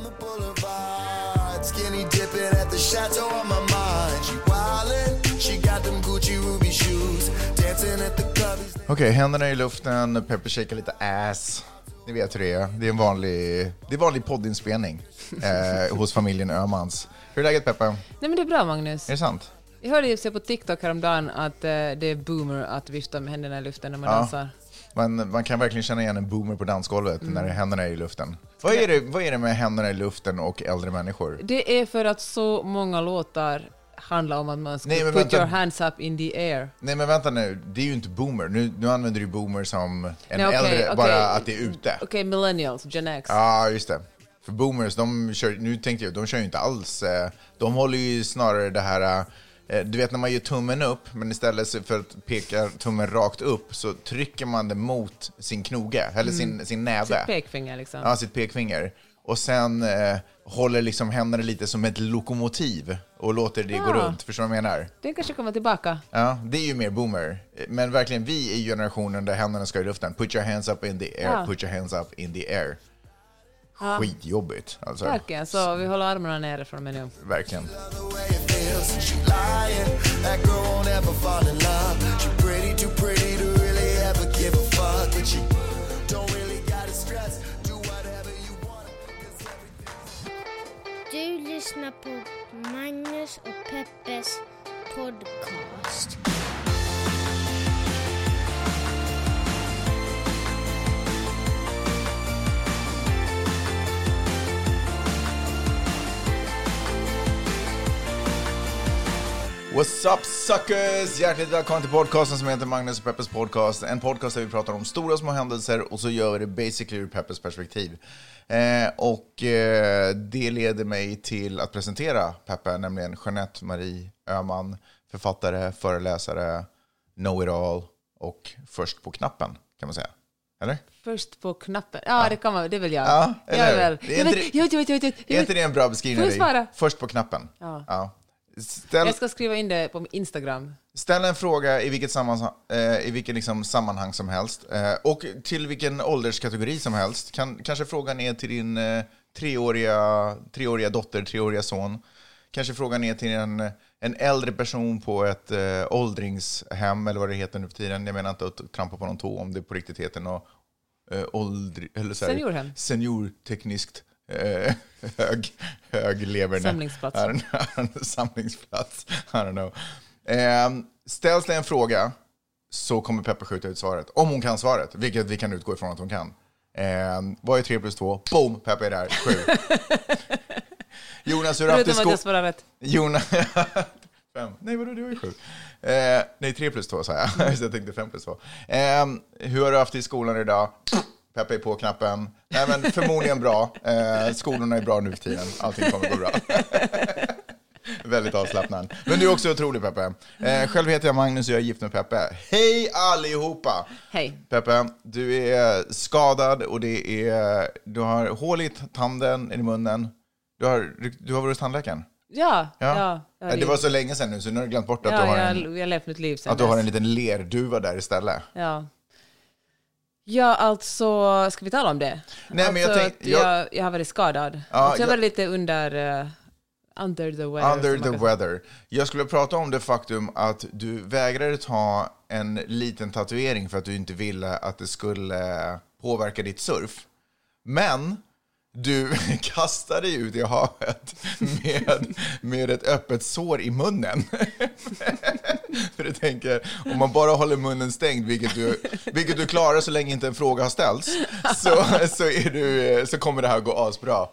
on 0.00 0.04
the 0.06 0.24
boulevard. 0.24 1.64
Skinny 1.64 2.04
dipping 2.10 2.60
at 2.60 2.70
the 2.70 2.78
chateau 2.78 3.26
on 3.40 3.46
my 3.48 3.60
mind. 3.60 4.24
She 4.24 4.36
wildin', 4.50 5.40
she 5.40 5.56
got 5.58 5.82
them 5.84 6.02
Gucci 6.02 6.36
ruby 6.44 6.70
shoes. 6.70 7.28
Dancing 7.56 8.00
at 8.06 8.16
the 8.16 8.22
clubbies. 8.22 8.76
Okej, 8.88 9.10
händerna 9.10 9.50
i 9.50 9.54
luften, 9.54 10.24
Pepper 10.28 10.48
shakar 10.50 10.76
lite 10.76 10.92
ass. 10.98 11.64
Ni 12.06 12.12
vet 12.12 12.34
hur 12.34 12.40
det 12.40 12.52
är. 12.52 12.66
Det 12.78 12.86
är 12.86 12.90
en 12.90 12.96
vanlig, 12.96 13.72
det 13.88 13.94
är 13.94 13.98
vanlig 13.98 14.24
poddinspelning 14.24 15.02
eh, 15.42 15.96
hos 15.96 16.12
familjen 16.12 16.50
Ömans. 16.50 17.08
Hur 17.34 17.42
är 17.42 17.44
läget 17.44 17.64
Pepper? 17.64 17.86
Nej 17.86 17.96
men 18.20 18.36
det 18.36 18.42
är 18.42 18.46
bra 18.46 18.64
Magnus. 18.64 19.08
Är 19.08 19.12
det 19.12 19.18
sant? 19.18 19.50
Jag 19.80 19.90
hörde 19.90 20.08
ju 20.08 20.30
på 20.30 20.40
TikTok 20.40 20.82
häromdagen 20.82 21.30
att 21.30 21.64
eh, 21.64 21.68
det 21.70 22.06
är 22.06 22.14
boomer 22.14 22.62
att 22.62 22.90
vifta 22.90 23.20
med 23.20 23.30
händerna 23.30 23.58
i 23.58 23.62
luften 23.62 23.92
när 23.92 23.98
man 23.98 24.10
Ja. 24.10 24.16
dansar. 24.16 24.48
Man, 24.94 25.30
man 25.30 25.44
kan 25.44 25.58
verkligen 25.58 25.82
känna 25.82 26.02
igen 26.02 26.16
en 26.16 26.28
boomer 26.28 26.56
på 26.56 26.64
dansgolvet 26.64 27.22
Mm. 27.22 27.34
när 27.34 27.48
händerna 27.48 27.82
är 27.82 27.88
i 27.88 27.96
luften. 27.96 28.36
Vad 28.62 28.74
är, 28.74 28.88
det, 28.88 29.00
vad 29.00 29.22
är 29.22 29.30
det 29.30 29.38
med 29.38 29.56
händerna 29.56 29.90
i 29.90 29.94
luften 29.94 30.38
och 30.40 30.62
äldre 30.62 30.90
människor? 30.90 31.38
Det 31.42 31.80
är 31.80 31.86
för 31.86 32.04
att 32.04 32.20
så 32.20 32.62
många 32.62 33.00
låtar 33.00 33.70
handlar 33.96 34.38
om 34.38 34.48
att 34.48 34.58
man 34.58 34.78
ska 34.78 34.88
Nej, 34.88 35.00
put 35.04 35.16
vänta. 35.16 35.36
your 35.36 35.46
hands 35.46 35.80
up 35.80 36.00
in 36.00 36.18
the 36.18 36.36
air. 36.38 36.70
Nej 36.80 36.96
men 36.96 37.08
vänta 37.08 37.30
nu, 37.30 37.58
det 37.66 37.80
är 37.80 37.84
ju 37.84 37.92
inte 37.92 38.08
boomer. 38.08 38.48
Nu, 38.48 38.72
nu 38.78 38.90
använder 38.90 39.20
du 39.20 39.26
boomer 39.26 39.64
som 39.64 40.04
en 40.04 40.14
Nej, 40.38 40.46
okej, 40.46 40.58
äldre, 40.58 40.84
okej. 40.84 40.96
bara 40.96 41.28
att 41.28 41.46
det 41.46 41.54
är 41.54 41.60
ute. 41.60 41.98
Okej, 42.02 42.24
millennials, 42.24 42.84
Gen 42.86 43.06
X. 43.08 43.26
Ja, 43.32 43.68
just 43.70 43.88
det. 43.88 44.00
För 44.44 44.52
boomers, 44.52 44.94
de 44.96 45.34
kör, 45.34 45.56
nu 45.60 45.76
tänkte 45.76 46.04
jag, 46.04 46.14
de 46.14 46.26
kör 46.26 46.38
ju 46.38 46.44
inte 46.44 46.58
alls, 46.58 47.02
eh, 47.02 47.30
de 47.58 47.74
håller 47.74 47.98
ju 47.98 48.24
snarare 48.24 48.70
det 48.70 48.80
här, 48.80 49.18
eh, 49.20 49.24
du 49.84 49.98
vet 49.98 50.10
när 50.10 50.18
man 50.18 50.32
gör 50.32 50.40
tummen 50.40 50.82
upp, 50.82 51.14
men 51.14 51.30
istället 51.30 51.68
för 51.86 52.00
att 52.00 52.26
peka 52.26 52.68
tummen 52.78 53.06
rakt 53.10 53.40
upp 53.40 53.74
så 53.74 53.92
trycker 53.92 54.46
man 54.46 54.68
det 54.68 54.74
mot 54.74 55.32
sin 55.38 55.62
knoge, 55.62 56.10
eller 56.14 56.32
sin, 56.32 56.66
sin 56.66 56.84
näve. 56.84 57.06
Sitt 57.06 57.26
pekfinger 57.26 57.76
liksom. 57.76 58.00
Ja, 58.04 58.16
sitt 58.16 58.34
pekfinger. 58.34 58.92
Och 59.24 59.38
sen 59.38 59.82
eh, 59.82 60.16
håller 60.44 60.82
liksom 60.82 61.10
händerna 61.10 61.44
lite 61.44 61.66
som 61.66 61.84
ett 61.84 61.98
lokomotiv 61.98 62.96
och 63.18 63.34
låter 63.34 63.64
det 63.64 63.72
gå 63.78 63.84
Ja. 63.88 63.92
runt. 63.94 64.22
Förstår 64.22 64.42
du 64.44 64.48
vad 64.48 64.56
jag 64.56 64.62
menar? 64.62 64.88
Den 65.02 65.14
kanske 65.14 65.32
kommer 65.34 65.52
tillbaka. 65.52 65.98
Ja, 66.10 66.38
det 66.44 66.58
är 66.58 66.66
ju 66.66 66.74
mer 66.74 66.90
boomer. 66.90 67.38
Men 67.68 67.92
verkligen, 67.92 68.24
vi 68.24 68.52
är 68.52 68.70
generationen 68.70 69.24
där 69.24 69.34
händerna 69.34 69.66
ska 69.66 69.80
i 69.80 69.84
luften. 69.84 70.14
Put 70.14 70.34
your 70.34 70.44
hands 70.44 70.68
up 70.68 70.84
in 70.84 70.98
the 70.98 71.06
air, 71.24 71.32
Ja. 71.32 71.46
put 71.46 71.62
your 71.62 71.74
hands 71.74 71.92
up 71.92 72.14
in 72.16 72.32
the 72.32 72.54
air. 72.56 72.78
Skitjobbigt. 73.80 74.78
Alltså. 74.80 75.04
Verkligen, 75.04 75.46
så 75.46 75.74
vi 75.74 75.86
håller 75.86 76.06
armarna 76.06 76.38
nere 76.38 76.64
från 76.64 76.84
med 76.84 76.94
nu. 76.94 77.10
Verkligen. 77.28 77.68
What's 110.04 110.18
up 110.18 110.24
suckers? 110.24 111.20
Hjärtligt 111.20 111.48
välkomna 111.48 111.80
till 111.80 111.90
podcasten 111.90 112.38
som 112.38 112.48
heter 112.48 112.66
Magnus 112.66 112.98
och 112.98 113.04
Peppers 113.04 113.28
podcast. 113.28 113.82
En 113.82 114.00
podcast 114.00 114.36
där 114.36 114.44
vi 114.44 114.50
pratar 114.50 114.72
om 114.72 114.84
stora 114.84 115.12
och 115.12 115.18
små 115.18 115.30
händelser 115.30 115.92
och 115.92 116.00
så 116.00 116.10
gör 116.10 116.32
vi 116.32 116.38
det 116.38 116.46
basically 116.46 117.02
ur 117.02 117.06
Peppers 117.06 117.40
perspektiv. 117.40 117.98
Eh, 118.48 118.88
och 118.96 119.42
eh, 119.42 120.14
det 120.14 120.50
leder 120.50 120.84
mig 120.84 121.16
till 121.16 121.60
att 121.60 121.72
presentera 121.72 122.32
Peppe, 122.32 122.78
nämligen 122.78 123.16
Jeanette 123.24 123.64
Marie 123.64 124.10
Öhman, 124.30 124.76
författare, 125.10 125.72
föreläsare, 125.72 126.64
know-it-all 127.16 127.82
och 128.20 128.50
först 128.70 129.02
på 129.02 129.10
knappen 129.10 129.58
kan 129.80 129.86
man 129.86 129.94
säga. 129.94 130.10
Eller? 130.62 130.76
Först 131.04 131.40
på 131.40 131.54
knappen. 131.54 132.00
Ja, 132.06 132.26
det 132.30 132.36
kan 132.36 132.52
man, 132.52 132.70
det 132.70 132.76
är 132.76 132.80
väl 132.80 132.92
jag. 132.92 133.06
Ja, 133.06 133.34
jag 133.46 133.54
eller 133.58 133.66
är 133.66 133.70
hur? 133.70 133.76
väl. 133.78 133.98
Det 134.00 134.14
är 134.14 134.18
Jag, 134.18 134.26
inte 134.26 134.40
vet, 134.40 134.52
det- 134.52 134.58
jag, 134.58 134.64
vet, 134.64 134.72
jag, 134.72 134.78
vet, 134.80 134.88
jag, 135.02 135.10
vet, 135.10 135.24
jag, 135.26 135.36
Är 135.36 135.40
inte 135.40 135.54
det 135.54 135.60
en 135.62 135.72
bra 135.72 135.88
beskrivning? 135.88 136.30
Jag? 136.38 136.66
Först 136.74 136.98
på 136.98 137.06
knappen. 137.06 137.48
Ja. 137.58 138.10
Ställ, 138.56 139.06
Jag 139.06 139.14
ska 139.14 139.28
skriva 139.28 139.56
in 139.56 139.68
det 139.68 139.88
på 139.92 140.06
Instagram. 140.12 140.74
Ställ 140.94 141.24
en 141.24 141.34
fråga 141.34 141.82
i 141.82 141.88
vilket, 141.88 142.10
sammanhang, 142.10 142.52
eh, 142.72 143.08
i 143.08 143.10
vilket 143.10 143.34
liksom 143.34 143.64
sammanhang 143.64 144.12
som 144.12 144.28
helst 144.28 144.66
eh, 144.72 144.94
och 145.04 145.24
till 145.44 145.66
vilken 145.66 146.00
ålderskategori 146.00 146.78
som 146.78 146.94
helst. 146.94 147.32
Kan, 147.32 147.62
kanske 147.62 147.84
frågan 147.84 148.20
är 148.20 148.34
till 148.34 148.48
din 148.48 148.76
eh, 148.76 149.04
treåriga, 149.36 150.36
treåriga 150.52 150.90
dotter, 150.90 151.22
treåriga 151.22 151.62
son. 151.62 151.98
Kanske 152.50 152.74
frågan 152.74 153.04
är 153.04 153.14
till 153.14 153.30
en, 153.30 153.60
en 154.00 154.16
äldre 154.18 154.52
person 154.52 155.00
på 155.00 155.24
ett 155.24 155.50
eh, 155.50 155.86
åldringshem 155.90 157.06
eller 157.06 157.20
vad 157.20 157.28
det 157.28 157.34
heter 157.34 157.58
nu 157.58 157.68
för 157.68 157.74
tiden. 157.74 158.06
Jag 158.06 158.14
menar 158.14 158.30
inte 158.30 158.46
att 158.46 158.72
trampa 158.72 158.96
på 158.96 159.06
någon 159.06 159.18
tå 159.18 159.38
om 159.38 159.52
det 159.52 159.62
på 159.62 159.74
riktigt 159.74 160.00
heter 160.00 160.20
något 160.20 160.46
eh, 161.10 161.24
åldri, 161.32 161.88
eller 161.94 162.14
så 162.14 162.24
här, 162.24 162.32
Seniorhem. 162.32 162.72
Seniortekniskt 162.76 164.04
eh, 164.30 164.74
hög, 165.16 165.52
hög 165.90 166.26
leverne. 166.26 166.62
Samlingsplats. 166.62 167.16
I 167.16 167.20
don't 167.20 167.42
know, 167.74 168.02
Samlingsplats. 168.02 169.06
I 169.10 169.36
don't 169.36 169.52
know. 169.52 169.74
Eh, 170.38 170.70
ställs 171.06 171.44
det 171.46 171.54
en 171.54 171.64
fråga 171.64 172.12
så 172.70 173.00
kommer 173.00 173.22
Peppa 173.22 173.44
skjuta 173.44 173.68
ut 173.68 173.78
svaret. 173.78 174.10
Om 174.14 174.28
hon 174.28 174.40
kan 174.40 174.58
svaret, 174.58 174.94
vilket 174.94 175.26
vi 175.26 175.36
kan 175.36 175.52
utgå 175.52 175.74
ifrån 175.74 175.92
att 175.92 175.98
hon 175.98 176.08
kan. 176.08 176.34
Eh, 176.76 177.20
vad 177.40 177.58
är 177.58 177.62
3 177.62 177.80
plus 177.80 177.94
2? 177.94 178.22
Boom! 178.30 178.60
Peppa 178.60 178.86
är 178.86 178.90
där. 178.90 179.08
7. 179.08 179.30
Jonas, 181.24 181.60
hur 181.60 181.68
har 181.68 181.72
du 181.72 181.72
haft 181.72 181.84
Förutom 181.84 182.00
i 182.00 182.02
att 182.02 182.10
jag 182.10 182.18
sko- 182.18 182.22
svarar 182.22 182.42
rätt. 182.42 182.64
Jonas... 182.80 183.30
Fem. 184.34 184.52
Nej, 184.58 184.76
vadå, 184.76 184.92
du 184.94 185.02
var 185.02 185.10
ju 185.10 185.16
sju. 185.16 185.32
Eh, 185.82 186.22
nej, 186.38 186.54
tre 186.54 186.70
plus 186.70 186.88
två 186.88 187.04
sa 187.04 187.12
jag. 187.14 187.58
Så 187.58 187.64
jag 187.64 187.72
tänkte 187.72 187.92
fem 187.92 188.10
plus 188.10 188.24
två. 188.24 188.38
Eh, 188.68 189.06
hur 189.40 189.64
har 189.64 189.72
du 189.72 189.78
haft 189.78 189.92
det 189.92 189.98
i 189.98 190.02
skolan 190.02 190.36
idag? 190.36 190.70
Peppa 191.34 191.54
är 191.54 191.58
på 191.58 191.74
knappen. 191.74 192.28
Nej, 192.48 192.66
men 192.68 192.92
förmodligen 192.92 193.40
bra. 193.40 193.74
Eh, 193.84 194.34
skolorna 194.34 194.76
är 194.76 194.82
bra 194.82 195.00
nu 195.00 195.10
för 195.10 195.18
tiden. 195.18 195.46
Allting 195.60 195.90
kommer 195.90 196.08
gå 196.08 196.16
bra. 196.16 196.30
Väldigt 198.04 198.34
avslappnad. 198.34 198.94
Men 199.06 199.18
du 199.18 199.28
är 199.28 199.32
också 199.32 199.50
otrolig, 199.50 199.82
Peppe. 199.82 200.12
Eh, 200.38 200.68
själv 200.68 200.88
heter 200.88 201.08
jag 201.08 201.14
Magnus 201.14 201.48
och 201.48 201.52
jag 201.54 201.60
är 201.60 201.64
gift 201.64 201.80
med 201.80 201.92
Peppe. 201.92 202.16
Hej 202.50 202.90
allihopa! 203.12 203.86
Hej. 204.10 204.46
Peppe, 204.48 204.86
du 205.02 205.36
är 205.36 205.92
skadad 205.92 206.62
och 206.62 206.80
det 206.80 207.28
är, 207.28 207.68
du 207.84 208.00
har 208.00 208.26
hål 208.26 208.60
i 208.60 208.70
tanden, 208.92 209.52
i 209.52 209.56
munnen. 209.56 210.08
Du 210.58 210.66
har, 210.66 210.94
du 211.18 211.34
har 211.34 211.40
varit 211.40 211.50
hos 211.50 211.58
tandläkaren? 211.58 212.04
Ja, 212.28 212.68
Ja. 212.78 212.86
ja. 212.86 213.20
ja, 213.40 213.50
Ja, 213.50 213.56
det 213.56 213.64
var 213.64 213.76
så 213.76 213.88
länge 213.88 214.14
sedan 214.14 214.30
nu 214.30 214.40
så 214.40 214.50
nu 214.50 214.56
har 214.56 214.66
du 214.66 214.70
glömt 214.70 214.86
bort 214.86 215.06
att, 215.06 215.12
ja, 215.12 215.20
du, 215.20 215.26
har 215.26 215.36
jag, 215.36 215.50
en, 215.50 215.76
jag 215.76 216.38
att 216.46 216.58
du 216.58 216.64
har 216.64 216.78
en 216.78 216.86
liten 216.86 217.14
lerduva 217.14 217.80
där 217.80 217.98
istället. 217.98 218.42
Ja. 218.52 218.86
Ja, 220.24 220.54
alltså, 220.54 221.50
ska 221.50 221.64
vi 221.64 221.70
tala 221.70 221.90
om 221.90 221.98
det? 221.98 222.20
Nej, 222.48 222.66
alltså, 222.66 222.72
men 222.72 222.82
jag 222.82 222.94
tänk- 222.94 223.12
att 223.20 223.26
jag- 223.26 223.58
jag, 223.60 223.68
jag 223.72 223.84
har 223.84 223.90
varit 223.90 224.08
skadad. 224.08 224.60
Ja, 224.70 224.76
alltså, 224.78 225.00
jag 225.02 225.06
var 225.06 225.14
jag- 225.14 225.20
lite 225.20 225.46
under... 225.46 226.20
eh, 226.20 226.26
under 227.00 227.32
the 227.32 227.44
weather. 227.46 227.72
Under 227.76 227.98
the 228.12 228.24
weather. 228.24 228.62
Jag 228.88 229.06
skulle 229.08 229.24
prata 229.24 229.56
om 229.56 229.70
det 229.70 229.80
faktum 229.80 230.30
att 230.34 230.64
du 230.72 231.02
vägrade 231.02 231.56
ta 231.58 232.14
en 232.28 232.54
liten 232.54 233.10
tatuering 233.12 233.68
för 233.68 233.78
att 233.78 233.84
du 233.84 233.94
inte 233.96 234.12
ville 234.12 234.56
att 234.56 234.78
det 234.78 234.86
skulle 234.86 235.78
påverka 236.02 236.42
ditt 236.42 236.60
surf. 236.60 237.06
Men 237.64 238.16
du 238.72 239.10
kastade 239.42 240.00
dig 240.00 240.14
ut 240.14 240.36
i 240.36 240.42
havet 240.42 241.14
med, 241.38 242.14
med 242.40 242.70
ett 242.70 242.88
öppet 242.88 243.22
sår 243.22 243.60
i 243.60 243.70
munnen. 243.70 244.22
För 245.96 246.04
du 246.04 246.12
tänker, 246.12 246.60
om 246.92 246.98
man 246.98 247.12
bara 247.12 247.30
håller 247.30 247.56
munnen 247.56 247.92
stängd, 247.92 248.26
vilket 248.26 248.54
du, 248.54 248.80
vilket 249.04 249.36
du 249.36 249.46
klarar 249.46 249.80
så 249.80 249.90
länge 249.90 250.12
inte 250.12 250.26
en 250.26 250.34
fråga 250.34 250.62
har 250.62 250.70
ställts, 250.70 251.08
så, 251.56 251.84
så, 252.08 252.24
är 252.24 252.50
du, 252.50 253.06
så 253.06 253.18
kommer 253.18 253.42
det 253.42 253.48
här 253.48 253.60
gå 253.60 253.72
asbra. 253.88 254.26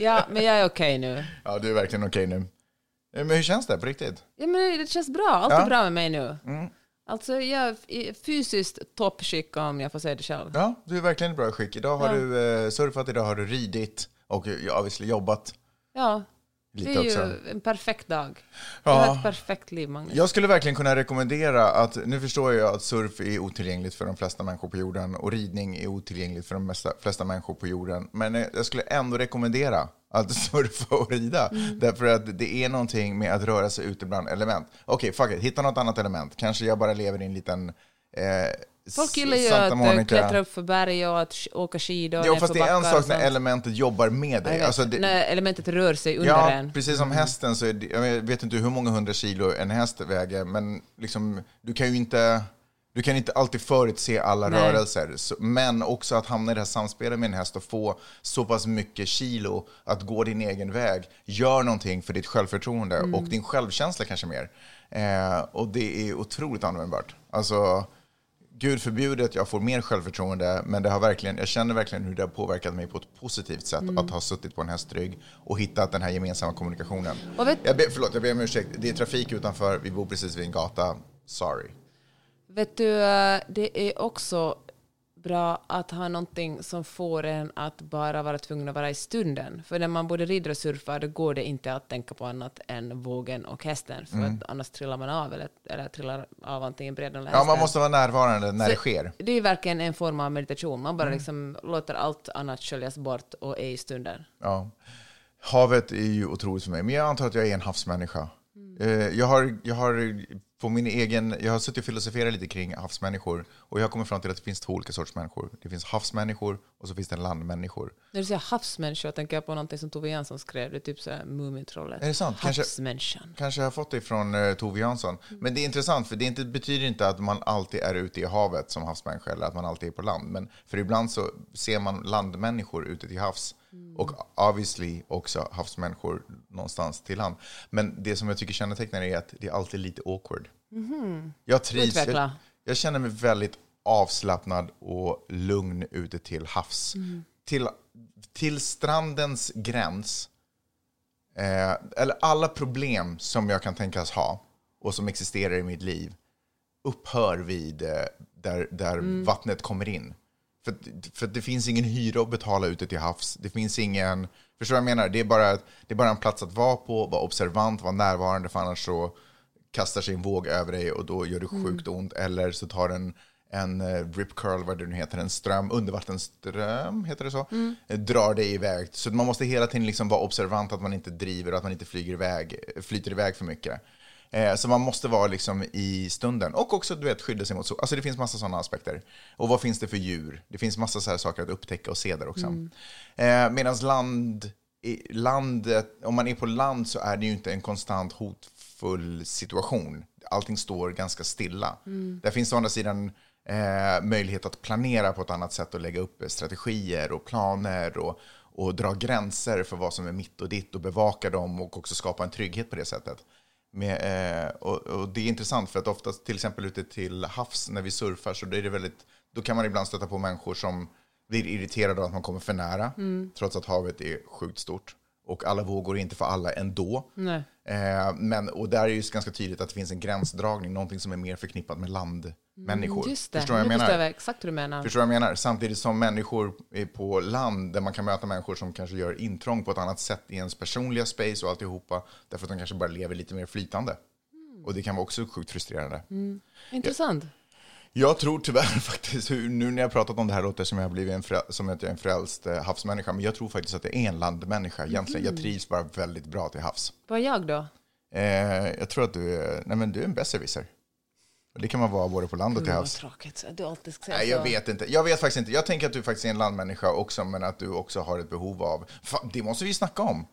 Ja, 0.00 0.26
men 0.30 0.44
jag 0.44 0.56
är 0.56 0.64
okej 0.66 0.98
nu. 0.98 1.24
Ja, 1.44 1.58
du 1.58 1.70
är 1.70 1.74
verkligen 1.74 2.06
okej 2.06 2.26
nu. 2.26 2.36
Eh, 3.16 3.24
Men 3.24 3.30
hur 3.36 3.42
känns 3.42 3.66
det 3.66 3.78
på 3.78 3.86
riktigt? 3.86 4.14
Ja, 4.36 4.46
men 4.46 4.78
det 4.78 4.86
känns 4.90 5.08
bra. 5.08 5.28
Allt 5.30 5.52
Ja. 5.52 5.62
är 5.62 5.66
bra 5.66 5.82
med 5.82 5.92
mig 5.92 6.10
nu. 6.10 6.36
Mm. 6.46 6.66
Alltså, 7.06 7.40
jag 7.40 7.76
är 7.88 8.12
fysiskt 8.12 8.78
toppskick 8.94 9.56
om 9.56 9.80
jag 9.80 9.92
får 9.92 9.98
säga 9.98 10.14
det 10.14 10.22
själv. 10.22 10.50
Ja, 10.54 10.74
du 10.84 10.96
är 10.96 11.00
verkligen 11.00 11.32
i 11.32 11.36
bra 11.36 11.50
skick. 11.52 11.76
Idag 11.76 11.96
har 11.98 12.06
Ja. 12.06 12.12
du 12.20 12.64
eh, 12.64 12.70
surfat, 12.70 13.08
idag 13.08 13.24
har 13.24 13.34
du 13.34 13.46
ridit 13.46 14.08
och 14.26 14.46
obviously 14.78 15.06
jobbat 15.06 15.54
Ja, 15.94 16.22
lite 16.74 16.90
det 16.90 16.96
är 16.96 17.06
också. 17.06 17.18
ju 17.44 17.50
en 17.50 17.60
perfekt 17.60 18.08
dag. 18.08 18.44
Ja. 18.82 18.90
Jag 19.00 19.06
har 19.06 19.16
ett 19.16 19.22
perfekt 19.22 19.72
liv, 19.72 19.88
Magnus. 19.88 20.14
Jag 20.14 20.28
skulle 20.28 20.46
verkligen 20.46 20.74
kunna 20.74 20.96
rekommendera 20.96 21.70
att, 21.70 21.98
nu 22.06 22.20
förstår 22.20 22.54
jag 22.54 22.74
att 22.74 22.82
surf 22.82 23.20
är 23.20 23.38
otillgängligt 23.38 23.94
för 23.94 24.06
de 24.06 24.16
flesta 24.16 24.42
människor 24.42 24.68
på 24.68 24.76
jorden 24.76 25.14
och 25.14 25.32
ridning 25.32 25.76
är 25.76 25.86
otillgängligt 25.86 26.46
för 26.46 26.54
de 26.54 26.66
mesta, 26.66 26.92
flesta 27.00 27.24
människor 27.24 27.54
på 27.54 27.66
jorden. 27.66 28.08
Men 28.12 28.34
eh, 28.34 28.46
jag 28.54 28.66
skulle 28.66 28.82
ändå 28.82 29.18
rekommendera 29.18 29.88
att 30.10 30.30
surfa 30.34 30.94
och 30.94 31.10
rida. 31.10 31.50
Därför 31.80 32.06
att 32.06 32.38
det 32.38 32.64
är 32.64 32.68
någonting 32.68 33.18
med 33.18 33.32
att 33.32 33.44
röra 33.44 33.70
sig 33.70 33.86
ute 33.86 34.06
bland 34.06 34.28
element. 34.28 34.66
Okej, 34.84 35.12
fuck 35.12 35.32
it, 35.32 35.40
hitta 35.40 35.62
något 35.62 35.78
annat 35.78 35.98
element. 35.98 36.36
Kanske 36.36 36.64
jag 36.64 36.78
bara 36.78 36.92
lever 36.92 37.22
i 37.22 37.24
en 37.24 37.34
liten, 37.34 37.68
eh, 38.16 38.50
Folk 38.90 39.16
gillar 39.16 39.36
ju 39.36 39.48
Santa 39.48 39.64
att 39.64 39.70
eh, 39.72 39.76
Monica. 39.76 40.04
klättra 40.04 40.38
upp 40.38 40.52
för 40.52 40.62
berg 40.62 41.06
och 41.08 41.20
att 41.20 41.34
åka 41.52 41.78
skidor 41.78 42.22
Jo, 42.26 42.36
fast 42.36 42.52
det 42.54 42.60
är 42.60 42.76
en 42.76 42.82
sak 42.82 43.06
när 43.08 43.20
elementet 43.20 43.76
jobbar 43.76 44.10
med 44.10 44.42
dig. 44.42 44.62
Alltså, 44.62 44.84
det, 44.84 44.98
när 44.98 45.24
elementet 45.24 45.68
rör 45.68 45.94
sig 45.94 46.16
under 46.16 46.30
Ja, 46.30 46.50
en. 46.50 46.72
precis 46.72 46.98
som 46.98 47.10
hästen 47.12 47.56
så 47.56 47.64
det, 47.72 47.86
jag 47.86 48.00
vet 48.20 48.42
inte 48.42 48.56
hur 48.56 48.70
många 48.70 48.90
hundra 48.90 49.12
kilo 49.12 49.52
en 49.58 49.70
häst 49.70 50.00
väger, 50.00 50.44
men 50.44 50.82
liksom, 50.98 51.40
du 51.62 51.72
kan 51.72 51.86
ju 51.90 51.96
inte, 51.96 52.42
du 52.94 53.02
kan 53.02 53.16
inte 53.16 53.32
alltid 53.32 53.60
förutse 53.60 54.18
alla 54.18 54.48
Nej. 54.48 54.60
rörelser. 54.60 55.10
Men 55.38 55.82
också 55.82 56.14
att 56.14 56.26
hamna 56.26 56.52
i 56.52 56.54
det 56.54 56.60
här 56.60 56.66
samspelet 56.66 57.18
med 57.18 57.26
en 57.26 57.34
häst 57.34 57.56
och 57.56 57.64
få 57.64 57.98
så 58.22 58.44
pass 58.44 58.66
mycket 58.66 59.08
kilo 59.08 59.66
att 59.84 60.02
gå 60.02 60.24
din 60.24 60.40
egen 60.40 60.72
väg, 60.72 61.02
gör 61.24 61.62
någonting 61.62 62.02
för 62.02 62.12
ditt 62.12 62.26
självförtroende 62.26 62.96
Mm. 62.96 63.14
och 63.14 63.22
din 63.22 63.42
självkänsla 63.42 64.04
kanske 64.04 64.26
mer. 64.26 64.50
Eh, 64.90 65.38
och 65.52 65.68
det 65.68 66.08
är 66.08 66.14
otroligt 66.14 66.64
användbart. 66.64 67.14
Alltså, 67.30 67.86
Gud 68.58 68.82
förbjudet, 68.82 69.34
jag 69.34 69.48
får 69.48 69.60
mer 69.60 69.80
självförtroende, 69.80 70.62
men 70.66 70.82
det 70.82 70.90
har 70.90 71.00
verkligen, 71.00 71.36
jag 71.38 71.48
känner 71.48 71.74
verkligen 71.74 72.04
hur 72.04 72.14
det 72.14 72.22
har 72.22 72.28
påverkat 72.28 72.74
mig 72.74 72.86
på 72.86 72.98
ett 72.98 73.20
positivt 73.20 73.66
sätt 73.66 73.80
Mm. 73.82 73.98
att 73.98 74.10
ha 74.10 74.20
suttit 74.20 74.54
på 74.54 74.60
en 74.62 74.68
hästrygg 74.68 75.18
och 75.44 75.58
hittat 75.60 75.92
den 75.92 76.02
här 76.02 76.10
gemensamma 76.10 76.52
kommunikationen. 76.52 77.16
Och 77.38 77.46
vet- 77.48 77.58
Jag 77.62 77.76
ber, 77.76 77.84
förlåt, 77.90 78.10
jag 78.14 78.22
ber 78.22 78.32
om 78.32 78.40
ursäkt. 78.40 78.68
Det 78.78 78.88
är 78.88 78.92
trafik 78.92 79.32
utanför, 79.32 79.78
vi 79.78 79.90
bor 79.90 80.06
precis 80.06 80.36
vid 80.36 80.44
en 80.44 80.52
gata. 80.52 80.96
Sorry. 81.26 81.68
Vet 82.48 82.76
du, 82.76 83.02
eh, 83.02 83.40
det 83.48 83.80
är 83.88 83.98
också 84.02 84.58
bra 85.24 85.62
att 85.66 85.90
ha 85.90 86.08
någonting 86.08 86.62
som 86.62 86.84
får 86.84 87.24
en 87.24 87.52
att 87.56 87.82
bara 87.82 88.22
vara 88.22 88.38
tvungen 88.38 88.68
att 88.68 88.74
vara 88.74 88.90
i 88.90 88.94
stunden. 88.94 89.62
För 89.66 89.78
när 89.78 89.88
man 89.88 90.06
både 90.08 90.24
rider 90.24 90.50
och 90.50 90.56
surfar 90.56 90.98
då 90.98 91.08
går 91.08 91.34
det 91.34 91.44
inte 91.44 91.74
att 91.74 91.88
tänka 91.88 92.14
på 92.14 92.26
annat 92.26 92.60
än 92.68 93.02
vågen 93.02 93.44
och 93.44 93.64
hästen. 93.64 94.06
För 94.06 94.18
att 94.18 94.50
annars 94.50 94.70
trillar 94.70 94.96
man 94.96 95.08
av 95.08 95.32
eller, 95.32 95.48
eller 95.70 95.88
trillar 95.88 96.26
av 96.42 96.62
antingen 96.62 96.94
bredden 96.94 97.20
eller 97.20 97.30
Mm. 97.30 97.38
Ja, 97.38 97.44
man 97.44 97.48
hästen. 97.48 97.60
måste 97.64 97.78
vara 97.78 97.88
närvarande 97.88 98.52
när 98.52 98.64
Så 98.64 98.70
det 98.70 98.76
sker. 98.76 99.12
Det 99.18 99.32
är 99.32 99.40
verkligen 99.40 99.80
en 99.80 99.94
form 99.94 100.20
av 100.20 100.32
meditation. 100.32 100.80
Man 100.82 100.90
Mm. 100.94 100.96
bara 100.96 101.10
liksom 101.10 101.56
låter 101.62 101.94
allt 101.94 102.28
annat 102.34 102.60
sköljas 102.62 102.98
bort 102.98 103.34
och 103.40 103.58
är 103.58 103.68
i 103.70 103.76
stunden. 103.76 104.24
Ja. 104.42 104.70
Havet 105.40 105.92
är 105.92 105.96
ju 105.96 106.26
otroligt 106.26 106.64
för 106.64 106.70
mig, 106.70 106.82
men 106.82 106.94
jag 106.94 107.06
antar 107.08 107.26
att 107.26 107.34
jag 107.34 107.48
är 107.48 107.54
en 107.54 107.60
havsmänniska. 107.60 108.28
Eh, 108.80 108.88
Jag 109.08 109.26
har, 109.26 109.58
jag, 109.62 109.74
har 109.74 110.24
på 110.60 110.68
min 110.68 110.86
egen, 110.86 111.36
jag 111.40 111.52
har 111.52 111.58
suttit 111.58 111.78
och 111.78 111.84
filosoferat 111.84 112.32
lite 112.32 112.46
kring 112.46 112.74
havsmänniskor 112.74 113.44
och 113.52 113.78
jag 113.80 113.84
har 113.84 113.88
kommit 113.90 114.08
fram 114.08 114.20
till 114.20 114.30
att 114.30 114.36
det 114.36 114.42
finns 114.42 114.60
två 114.60 114.72
olika 114.72 114.92
sorts 114.92 115.14
människor. 115.14 115.50
Det 115.62 115.68
finns 115.68 115.84
havsmänniskor 115.84 116.58
och 116.80 116.88
så 116.88 116.94
finns 116.94 117.08
det 117.08 117.16
landmänniskor. 117.16 117.92
När 118.12 118.20
du 118.20 118.24
säger 118.24 118.40
havsmänniska 118.40 119.12
tänker 119.12 119.36
jag 119.36 119.46
på 119.46 119.54
någonting 119.54 119.78
som 119.78 119.90
Tove 119.90 120.08
Jansson 120.08 120.38
skrev. 120.38 120.70
Det 120.70 120.76
är 120.76 120.80
typ 120.80 121.00
såhär 121.00 121.24
Mumintrollet. 121.24 122.02
Är 122.02 122.06
det 122.06 122.14
sant? 122.14 122.36
Kanske- 122.40 122.62
Havsmänniskan. 122.62 123.34
Kanske 123.36 123.60
jag 123.60 123.66
har 123.66 123.70
fått 123.70 123.90
det 123.90 124.00
från 124.00 124.34
uh, 124.34 124.54
Tove 124.54 124.80
Jansson. 124.80 125.18
Men 125.40 125.54
det 125.54 125.60
är 125.60 125.64
intressant, 125.64 126.08
för 126.08 126.16
det 126.16 126.24
inte, 126.24 126.44
betyder 126.44 126.86
inte 126.86 127.08
att 127.08 127.18
man 127.20 127.36
alltid 127.46 127.80
är 127.80 127.94
ute 127.94 128.20
i 128.20 128.24
havet 128.24 128.70
som 128.70 128.82
havsmänniska 128.82 129.30
eller 129.32 129.46
att 129.46 129.54
man 129.54 129.64
alltid 129.64 129.88
är 129.88 129.92
på 129.92 130.02
land. 130.02 130.30
Men 130.30 130.48
för 130.66 130.78
ibland 130.78 131.10
så 131.10 131.30
ser 131.54 131.78
man 131.80 132.02
landmänniskor 132.02 132.86
ute 132.86 133.08
till 133.08 133.18
havs 133.18 133.54
och 133.96 134.10
obviously 134.34 135.02
också 135.08 135.48
havsmänniskor 135.52 136.22
någonstans 136.48 137.00
till 137.00 137.18
land. 137.18 137.36
Men 137.70 138.02
det 138.02 138.16
som 138.16 138.28
jag 138.28 138.38
tycker 138.38 138.54
kännetecknar 138.54 139.02
är 139.02 139.16
att 139.16 139.34
det 139.40 139.46
är 139.46 139.52
alltid 139.52 139.80
lite 139.80 140.02
awkward. 140.06 140.48
Jag 141.44 141.64
trivs. 141.64 141.96
Jag, 142.06 142.30
jag 142.64 142.76
känner 142.76 142.98
mig 142.98 143.10
väldigt 143.10 143.58
avslappnad 143.84 144.70
och 144.78 145.26
lugn 145.28 145.84
ute 145.90 146.18
till 146.18 146.46
havs. 146.46 146.94
Till, 147.44 147.68
till 148.32 148.60
strandens 148.60 149.52
gräns 149.54 150.28
eh, 151.36 151.72
eller 151.96 152.16
alla 152.20 152.48
problem 152.48 153.18
som 153.18 153.48
jag 153.48 153.62
kan 153.62 153.74
tänkas 153.74 154.10
ha 154.10 154.42
och 154.80 154.94
som 154.94 155.08
existerar 155.08 155.58
i 155.58 155.62
mitt 155.62 155.82
liv 155.82 156.14
upphör 156.84 157.38
vid 157.38 157.82
eh, 157.82 157.88
där, 158.34 158.68
där 158.70 159.24
vattnet 159.24 159.62
kommer 159.62 159.88
in. 159.88 160.14
För, 160.64 160.74
för 161.14 161.26
det 161.26 161.42
finns 161.42 161.68
ingen 161.68 161.84
hyra 161.84 162.22
att 162.22 162.30
betala 162.30 162.66
ute 162.66 162.86
till 162.86 162.98
havs. 162.98 163.34
Det 163.34 163.50
finns 163.50 163.78
ingen... 163.78 164.28
Förstår 164.58 164.76
du 164.76 164.80
vad 164.80 164.90
jag 164.90 164.96
menar? 164.96 165.08
Det 165.08 165.20
är, 165.20 165.24
bara, 165.24 165.52
det 165.52 165.88
är 165.88 165.94
bara 165.94 166.10
en 166.10 166.16
plats 166.16 166.42
att 166.42 166.52
vara 166.52 166.76
på, 166.76 167.06
vara 167.06 167.22
observant, 167.22 167.82
vara 167.82 167.92
närvarande, 167.92 168.48
för 168.48 168.60
annars 168.60 168.84
så 168.84 169.16
kastar 169.70 170.00
sig 170.00 170.14
en 170.14 170.22
våg 170.22 170.46
över 170.46 170.72
dig 170.72 170.92
och 170.92 171.06
då 171.06 171.26
gör 171.26 171.40
det 171.40 171.46
sjukt 171.46 171.88
ont. 171.88 172.12
Eller 172.12 172.52
så 172.52 172.66
tar 172.66 172.88
en, 172.88 173.14
en 173.50 173.80
eh, 173.80 174.08
rip 174.14 174.34
curl, 174.34 174.64
vad 174.64 174.78
det 174.78 174.86
nu 174.86 174.94
heter, 174.94 175.18
en 175.18 175.30
ström, 175.30 175.72
undervattensström, 175.72 177.04
heter 177.04 177.24
det 177.24 177.30
så, 177.30 177.46
eh, 177.88 177.98
drar 177.98 178.34
dig 178.34 178.54
iväg. 178.54 178.88
Så 178.92 179.10
man 179.10 179.26
måste 179.26 179.44
hela 179.44 179.66
tiden 179.66 179.86
liksom 179.86 180.08
vara 180.08 180.20
observant 180.20 180.72
att 180.72 180.82
man 180.82 180.92
inte 180.92 181.10
driver 181.10 181.52
och 181.52 181.58
att 181.58 181.64
man 181.64 181.72
inte 181.72 181.84
flyger 181.84 182.12
iväg, 182.12 182.56
flyter 182.82 183.10
iväg 183.10 183.36
för 183.36 183.44
mycket. 183.44 183.80
Eh, 184.30 184.54
Så 184.54 184.68
man 184.68 184.80
måste 184.80 185.08
vara 185.08 185.26
liksom 185.26 185.64
i 185.72 186.10
stunden. 186.10 186.54
Och 186.54 186.72
också 186.72 186.94
du 186.96 187.04
vet, 187.06 187.22
skydda 187.22 187.44
sig 187.44 187.56
mot 187.56 187.66
sol. 187.66 187.78
Alltså 187.80 187.96
det 187.96 188.02
finns 188.02 188.18
massa 188.18 188.38
sådana 188.38 188.58
aspekter. 188.58 189.02
Och 189.36 189.48
vad 189.48 189.60
finns 189.60 189.78
det 189.78 189.88
för 189.88 189.96
djur? 189.96 190.42
Det 190.48 190.58
finns 190.58 190.78
massa 190.78 191.00
så 191.00 191.10
här 191.10 191.18
saker 191.18 191.42
att 191.42 191.48
upptäcka 191.48 191.90
och 191.90 191.98
se 191.98 192.16
där 192.16 192.28
också. 192.28 192.46
Eh, 193.16 193.50
Medan 193.50 193.76
land, 193.76 194.52
landet, 195.10 195.86
om 196.04 196.14
man 196.14 196.28
är 196.28 196.34
på 196.34 196.46
land 196.46 196.88
så 196.88 196.98
är 196.98 197.16
det 197.16 197.26
ju 197.26 197.32
inte 197.32 197.52
en 197.52 197.60
konstant 197.60 198.12
hotfull 198.12 199.26
situation. 199.26 200.04
Allting 200.30 200.56
står 200.56 200.90
ganska 200.90 201.24
stilla. 201.24 201.78
Där 202.22 202.30
finns 202.30 202.52
å 202.52 202.56
andra 202.56 202.70
sidan 202.70 203.10
eh, 203.48 204.02
möjlighet 204.04 204.46
att 204.46 204.62
planera 204.62 205.12
på 205.12 205.22
ett 205.22 205.30
annat 205.30 205.52
sätt 205.52 205.74
och 205.74 205.80
lägga 205.80 206.00
upp 206.00 206.22
strategier 206.26 207.12
och 207.12 207.24
planer 207.24 207.98
och, 207.98 208.18
och 208.56 208.74
dra 208.74 208.92
gränser 208.92 209.62
för 209.62 209.76
vad 209.76 209.94
som 209.94 210.06
är 210.06 210.12
mitt 210.12 210.40
och 210.40 210.48
ditt 210.48 210.74
och 210.74 210.80
bevaka 210.80 211.30
dem 211.30 211.60
och 211.60 211.76
också 211.78 211.94
skapa 211.94 212.24
en 212.24 212.30
trygghet 212.30 212.70
på 212.70 212.76
det 212.76 212.84
sättet. 212.84 213.18
Med, 213.76 214.44
eh, 214.44 214.50
och, 214.50 214.86
och 214.86 215.08
det 215.08 215.20
är 215.20 215.28
intressant 215.28 215.70
för 215.70 215.78
att 215.78 215.88
oftast 215.88 216.24
till 216.24 216.34
exempel 216.34 216.64
ute 216.64 216.84
till 216.84 217.24
havs 217.24 217.70
när 217.70 217.82
vi 217.82 217.90
surfar 217.90 218.34
så 218.34 218.46
är 218.46 218.62
det 218.62 218.70
väldigt, 218.70 219.06
då 219.34 219.42
kan 219.42 219.56
man 219.56 219.64
ibland 219.64 219.86
stöta 219.86 220.06
på 220.06 220.18
människor 220.18 220.54
som 220.54 220.88
blir 221.28 221.46
irriterade 221.46 222.00
av 222.00 222.06
att 222.06 222.12
man 222.12 222.22
kommer 222.22 222.40
för 222.40 222.52
nära 222.52 222.92
trots 223.38 223.56
att 223.56 223.64
havet 223.64 224.00
är 224.00 224.18
sjukt 224.26 224.58
stort. 224.58 224.96
Och 225.26 225.44
alla 225.44 225.62
vågor 225.62 225.96
är 225.96 226.00
inte 226.00 226.16
för 226.16 226.24
alla 226.24 226.52
ändå. 226.52 227.10
Nej. 227.14 227.42
Eh, 227.68 228.14
men, 228.16 228.48
och 228.48 228.68
där 228.68 228.84
är 228.84 228.88
det 228.88 229.12
ganska 229.12 229.30
tydligt 229.30 229.60
att 229.60 229.68
det 229.68 229.74
finns 229.74 229.90
en 229.90 230.00
gränsdragning, 230.00 230.72
någonting 230.72 231.00
som 231.00 231.12
är 231.12 231.16
mer 231.16 231.36
förknippat 231.36 231.78
med 231.78 231.90
landmänniskor. 231.90 233.02
Mm, 233.02 233.10
Just 233.10 233.32
det, 233.32 233.38
Förstår 233.40 233.54
vad 233.54 233.66
nu 233.66 233.72
jag 233.72 233.80
förstår 233.80 233.92
menar? 233.92 234.04
jag 234.04 234.10
exakt 234.10 234.44
hur 234.44 234.48
du 234.48 234.52
menar. 234.52 234.82
Förstår 234.82 235.02
jag 235.02 235.08
menar? 235.08 235.34
Samtidigt 235.34 235.78
som 235.78 235.98
människor 235.98 236.52
är 236.70 236.86
på 236.86 237.20
land 237.20 237.72
där 237.72 237.80
man 237.80 237.92
kan 237.92 238.04
möta 238.04 238.26
människor 238.26 238.54
som 238.54 238.72
kanske 238.72 238.96
gör 238.96 239.20
intrång 239.20 239.64
på 239.64 239.70
ett 239.70 239.78
annat 239.78 240.00
sätt 240.00 240.22
i 240.28 240.36
ens 240.36 240.54
personliga 240.54 241.06
space 241.06 241.46
och 241.46 241.50
alltihopa. 241.50 242.02
Därför 242.28 242.44
att 242.46 242.50
de 242.50 242.58
kanske 242.58 242.74
bara 242.74 242.88
lever 242.88 243.14
lite 243.14 243.34
mer 243.34 243.46
flytande. 243.46 243.96
Och 244.64 244.74
det 244.74 244.82
kan 244.82 244.94
vara 244.96 245.02
också 245.02 245.26
sjukt 245.26 245.50
frustrerande. 245.50 246.02
Intressant. 246.72 247.24
Jag 247.96 248.18
tror 248.18 248.38
tyvärr 248.38 248.62
faktiskt, 248.80 249.30
nu 249.30 249.70
när 249.70 249.82
jag 249.82 249.92
pratat 249.92 250.18
om 250.18 250.26
det 250.26 250.34
här 250.34 250.42
låter 250.42 250.64
som 250.64 250.78
jag 250.78 250.90
blivit 250.90 251.14
en, 251.14 251.22
frä- 251.22 251.50
som 251.50 251.68
att 251.68 251.82
jag 251.82 251.88
är 251.88 251.92
en 251.92 251.98
frälst 251.98 252.46
eh, 252.46 252.62
havsmänniska, 252.62 253.12
men 253.12 253.24
jag 253.24 253.34
tror 253.34 253.48
faktiskt 253.48 253.74
att 253.74 253.82
det 253.82 253.96
är 253.96 254.08
en 254.08 254.18
landmänniska 254.18 254.86
egentligen. 254.86 255.24
Jag 255.26 255.36
trivs 255.36 255.68
bara 255.68 255.82
väldigt 255.82 256.24
bra 256.26 256.48
till 256.48 256.60
havs. 256.60 256.92
Vad 257.08 257.18
är 257.18 257.22
jag 257.22 257.46
då? 257.46 257.66
Eh, 258.14 258.22
jag 258.78 258.88
tror 258.90 259.04
att 259.04 259.12
du 259.14 259.34
är, 259.42 259.62
nej 259.66 259.76
men 259.76 259.92
du 259.92 260.00
är 260.00 260.04
en 260.04 260.14
besserwisser. 260.14 260.66
Det 261.58 261.68
kan 261.68 261.80
man 261.80 261.90
vara 261.90 262.08
både 262.08 262.26
på 262.28 262.36
land 262.36 262.56
och 262.56 262.62
till 262.62 262.66
Gud, 262.66 262.74
vad 262.74 262.82
havs. 262.82 262.94
tråkigt. 262.94 263.44
Du 263.52 263.64
alltid 263.64 263.94
ska 263.94 264.04
säga 264.04 264.16
Nej, 264.18 264.28
jag 264.28 264.38
så. 264.38 264.44
vet 264.44 264.68
inte. 264.68 264.92
Jag 264.92 265.04
vet 265.04 265.20
faktiskt 265.20 265.36
inte. 265.36 265.50
Jag 265.52 265.66
tänker 265.66 265.86
att 265.86 265.92
du 265.92 266.02
faktiskt 266.02 266.24
är 266.24 266.30
en 266.30 266.38
landmänniska 266.38 266.92
också, 266.92 267.24
men 267.24 267.44
att 267.44 267.58
du 267.58 267.68
också 267.68 268.00
har 268.00 268.18
ett 268.18 268.30
behov 268.30 268.62
av... 268.62 268.84
Fan, 269.02 269.30
det 269.32 269.42
måste 269.42 269.64
vi 269.64 269.74
snacka 269.74 270.02
om. 270.02 270.26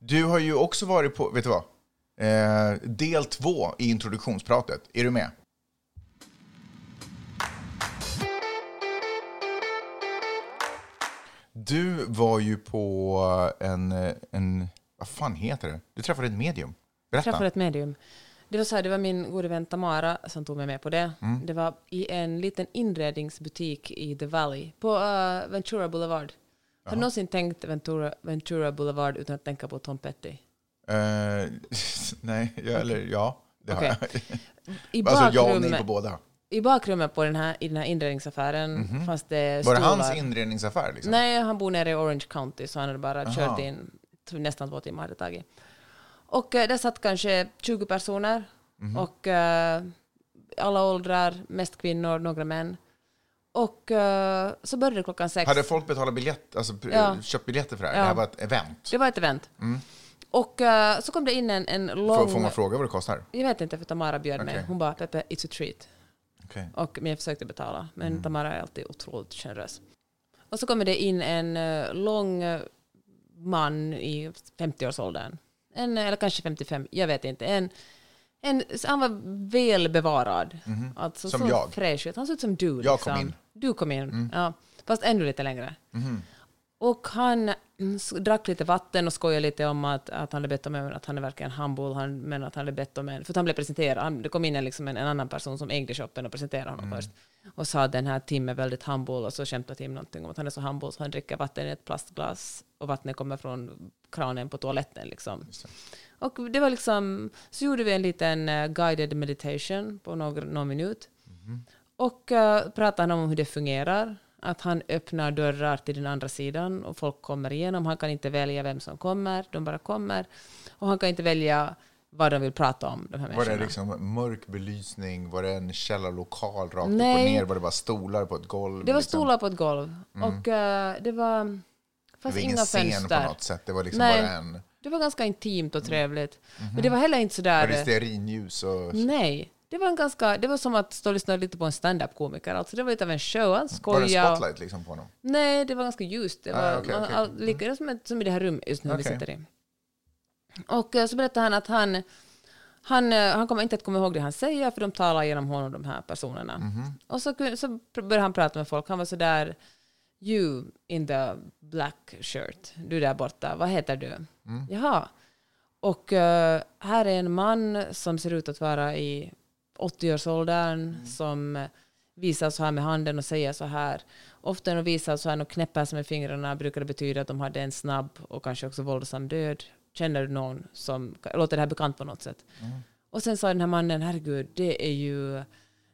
Du 0.00 0.24
har 0.24 0.38
ju 0.38 0.54
också 0.54 0.86
varit 0.86 1.14
på, 1.16 1.30
vet 1.30 1.44
du 1.44 1.50
vad? 1.50 1.62
Eh, 2.20 2.72
del 2.82 3.24
två 3.24 3.74
i 3.78 3.90
introduktionspratet. 3.90 4.80
Är 4.92 5.04
du 5.04 5.10
med? 5.10 5.30
Du 11.66 12.04
var 12.08 12.38
ju 12.38 12.56
på 12.56 13.52
en, 13.60 13.92
en... 14.30 14.68
Vad 14.98 15.08
fan 15.08 15.34
heter 15.34 15.68
det? 15.68 15.80
Du 15.94 16.02
träffade 16.02 16.26
ett 16.28 16.34
medium. 16.34 16.68
Jag 16.68 17.10
Berätta. 17.10 17.30
träffade 17.30 17.46
ett 17.46 17.54
medium. 17.54 17.94
Det 18.48 18.58
var, 18.58 18.64
så 18.64 18.76
här, 18.76 18.82
det 18.82 18.88
var 18.88 18.98
min 18.98 19.30
gode 19.30 19.48
vän 19.48 19.66
Tamara 19.66 20.18
som 20.26 20.44
tog 20.44 20.56
mig 20.56 20.66
med 20.66 20.82
på 20.82 20.90
det. 20.90 21.12
Mm. 21.20 21.46
Det 21.46 21.52
var 21.52 21.74
i 21.90 22.10
en 22.10 22.40
liten 22.40 22.66
inredningsbutik 22.72 23.90
i 23.90 24.16
The 24.16 24.26
Valley 24.26 24.72
på 24.80 24.94
uh, 24.94 25.50
Ventura 25.50 25.88
Boulevard. 25.88 26.32
Har 26.84 26.92
du 26.92 27.00
någonsin 27.00 27.26
tänkt 27.26 27.64
Ventura, 27.64 28.14
Ventura 28.22 28.72
Boulevard 28.72 29.16
utan 29.16 29.34
att 29.34 29.44
tänka 29.44 29.68
på 29.68 29.78
Tom 29.78 29.98
Petty? 29.98 30.36
Eh, 30.88 30.96
nej, 32.20 32.52
jag, 32.56 32.80
eller 32.80 33.06
ja. 33.10 33.42
Det 33.62 33.72
har 33.72 33.96
Okej. 34.02 34.22
jag. 34.66 34.76
I 34.92 35.04
Alltså 35.06 35.30
ja 35.32 35.42
och 35.42 35.48
nej 35.48 35.70
bakrummet, 35.70 35.78
på 35.78 35.84
båda. 35.84 36.18
I 36.50 36.60
bakrummet 36.60 37.14
på 37.14 37.24
den 37.24 37.36
här, 37.36 37.56
i 37.60 37.68
den 37.68 37.76
här 37.76 37.84
inredningsaffären 37.84 38.88
fanns 39.06 39.22
det 39.22 39.54
Mhm. 39.54 39.62
Var 39.66 39.74
det 39.74 39.80
stolar. 39.80 39.96
hans 39.96 40.16
inredningsaffär? 40.16 40.92
Liksom? 40.92 41.10
Nej, 41.10 41.40
han 41.42 41.58
bor 41.58 41.70
nere 41.70 41.90
i 41.90 41.94
Orange 41.94 42.24
County 42.28 42.66
så 42.66 42.78
han 42.80 42.88
hade 42.88 42.98
bara 42.98 43.22
Aha. 43.22 43.34
kört 43.34 43.58
in 43.58 43.90
nästan 44.32 44.68
två 44.68 44.80
timmar 44.80 45.02
hade 45.02 45.14
det 45.14 45.18
tagit. 45.18 45.46
Och 46.30 46.54
eh, 46.54 46.68
där 46.68 46.76
satt 46.78 47.00
kanske 47.00 47.48
20 47.62 47.86
personer 47.86 48.44
Mhm. 48.80 48.96
och 48.96 49.26
eh, 49.26 49.82
alla 50.58 50.82
åldrar, 50.84 51.34
mest 51.48 51.76
kvinnor, 51.76 52.18
några 52.18 52.44
män. 52.44 52.76
Och 53.52 53.90
eh, 53.90 54.52
så 54.62 54.76
började 54.76 54.96
det 54.96 55.02
klockan 55.02 55.28
sex. 55.28 55.48
Hade 55.48 55.62
folk 55.62 55.86
betalat 55.86 56.14
biljett, 56.14 56.56
alltså 56.56 56.74
Ja. 56.92 57.16
köpt 57.22 57.46
biljetter 57.46 57.76
för 57.76 57.84
det 57.84 57.88
här? 57.90 57.96
Ja. 57.96 58.02
Det 58.02 58.06
här 58.08 58.14
var 58.14 58.24
ett 58.24 58.40
event. 58.40 58.88
Det 58.90 58.98
var 58.98 59.08
ett 59.08 59.18
event. 59.18 59.50
Och 60.30 60.60
eh, 60.60 61.00
så 61.00 61.12
kom 61.12 61.24
det 61.24 61.32
in 61.32 61.50
en, 61.50 61.68
en 61.68 61.86
lång... 61.86 62.16
Får, 62.18 62.26
får 62.26 62.40
man 62.40 62.50
fråga 62.50 62.76
vad 62.78 62.86
det 62.86 62.90
kostar? 62.90 63.24
Jag 63.32 63.48
vet 63.48 63.60
inte, 63.60 63.78
för 63.78 63.84
Tamara 63.84 64.18
bjöd 64.18 64.44
mig. 64.44 64.54
Okej. 64.54 64.64
Hon 64.68 64.78
bara, 64.78 64.92
Peppe, 64.94 65.22
it's 65.30 65.46
a 65.46 65.48
treat. 65.52 65.88
Okej. 66.48 66.68
Och, 66.74 66.98
men 67.02 67.10
jag 67.10 67.18
försökte 67.18 67.46
betala. 67.46 67.88
Men 67.94 68.22
Tamara 68.22 68.54
är 68.54 68.60
alltid 68.60 68.84
otroligt 68.88 69.34
generös. 69.34 69.80
Och 70.48 70.58
så 70.60 70.66
kommer 70.66 70.84
det 70.84 71.02
in 71.02 71.22
en 71.22 71.56
eh, 71.56 71.94
lång 71.94 72.42
eh, 72.42 72.60
man 73.36 73.92
i 73.92 74.30
50-årsåldern. 74.58 75.38
En, 75.74 75.98
eller 75.98 76.16
kanske 76.16 76.42
55, 76.42 76.86
jag 76.90 77.06
vet 77.06 77.24
inte. 77.24 77.46
En, 77.46 77.70
en, 78.40 78.62
han 78.84 79.00
var 79.00 79.20
väl 79.50 79.88
bevarad. 79.88 80.58
Alltså, 80.96 81.30
Som 81.30 81.40
så 81.40 81.48
jag. 81.48 81.72
Fräsch 81.72 82.06
ut. 82.06 82.16
Han 82.16 82.26
såg 82.26 82.34
ut 82.34 82.40
som 82.40 82.56
du. 82.56 82.66
Jag 82.66 82.76
liksom. 82.76 82.98
kom 82.98 83.20
in. 83.20 83.34
Du 83.52 83.74
kom 83.74 83.92
in, 83.92 84.30
ja. 84.32 84.52
Fast 84.86 85.02
ännu 85.02 85.24
lite 85.24 85.42
längre. 85.42 85.74
Mhm. 85.90 86.22
Och 86.78 87.08
han 87.10 87.38
mm, 87.42 87.54
drack 88.20 88.48
lite 88.48 88.64
vatten 88.64 89.06
och 89.06 89.12
skojade 89.12 89.40
lite 89.40 89.66
om 89.66 89.84
att, 89.84 90.10
att 90.10 90.32
han 90.32 90.42
hade 90.42 90.48
bett 90.48 90.66
om 90.66 90.74
en, 90.74 90.92
att 90.92 91.06
han 91.06 91.18
är 91.18 91.22
verkligen 91.22 91.52
humble, 91.52 91.94
han, 91.94 92.20
men 92.20 92.44
att 92.44 92.54
han 92.54 92.62
hade 92.62 92.72
bett 92.72 92.98
om 92.98 93.08
en, 93.08 93.24
för 93.24 93.32
att 93.32 93.36
han 93.36 93.44
blev 93.44 93.54
presenterad, 93.54 94.02
han, 94.02 94.22
det 94.22 94.28
kom 94.28 94.44
in 94.44 94.56
en, 94.56 94.64
liksom 94.64 94.88
en, 94.88 94.96
en 94.96 95.06
annan 95.06 95.28
person 95.28 95.58
som 95.58 95.70
ägde 95.70 95.94
shoppen 95.94 96.26
och 96.26 96.32
presenterade 96.32 96.70
honom 96.70 96.90
först. 96.90 97.10
Och 97.54 97.68
sa 97.68 97.82
att 97.82 97.92
den 97.92 98.06
här 98.06 98.20
Tim 98.20 98.48
är 98.48 98.54
väldigt 98.54 98.82
humble 98.82 99.14
och 99.14 99.32
så 99.32 99.46
skämtade 99.46 99.74
Tim 99.74 99.94
någonting 99.94 100.24
om 100.24 100.30
att 100.30 100.36
han 100.36 100.46
är 100.46 100.50
så 100.50 100.60
humble 100.60 100.92
så 100.92 101.02
han 101.02 101.10
dricker 101.10 101.36
vatten 101.36 101.66
i 101.66 101.70
ett 101.70 101.84
plastglas 101.84 102.64
och 102.78 102.88
vattnet 102.88 103.16
kommer 103.16 103.36
från 103.36 103.90
kranen 104.12 104.48
på 104.48 104.58
toaletten 104.58 105.08
liksom. 105.08 105.46
Och 106.18 106.50
det 106.50 106.60
var 106.60 106.70
liksom, 106.70 107.30
så 107.50 107.64
gjorde 107.64 107.84
vi 107.84 107.92
en 107.92 108.02
liten 108.02 108.48
eh, 108.48 108.66
guided 108.66 109.16
meditation 109.16 109.98
på 109.98 110.14
några, 110.14 110.44
någon 110.44 110.68
minut. 110.68 111.08
Och 111.96 112.30
uh, 112.30 112.70
pratade 112.70 113.14
om 113.14 113.28
hur 113.28 113.36
det 113.36 113.44
fungerar. 113.44 114.16
Att 114.42 114.60
han 114.60 114.82
öppnar 114.88 115.30
dörrar 115.30 115.76
till 115.76 115.94
den 115.94 116.06
andra 116.06 116.28
sidan 116.28 116.84
och 116.84 116.96
folk 116.96 117.22
kommer 117.22 117.52
igenom. 117.52 117.86
Han 117.86 117.96
kan 117.96 118.10
inte 118.10 118.30
välja 118.30 118.62
vem 118.62 118.80
som 118.80 118.98
kommer, 118.98 119.44
de 119.50 119.64
bara 119.64 119.78
kommer. 119.78 120.26
Och 120.70 120.88
han 120.88 120.98
kan 120.98 121.08
inte 121.08 121.22
välja 121.22 121.74
vad 122.10 122.32
de 122.32 122.42
vill 122.42 122.52
prata 122.52 122.88
om, 122.88 123.08
de 123.10 123.20
här 123.20 123.32
Var 123.32 123.44
det 123.44 123.56
liksom 123.56 124.14
mörk 124.14 124.46
belysning? 124.46 125.30
Var 125.30 125.42
det 125.42 125.52
en 125.52 125.72
källarlokal 125.72 126.70
rakt 126.70 126.74
upp 126.74 126.82
och 126.82 126.90
Nej. 126.90 127.32
ner? 127.32 127.44
Var 127.44 127.54
det 127.54 127.60
bara 127.60 127.70
stolar 127.70 128.26
på 128.26 128.36
ett 128.36 128.46
golv? 128.46 128.84
Det 128.84 128.92
var 128.92 129.00
liksom? 129.00 129.18
stolar 129.18 129.38
på 129.38 129.46
ett 129.46 129.56
golv. 129.56 129.96
Och 130.14 130.48
eh, 130.48 130.96
det 131.00 131.12
var... 131.12 131.44
Det 132.22 132.28
var 132.28 132.38
ingen 132.38 132.50
inga 132.50 132.64
scen 132.64 132.90
fönster. 132.90 133.22
på 133.22 133.28
något 133.28 133.42
sätt. 133.42 133.66
Det 133.66 133.72
var 133.72 133.84
liksom 133.84 133.98
Nej. 133.98 134.22
bara 134.22 134.32
en... 134.32 134.60
Det 134.82 134.88
var 134.88 134.98
ganska 134.98 135.24
intimt 135.24 135.74
och 135.74 135.84
trevligt. 135.84 136.38
Men 136.74 136.82
det 136.82 136.88
var 136.88 136.98
heller 136.98 137.18
inte 137.18 137.34
sådär... 137.34 137.60
Var 137.60 137.68
det 137.68 137.82
stearinljus 137.82 138.62
och... 138.62 138.94
Nej. 138.94 139.52
Det 139.70 139.78
var, 139.78 139.86
en 139.88 139.96
ganska, 139.96 140.38
det 140.38 140.48
var 140.48 140.56
som 140.56 140.74
att 140.74 140.92
stå 140.92 141.10
och 141.10 141.14
lyssna 141.14 141.36
lite 141.36 141.58
på 141.58 141.64
en 141.64 141.72
stand-up-komiker. 141.72 142.54
Alltså 142.54 142.76
det 142.76 142.82
var 142.82 142.90
lite 142.90 143.04
av 143.04 143.10
en 143.10 143.18
show. 143.18 143.42
Han 143.42 143.52
Var 143.52 143.62
det 143.62 143.68
skojade. 143.68 144.36
spotlight 144.36 144.58
liksom 144.60 144.84
på 144.84 144.90
honom? 144.90 145.06
Nej, 145.20 145.64
det 145.64 145.74
var 145.74 145.82
ganska 145.82 146.04
ljust. 146.04 146.44
Det 146.44 146.52
Ah, 146.52 146.60
var 146.74 146.80
okej, 146.80 146.92
man- 146.92 147.02
okej. 147.04 147.14
all- 147.16 147.36
lika 147.38 147.76
som, 147.76 147.98
som 148.04 148.20
i 148.20 148.24
det 148.24 148.30
här 148.30 148.40
rummet 148.40 148.64
just 148.68 148.84
nu 148.84 148.96
vi 148.96 149.02
Okej. 149.02 149.12
sitter 149.12 149.30
i. 149.30 149.38
Och 150.68 150.94
eh, 150.96 151.06
så 151.06 151.16
berättade 151.16 151.44
han 151.44 151.54
att 151.54 151.66
han, 151.66 152.02
han, 152.82 153.12
eh, 153.12 153.32
han 153.36 153.46
kommer 153.48 153.62
inte 153.62 153.76
att 153.76 153.84
komma 153.84 153.98
ihåg 153.98 154.14
det 154.14 154.20
han 154.20 154.32
säger, 154.32 154.70
för 154.70 154.80
de 154.80 154.90
talar 154.92 155.22
genom 155.22 155.46
honom, 155.48 155.72
de 155.72 155.84
här 155.84 156.00
personerna. 156.00 156.58
Mhm. 156.58 156.82
Och 157.06 157.22
så, 157.22 157.34
så 157.56 157.78
började 158.02 158.20
han 158.20 158.32
prata 158.32 158.58
med 158.58 158.68
folk. 158.68 158.88
Han 158.88 158.98
var 158.98 159.04
så 159.04 159.16
där, 159.16 159.56
you 160.20 160.64
in 160.86 161.06
the 161.06 161.28
black 161.60 162.14
shirt, 162.20 162.72
du 162.86 163.00
där 163.00 163.14
borta, 163.14 163.56
vad 163.56 163.68
heter 163.68 163.96
du? 163.96 164.06
Mm. 164.46 164.66
Jaha. 164.70 165.08
Och 165.80 166.12
eh, 166.12 166.62
här 166.78 167.04
är 167.04 167.18
en 167.18 167.32
man 167.32 167.84
som 167.92 168.18
ser 168.18 168.32
ut 168.32 168.48
att 168.48 168.60
vara 168.60 168.96
i 168.96 169.32
80-årsåldern, 169.78 170.80
Mm. 170.80 171.06
som 171.06 171.56
eh, 171.56 171.68
visar 172.14 172.50
så 172.50 172.64
här 172.64 172.72
med 172.72 172.84
handen 172.84 173.18
och 173.18 173.24
säger 173.24 173.52
så 173.52 173.64
här. 173.64 174.02
Ofta 174.40 174.70
när 174.70 174.76
de 174.76 174.82
visar 174.82 175.16
så 175.16 175.28
här 175.30 175.40
och 175.40 175.50
knäpper 175.50 175.84
sig 175.84 175.96
med 175.96 176.06
fingrarna 176.06 176.56
brukar 176.56 176.80
det 176.80 176.84
betyda 176.86 177.20
att 177.20 177.26
de 177.28 177.40
hade 177.40 177.60
en 177.60 177.72
snabb 177.72 178.08
och 178.28 178.44
kanske 178.44 178.66
också 178.66 178.82
våldsam 178.82 179.28
död. 179.28 179.64
Känner 179.94 180.22
du 180.22 180.28
någon 180.28 180.66
som, 180.72 181.14
låter 181.34 181.56
det 181.56 181.60
här 181.60 181.66
bekant 181.68 181.96
på 181.96 182.04
något 182.04 182.22
sätt? 182.22 182.44
Och 183.10 183.22
sen 183.22 183.36
sa 183.36 183.48
den 183.48 183.60
här 183.60 183.66
mannen, 183.66 184.02
herregud, 184.02 184.48
det 184.54 184.86
är 184.88 184.92
ju, 184.92 185.42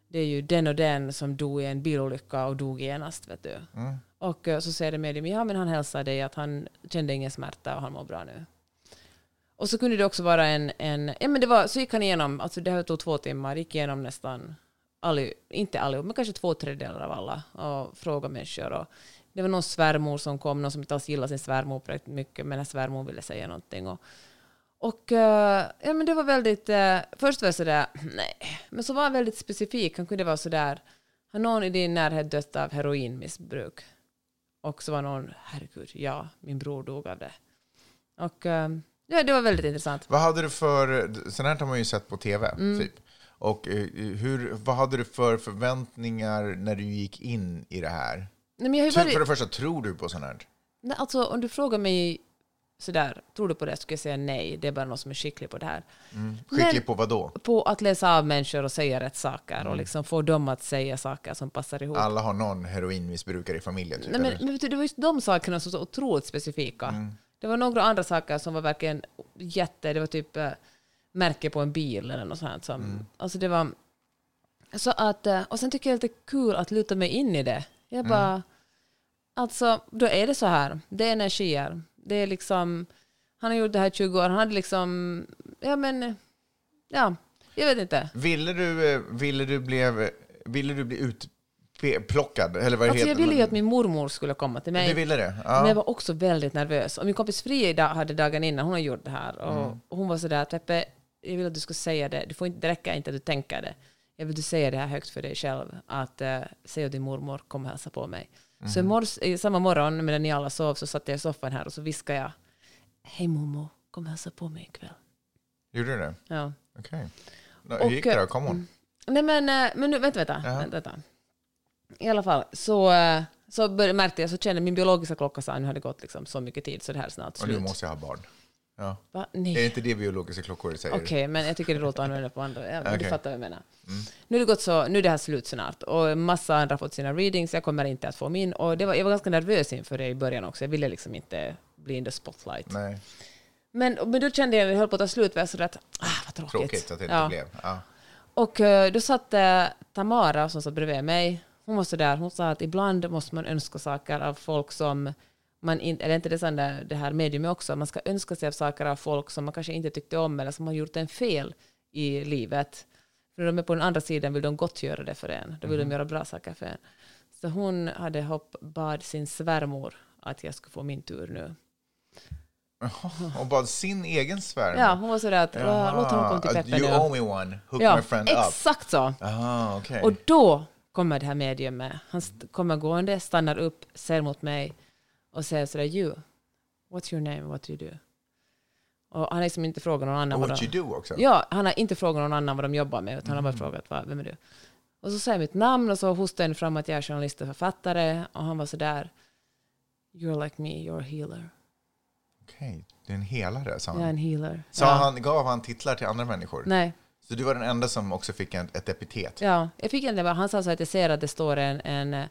det 0.08 0.18
är 0.18 0.26
ju 0.26 0.42
den 0.42 0.66
och 0.66 0.74
den 0.74 1.12
som 1.12 1.36
dog 1.36 1.62
i 1.62 1.64
en 1.66 1.82
bilolycka 1.82 2.46
och 2.46 2.56
dog 2.56 2.80
genast, 2.80 3.28
vet 3.28 3.42
du. 3.42 3.56
Mm. 3.80 3.94
Och 4.18 4.48
eh, 4.48 4.58
så 4.60 4.72
säger 4.72 4.92
det 4.92 4.98
med 4.98 5.14
dem, 5.14 5.26
ja 5.26 5.44
men 5.44 5.56
han 5.56 5.68
hälsar 5.68 6.04
dig 6.04 6.22
att 6.22 6.34
han 6.34 6.68
kände 6.90 7.12
ingen 7.12 7.30
smärta 7.30 7.76
och 7.76 7.82
han 7.82 7.92
mår 7.92 8.04
bra 8.04 8.24
nu. 8.24 8.44
Och 9.64 9.70
så 9.70 9.78
kunde 9.78 9.96
det 9.96 10.04
också 10.04 10.22
vara 10.22 10.46
en, 10.46 10.72
en 10.78 11.14
ja 11.20 11.28
men 11.28 11.40
det 11.40 11.46
var, 11.46 11.66
så 11.66 11.80
gick 11.80 11.92
han 11.92 12.02
igenom, 12.02 12.40
alltså 12.40 12.60
det 12.60 12.70
här 12.70 12.82
tog 12.82 12.98
två 12.98 13.18
timmar, 13.18 13.56
gick 13.56 13.74
igenom 13.74 14.02
nästan, 14.02 14.54
all, 15.00 15.30
inte 15.50 15.80
allihop, 15.80 16.06
men 16.06 16.14
kanske 16.14 16.34
två 16.34 16.54
tredjedelar 16.54 17.00
av 17.00 17.12
alla 17.12 17.42
och 17.52 17.96
frågade 17.96 18.32
människor. 18.32 18.72
Och 18.72 18.86
det 19.32 19.42
var 19.42 19.48
någon 19.48 19.62
svärmor 19.62 20.18
som 20.18 20.38
kom, 20.38 20.62
någon 20.62 20.70
som 20.70 20.82
inte 20.82 20.94
alls 20.94 21.08
gillade 21.08 21.28
sin 21.28 21.38
svärmor 21.38 21.82
direkt 21.86 22.06
mycket, 22.06 22.46
men 22.46 22.66
svärmor 22.66 23.04
ville 23.04 23.22
säga 23.22 23.46
någonting. 23.46 23.86
Och, 23.86 24.00
och 24.78 25.12
eh, 25.12 25.66
ja, 25.80 25.92
men 25.92 26.06
det 26.06 26.14
var 26.14 26.24
väldigt, 26.24 26.68
eh, 26.68 26.98
först 27.12 27.42
var 27.42 27.46
jag 27.46 27.54
sådär, 27.54 27.86
nej, 28.16 28.36
men 28.70 28.84
så 28.84 28.92
var 28.92 29.02
han 29.02 29.12
väldigt 29.12 29.38
specifik. 29.38 29.96
Han 29.96 30.06
kunde 30.06 30.24
vara 30.24 30.36
sådär, 30.36 30.82
har 31.32 31.40
någon 31.40 31.62
i 31.62 31.70
din 31.70 31.94
närhet 31.94 32.30
dött 32.30 32.56
av 32.56 32.72
heroinmissbruk? 32.72 33.80
Och 34.60 34.82
så 34.82 34.92
var 34.92 35.02
någon, 35.02 35.32
herregud, 35.44 35.90
ja, 35.94 36.28
min 36.40 36.58
bror 36.58 36.82
dog 36.82 37.06
av 37.06 37.18
det. 37.18 37.32
Och 38.20 38.46
eh, 38.46 38.68
ja, 39.06 39.22
det 39.22 39.32
var 39.32 39.42
väldigt 39.42 39.64
intressant. 39.66 40.04
Vad 40.08 40.20
hade 40.20 40.42
du 40.42 40.50
för... 40.50 41.12
Sånt 41.30 41.48
här 41.48 41.56
har 41.56 41.66
man 41.66 41.78
ju 41.78 41.84
sett 41.84 42.08
på 42.08 42.16
tv, 42.16 42.48
Mm. 42.48 42.78
typ. 42.80 42.92
Och 43.38 43.68
eh, 43.68 43.74
hur, 43.94 44.52
vad 44.52 44.76
hade 44.76 44.96
du 44.96 45.04
för 45.04 45.36
förväntningar 45.38 46.42
när 46.42 46.74
du 46.76 46.82
gick 46.84 47.20
in 47.20 47.66
i 47.68 47.80
det 47.80 47.88
här? 47.88 48.16
Nej, 48.58 48.70
men 48.70 48.74
jag 48.80 48.86
har 48.86 48.92
varit, 49.04 49.12
För 49.12 49.20
det 49.20 49.26
första, 49.26 49.46
tror 49.46 49.82
du 49.82 49.94
på 49.94 50.08
sånt 50.08 50.24
här? 50.24 50.38
nej, 50.82 50.96
alltså, 51.00 51.24
om 51.24 51.40
du 51.40 51.48
frågar 51.48 51.78
mig 51.78 52.18
sådär, 52.82 53.22
tror 53.36 53.48
du 53.48 53.54
på 53.54 53.64
det? 53.64 53.76
Skulle 53.76 53.92
jag 53.92 54.00
säga 54.00 54.16
nej, 54.16 54.56
det 54.62 54.68
är 54.68 54.72
bara 54.72 54.84
någon 54.84 54.98
som 54.98 55.10
är 55.10 55.14
skicklig 55.14 55.50
på 55.50 55.58
det 55.58 55.66
här. 55.66 55.82
Skicklig 56.50 56.74
Men- 56.74 56.82
på 56.82 56.94
vad 56.94 57.08
då? 57.08 57.28
På 57.28 57.62
att 57.62 57.80
läsa 57.80 58.16
av 58.18 58.26
människor 58.26 58.62
och 58.62 58.72
säga 58.72 59.00
rätt 59.00 59.16
saker 59.16 59.66
och 59.66 59.76
liksom 59.76 60.04
få 60.04 60.22
dem 60.22 60.48
att 60.48 60.62
säga 60.62 60.96
saker 60.96 61.34
som 61.34 61.50
passar 61.50 61.82
ihop. 61.82 61.96
Alla 61.96 62.20
har 62.20 62.32
någon 62.32 62.64
heroinmissbrukare 62.64 63.56
i 63.56 63.60
familjen, 63.60 64.00
typ? 64.00 64.10
Nej, 64.10 64.20
men, 64.20 64.46
men 64.46 64.58
det 64.58 64.76
var 64.76 64.82
just 64.82 64.96
de 65.02 65.20
sakerna 65.20 65.60
som 65.60 65.72
var 65.72 65.78
så 65.78 65.82
otroligt 65.82 66.26
specifika. 66.26 66.86
Mm. 66.86 67.12
Det 67.38 67.46
var 67.46 67.56
några 67.56 67.82
andra 67.82 68.04
saker 68.04 68.38
som 68.38 68.54
var 68.54 68.60
verkligen 68.60 69.02
jätte... 69.34 69.92
Det 69.92 70.00
var 70.00 70.06
typ 70.06 70.36
eh, 70.36 70.50
märke 71.12 71.50
på 71.50 71.60
en 71.60 71.72
bil 71.72 72.10
eller 72.10 72.24
något 72.24 72.38
sånt. 72.38 72.64
Som, 72.64 72.82
Mm. 72.82 73.06
Alltså 73.16 73.38
det 73.38 73.48
var... 73.48 73.68
Så 74.72 74.90
att, 74.90 75.26
eh, 75.26 75.42
och 75.42 75.60
sen 75.60 75.70
tycker 75.70 75.90
jag 75.90 76.00
det 76.00 76.06
är 76.06 76.08
lite 76.08 76.20
kul 76.26 76.54
att 76.56 76.70
luta 76.70 76.94
mig 76.94 77.08
in 77.08 77.34
i 77.34 77.42
det. 77.42 77.50
Mm. 77.50 77.64
Jag 77.88 78.06
bara... 78.06 78.42
Alltså, 79.36 79.80
då 79.90 80.06
är 80.06 80.26
det 80.26 80.34
så 80.34 80.46
här. 80.46 80.80
Det 80.88 81.04
är 81.08 81.12
energier. 81.12 81.82
Det 81.96 82.14
är 82.14 82.26
liksom... 82.26 82.86
Han 83.40 83.50
har 83.50 83.58
gjort 83.58 83.72
det 83.72 83.78
här 83.78 83.86
i 83.86 83.90
20 83.90 84.18
år. 84.18 84.22
Han 84.22 84.38
hade 84.38 84.54
liksom... 84.54 85.26
Ja, 85.60 85.76
men... 85.76 86.16
Ja, 86.88 87.16
jag 87.54 87.66
vet 87.66 87.78
inte. 87.78 88.10
Ville 88.14 88.52
du, 88.52 88.92
eh, 88.92 89.00
ville 89.10 89.44
du, 89.44 89.58
blev, 89.58 90.10
ville 90.46 90.74
du 90.74 90.84
bli 90.84 90.96
utplockad? 91.92 92.56
Eller 92.56 92.76
vad 92.76 92.88
Alltså, 92.90 93.06
jag 93.08 93.14
ville 93.16 93.34
ju 93.34 93.42
att 93.42 93.50
min 93.50 93.64
mormor 93.64 94.08
skulle 94.08 94.34
komma 94.34 94.60
till 94.60 94.72
mig. 94.72 94.88
Du 94.88 94.94
ville 94.94 95.16
det? 95.16 95.34
Men 95.44 95.52
jag 95.54 95.68
Ja. 95.68 95.74
var 95.74 95.88
också 95.90 96.12
väldigt 96.12 96.52
nervös. 96.54 96.98
Och 96.98 97.04
min 97.06 97.14
kompis 97.14 97.42
Frida 97.42 97.86
hade 97.86 98.14
dagen 98.14 98.44
innan, 98.44 98.64
hon 98.64 98.72
har 98.72 98.78
gjort 98.80 99.04
det 99.04 99.10
här. 99.10 99.38
Och, 99.38 99.64
Mm. 99.66 99.80
hon 99.90 100.08
var 100.08 100.18
sådär, 100.18 100.44
Peppe, 100.44 100.84
jag 101.20 101.36
vill 101.36 101.46
att 101.46 101.54
du 101.54 101.60
ska 101.60 101.74
säga 101.74 102.08
det. 102.08 102.24
Du 102.28 102.34
får 102.34 102.46
inte, 102.46 102.60
det 102.60 102.68
räcker 102.68 102.94
inte 102.94 103.10
att 103.10 103.14
du 103.14 103.18
tänker 103.20 103.62
det. 103.62 103.74
Jag 104.16 104.26
vill 104.26 104.32
att 104.32 104.36
du 104.36 104.42
säger 104.42 104.70
det 104.70 104.78
här 104.78 104.86
högt 104.86 105.08
för 105.08 105.22
dig 105.22 105.34
själv. 105.34 105.76
Att 105.86 106.20
uh, 106.22 106.38
säg 106.64 106.84
att 106.84 106.92
din 106.92 107.02
mormor 107.02 107.40
kommer 107.48 107.68
hälsa 107.68 107.90
på 107.90 108.06
mig. 108.06 108.30
Så 108.66 108.78
i 108.78 108.80
Mm. 108.80 108.88
mors, 108.88 109.18
i 109.18 109.38
samma 109.38 109.58
morgon, 109.58 110.04
medan 110.04 110.22
ni 110.22 110.32
alla 110.32 110.50
sov, 110.50 110.74
så 110.74 110.86
satt 110.86 111.08
jag 111.08 111.14
i 111.14 111.18
soffan 111.18 111.52
här 111.52 111.66
och 111.66 111.72
så 111.72 111.82
viskade 111.82 112.18
jag. 112.18 112.30
Hej 113.02 113.28
mormor, 113.28 113.68
kom 113.90 114.06
hälsa 114.06 114.30
på 114.30 114.48
mig 114.48 114.62
ikväll. 114.74 114.90
Gjorde 115.72 115.92
du 115.92 115.98
det? 115.98 116.14
Ja. 116.28 116.52
Okej. 116.78 116.98
Mm. 117.70 117.82
Hur 117.82 117.90
gick 117.90 118.04
det 118.04 118.20
då? 118.20 118.26
Kom 118.26 118.44
hon? 118.44 118.68
Nej 119.06 119.22
men, 119.22 119.48
eh, 119.48 119.72
men 119.76 119.90
nu, 119.90 119.98
vänta, 119.98 120.18
vänta, 120.18 120.42
Ja. 120.44 120.58
vänta, 120.58 120.70
vänta. 120.80 120.90
I 121.98 122.08
alla 122.08 122.22
fall, 122.22 122.44
så, 122.52 122.92
eh, 122.92 123.22
så 123.48 123.68
började, 123.68 123.92
märkte 123.92 124.22
jag, 124.22 124.30
så 124.30 124.38
kände 124.38 124.60
min 124.62 124.74
biologiska 124.74 125.14
klocka 125.14 125.42
sa 125.42 125.58
nu 125.58 125.66
har 125.66 125.74
det 125.74 125.80
gått 125.80 126.02
liksom 126.02 126.26
så 126.26 126.40
mycket 126.40 126.64
tid 126.64 126.82
så 126.82 126.92
det 126.92 126.98
här 126.98 127.06
är 127.06 127.10
snart 127.10 127.40
Och 127.40 127.48
nu 127.48 127.54
slut. 127.54 127.62
måste 127.62 127.84
jag 127.86 127.90
ha 127.90 127.96
barn. 127.96 128.18
Ja. 128.76 128.96
Va? 129.12 129.26
Är 129.32 129.38
Nej. 129.40 129.54
det 129.54 129.64
inte 129.64 129.80
det 129.80 129.94
biologiska 129.94 130.42
klockor 130.42 130.74
säger? 130.76 130.96
Okej, 130.96 131.28
men 131.28 131.46
jag 131.46 131.56
tycker 131.56 131.74
det 131.74 131.80
är 131.80 131.82
roligt 131.82 131.98
att 131.98 132.04
använda 132.04 132.28
på 132.30 132.42
andra. 132.42 132.70
Ja, 132.72 132.82
men 132.82 132.98
Du 132.98 133.04
fattar 133.04 133.24
vad 133.30 133.32
jag 133.32 133.40
menar. 133.40 133.62
Nu 134.28 134.36
är 134.36 134.40
det 134.40 134.46
gått 134.46 134.60
så, 134.60 134.86
nu 134.86 134.98
är 134.98 135.02
det 135.02 135.08
här 135.10 135.16
slut 135.16 135.46
snart 135.46 135.82
och 135.82 136.18
massa 136.18 136.56
andra 136.56 136.72
har 136.72 136.78
fått 136.78 136.94
sina 136.94 137.12
readings, 137.12 137.54
jag 137.54 137.62
kommer 137.64 137.84
inte 137.84 138.08
att 138.08 138.16
få 138.16 138.28
min. 138.28 138.52
Och 138.52 138.78
det 138.78 138.86
var, 138.86 138.94
jag 138.94 139.04
var 139.04 139.10
ganska 139.10 139.30
nervös 139.30 139.72
inför 139.72 139.98
det 139.98 140.06
i 140.08 140.14
början 140.14 140.44
också, 140.44 140.64
jag 140.64 140.68
ville 140.68 140.88
liksom 140.88 141.14
inte 141.14 141.56
bli 141.76 141.94
in 141.94 142.04
the 142.04 142.10
spotlight. 142.10 142.72
Nej, 142.72 142.98
Men, 143.72 143.98
men 144.06 144.20
då 144.20 144.30
kände 144.30 144.56
jag 144.56 144.64
när 144.64 144.72
det 144.72 144.78
höll 144.78 144.88
på 144.88 144.96
att 144.96 145.00
ta 145.00 145.08
slut, 145.08 145.32
jag 145.36 145.48
sådär 145.48 145.64
att, 145.64 145.76
ah 145.76 146.06
vad 146.24 146.34
tråkigt. 146.34 146.50
tråkigt 146.70 146.90
att 146.90 146.98
det 146.98 147.04
inte 147.04 147.14
Ja. 147.16 147.28
blev. 147.28 147.44
Ja. 147.62 147.78
Och 148.34 148.60
eh, 148.60 148.92
då 148.92 149.00
satt 149.00 149.34
eh, 149.34 149.64
Tamara 149.92 150.48
som 150.48 150.62
satt 150.62 150.74
bredvid 150.74 151.04
mig. 151.04 151.44
Hon 151.66 151.76
var 151.76 151.84
så 151.84 151.96
där, 151.96 152.16
hon 152.16 152.30
sa 152.30 152.50
att 152.50 152.62
ibland 152.62 153.10
måste 153.10 153.34
man 153.34 153.46
önska 153.46 153.78
saker 153.78 154.20
av 154.20 154.34
folk 154.34 154.72
som 154.72 155.12
man 155.62 155.80
inte, 155.80 156.04
eller 156.04 156.14
inte 156.14 156.28
det, 156.28 156.38
sån 156.38 156.56
där, 156.56 156.84
det 156.84 156.94
här 156.94 157.12
mediumet 157.12 157.50
också, 157.50 157.76
man 157.76 157.86
ska 157.86 158.00
önska 158.04 158.36
sig 158.36 158.46
av 158.46 158.52
saker 158.52 158.86
av 158.86 158.96
folk 158.96 159.30
som 159.30 159.44
man 159.44 159.52
kanske 159.54 159.72
inte 159.72 159.90
tyckte 159.90 160.18
om 160.18 160.40
eller 160.40 160.50
som 160.50 160.66
har 160.66 160.74
gjort 160.74 160.96
en 160.96 161.08
fel 161.08 161.54
i 161.92 162.24
livet. 162.24 162.86
För 163.34 163.42
när 163.42 163.46
de 163.46 163.58
är 163.58 163.62
på 163.62 163.74
den 163.74 163.82
andra 163.82 164.00
sidan 164.00 164.32
vill 164.32 164.42
de 164.42 164.56
gott 164.56 164.82
göra 164.82 165.04
det 165.04 165.14
för 165.14 165.28
en. 165.28 165.56
Då 165.60 165.68
vill 165.68 165.78
de 165.78 165.90
göra 165.90 166.04
bra 166.04 166.24
saker 166.24 166.54
för 166.54 166.66
en. 166.66 166.76
Så 167.40 167.48
hon 167.48 167.88
hade 167.88 168.22
hopp, 168.22 168.56
bad 168.60 169.02
sin 169.02 169.26
svärmor 169.26 169.94
att 170.22 170.44
jag 170.44 170.54
skulle 170.54 170.72
få 170.72 170.82
min 170.82 171.02
tur 171.02 171.26
nu. 171.28 171.54
Och 173.40 173.46
bad 173.46 173.68
sin 173.68 174.04
egen 174.04 174.42
svärmor? 174.42 174.80
Ja, 174.80 174.94
hon 174.94 175.08
var 175.10 175.18
sådär 175.18 175.44
att 175.44 175.54
Jaha, 175.54 175.64
"Ja, 175.66 175.92
låt 176.02 176.10
honom 176.10 176.28
komma 176.28 176.40
till 176.40 176.50
Peppe 176.50 176.70
You 176.70 176.90
nu. 176.90 176.96
owe 176.96 177.10
me 177.10 177.20
one, 177.20 177.58
hook 177.68 177.82
Ja, 177.82 177.96
my 177.96 178.02
friend 178.02 178.28
up. 178.28 178.38
exakt 178.48 178.90
så. 178.90 179.14
Ah, 179.20 179.76
okej. 179.76 180.02
Och 180.02 180.12
då 180.24 180.64
kommer 180.94 181.20
det 181.20 181.26
här 181.26 181.34
mediumet. 181.34 181.92
Han 182.08 182.20
kommer 182.50 182.76
gående, 182.76 183.20
stannar 183.20 183.58
upp, 183.58 183.84
ser 183.94 184.20
mot 184.20 184.42
mig 184.42 184.74
och 185.32 185.44
säger 185.44 185.66
sådär 185.66 185.84
you, 185.84 186.14
what's 186.90 187.14
your 187.14 187.24
name, 187.24 187.42
what 187.42 187.62
do 187.62 187.72
you 187.72 187.90
do? 187.90 187.96
Och 189.10 189.20
han 189.20 189.36
har 189.36 189.42
liksom 189.42 189.64
inte 189.64 189.80
frågat 189.80 190.08
någon 190.08 190.16
annan 190.16 190.42
Och 190.42 190.48
what 190.48 190.60
de, 190.60 190.64
you 190.66 190.82
do 190.82 190.94
också? 190.94 191.14
Ja, 191.18 191.46
han 191.50 191.66
har 191.66 191.78
inte 191.78 191.94
frågat 191.94 192.22
någon 192.22 192.32
annan 192.32 192.56
vad 192.56 192.64
de 192.64 192.74
jobbar 192.74 193.00
med, 193.00 193.18
utan 193.18 193.28
han 193.28 193.44
har 193.44 193.52
bara 193.52 193.58
frågat 193.58 193.90
vad, 193.90 194.08
vem 194.08 194.20
är 194.20 194.24
du? 194.24 194.36
Och 195.00 195.12
så 195.12 195.18
säger 195.18 195.38
jag 195.38 195.40
mitt 195.40 195.54
namn 195.54 195.90
och 195.90 195.98
så 195.98 196.14
hostar 196.14 196.48
jag 196.48 196.56
fram 196.56 196.76
att 196.76 196.88
jag 196.88 196.98
är 196.98 197.02
journalist 197.02 197.40
och 197.40 197.46
författare 197.46 198.24
och 198.32 198.42
han 198.42 198.58
var 198.58 198.66
sådär 198.66 199.10
You're 200.14 200.44
like 200.44 200.62
me, 200.62 200.68
you're 200.68 200.98
a 200.98 201.02
healer. 201.02 201.50
Okej, 202.42 202.86
det 203.06 203.12
är 203.12 203.16
en 203.16 203.22
helare, 203.22 203.80
sa 203.80 203.92
han. 203.92 204.00
Jag 204.00 204.06
är 204.06 204.10
en 204.10 204.18
healer. 204.18 204.62
Sa 204.70 204.84
ja. 204.84 204.90
han, 204.90 205.22
gav 205.22 205.46
han 205.46 205.62
titlar 205.62 205.94
till 205.94 206.06
andra 206.06 206.24
människor? 206.24 206.62
Nej, 206.66 206.92
Så 207.28 207.34
du 207.34 207.44
var 207.44 207.54
den 207.54 207.62
enda 207.62 207.88
som 207.88 208.12
också 208.12 208.32
fick 208.32 208.54
en, 208.54 208.68
ett 208.74 208.88
epitet? 208.88 209.40
Ja, 209.40 209.68
jag 209.76 209.90
fick 209.90 210.04
en, 210.04 210.26
han 210.26 210.48
sa 210.48 210.62
så 210.62 210.70
att 210.70 210.80
jag 210.80 210.88
ser 210.88 211.10
att 211.10 211.20
det 211.20 211.28
står 211.28 211.56
en, 211.56 211.80
en 211.80 212.14
eh, 212.14 212.26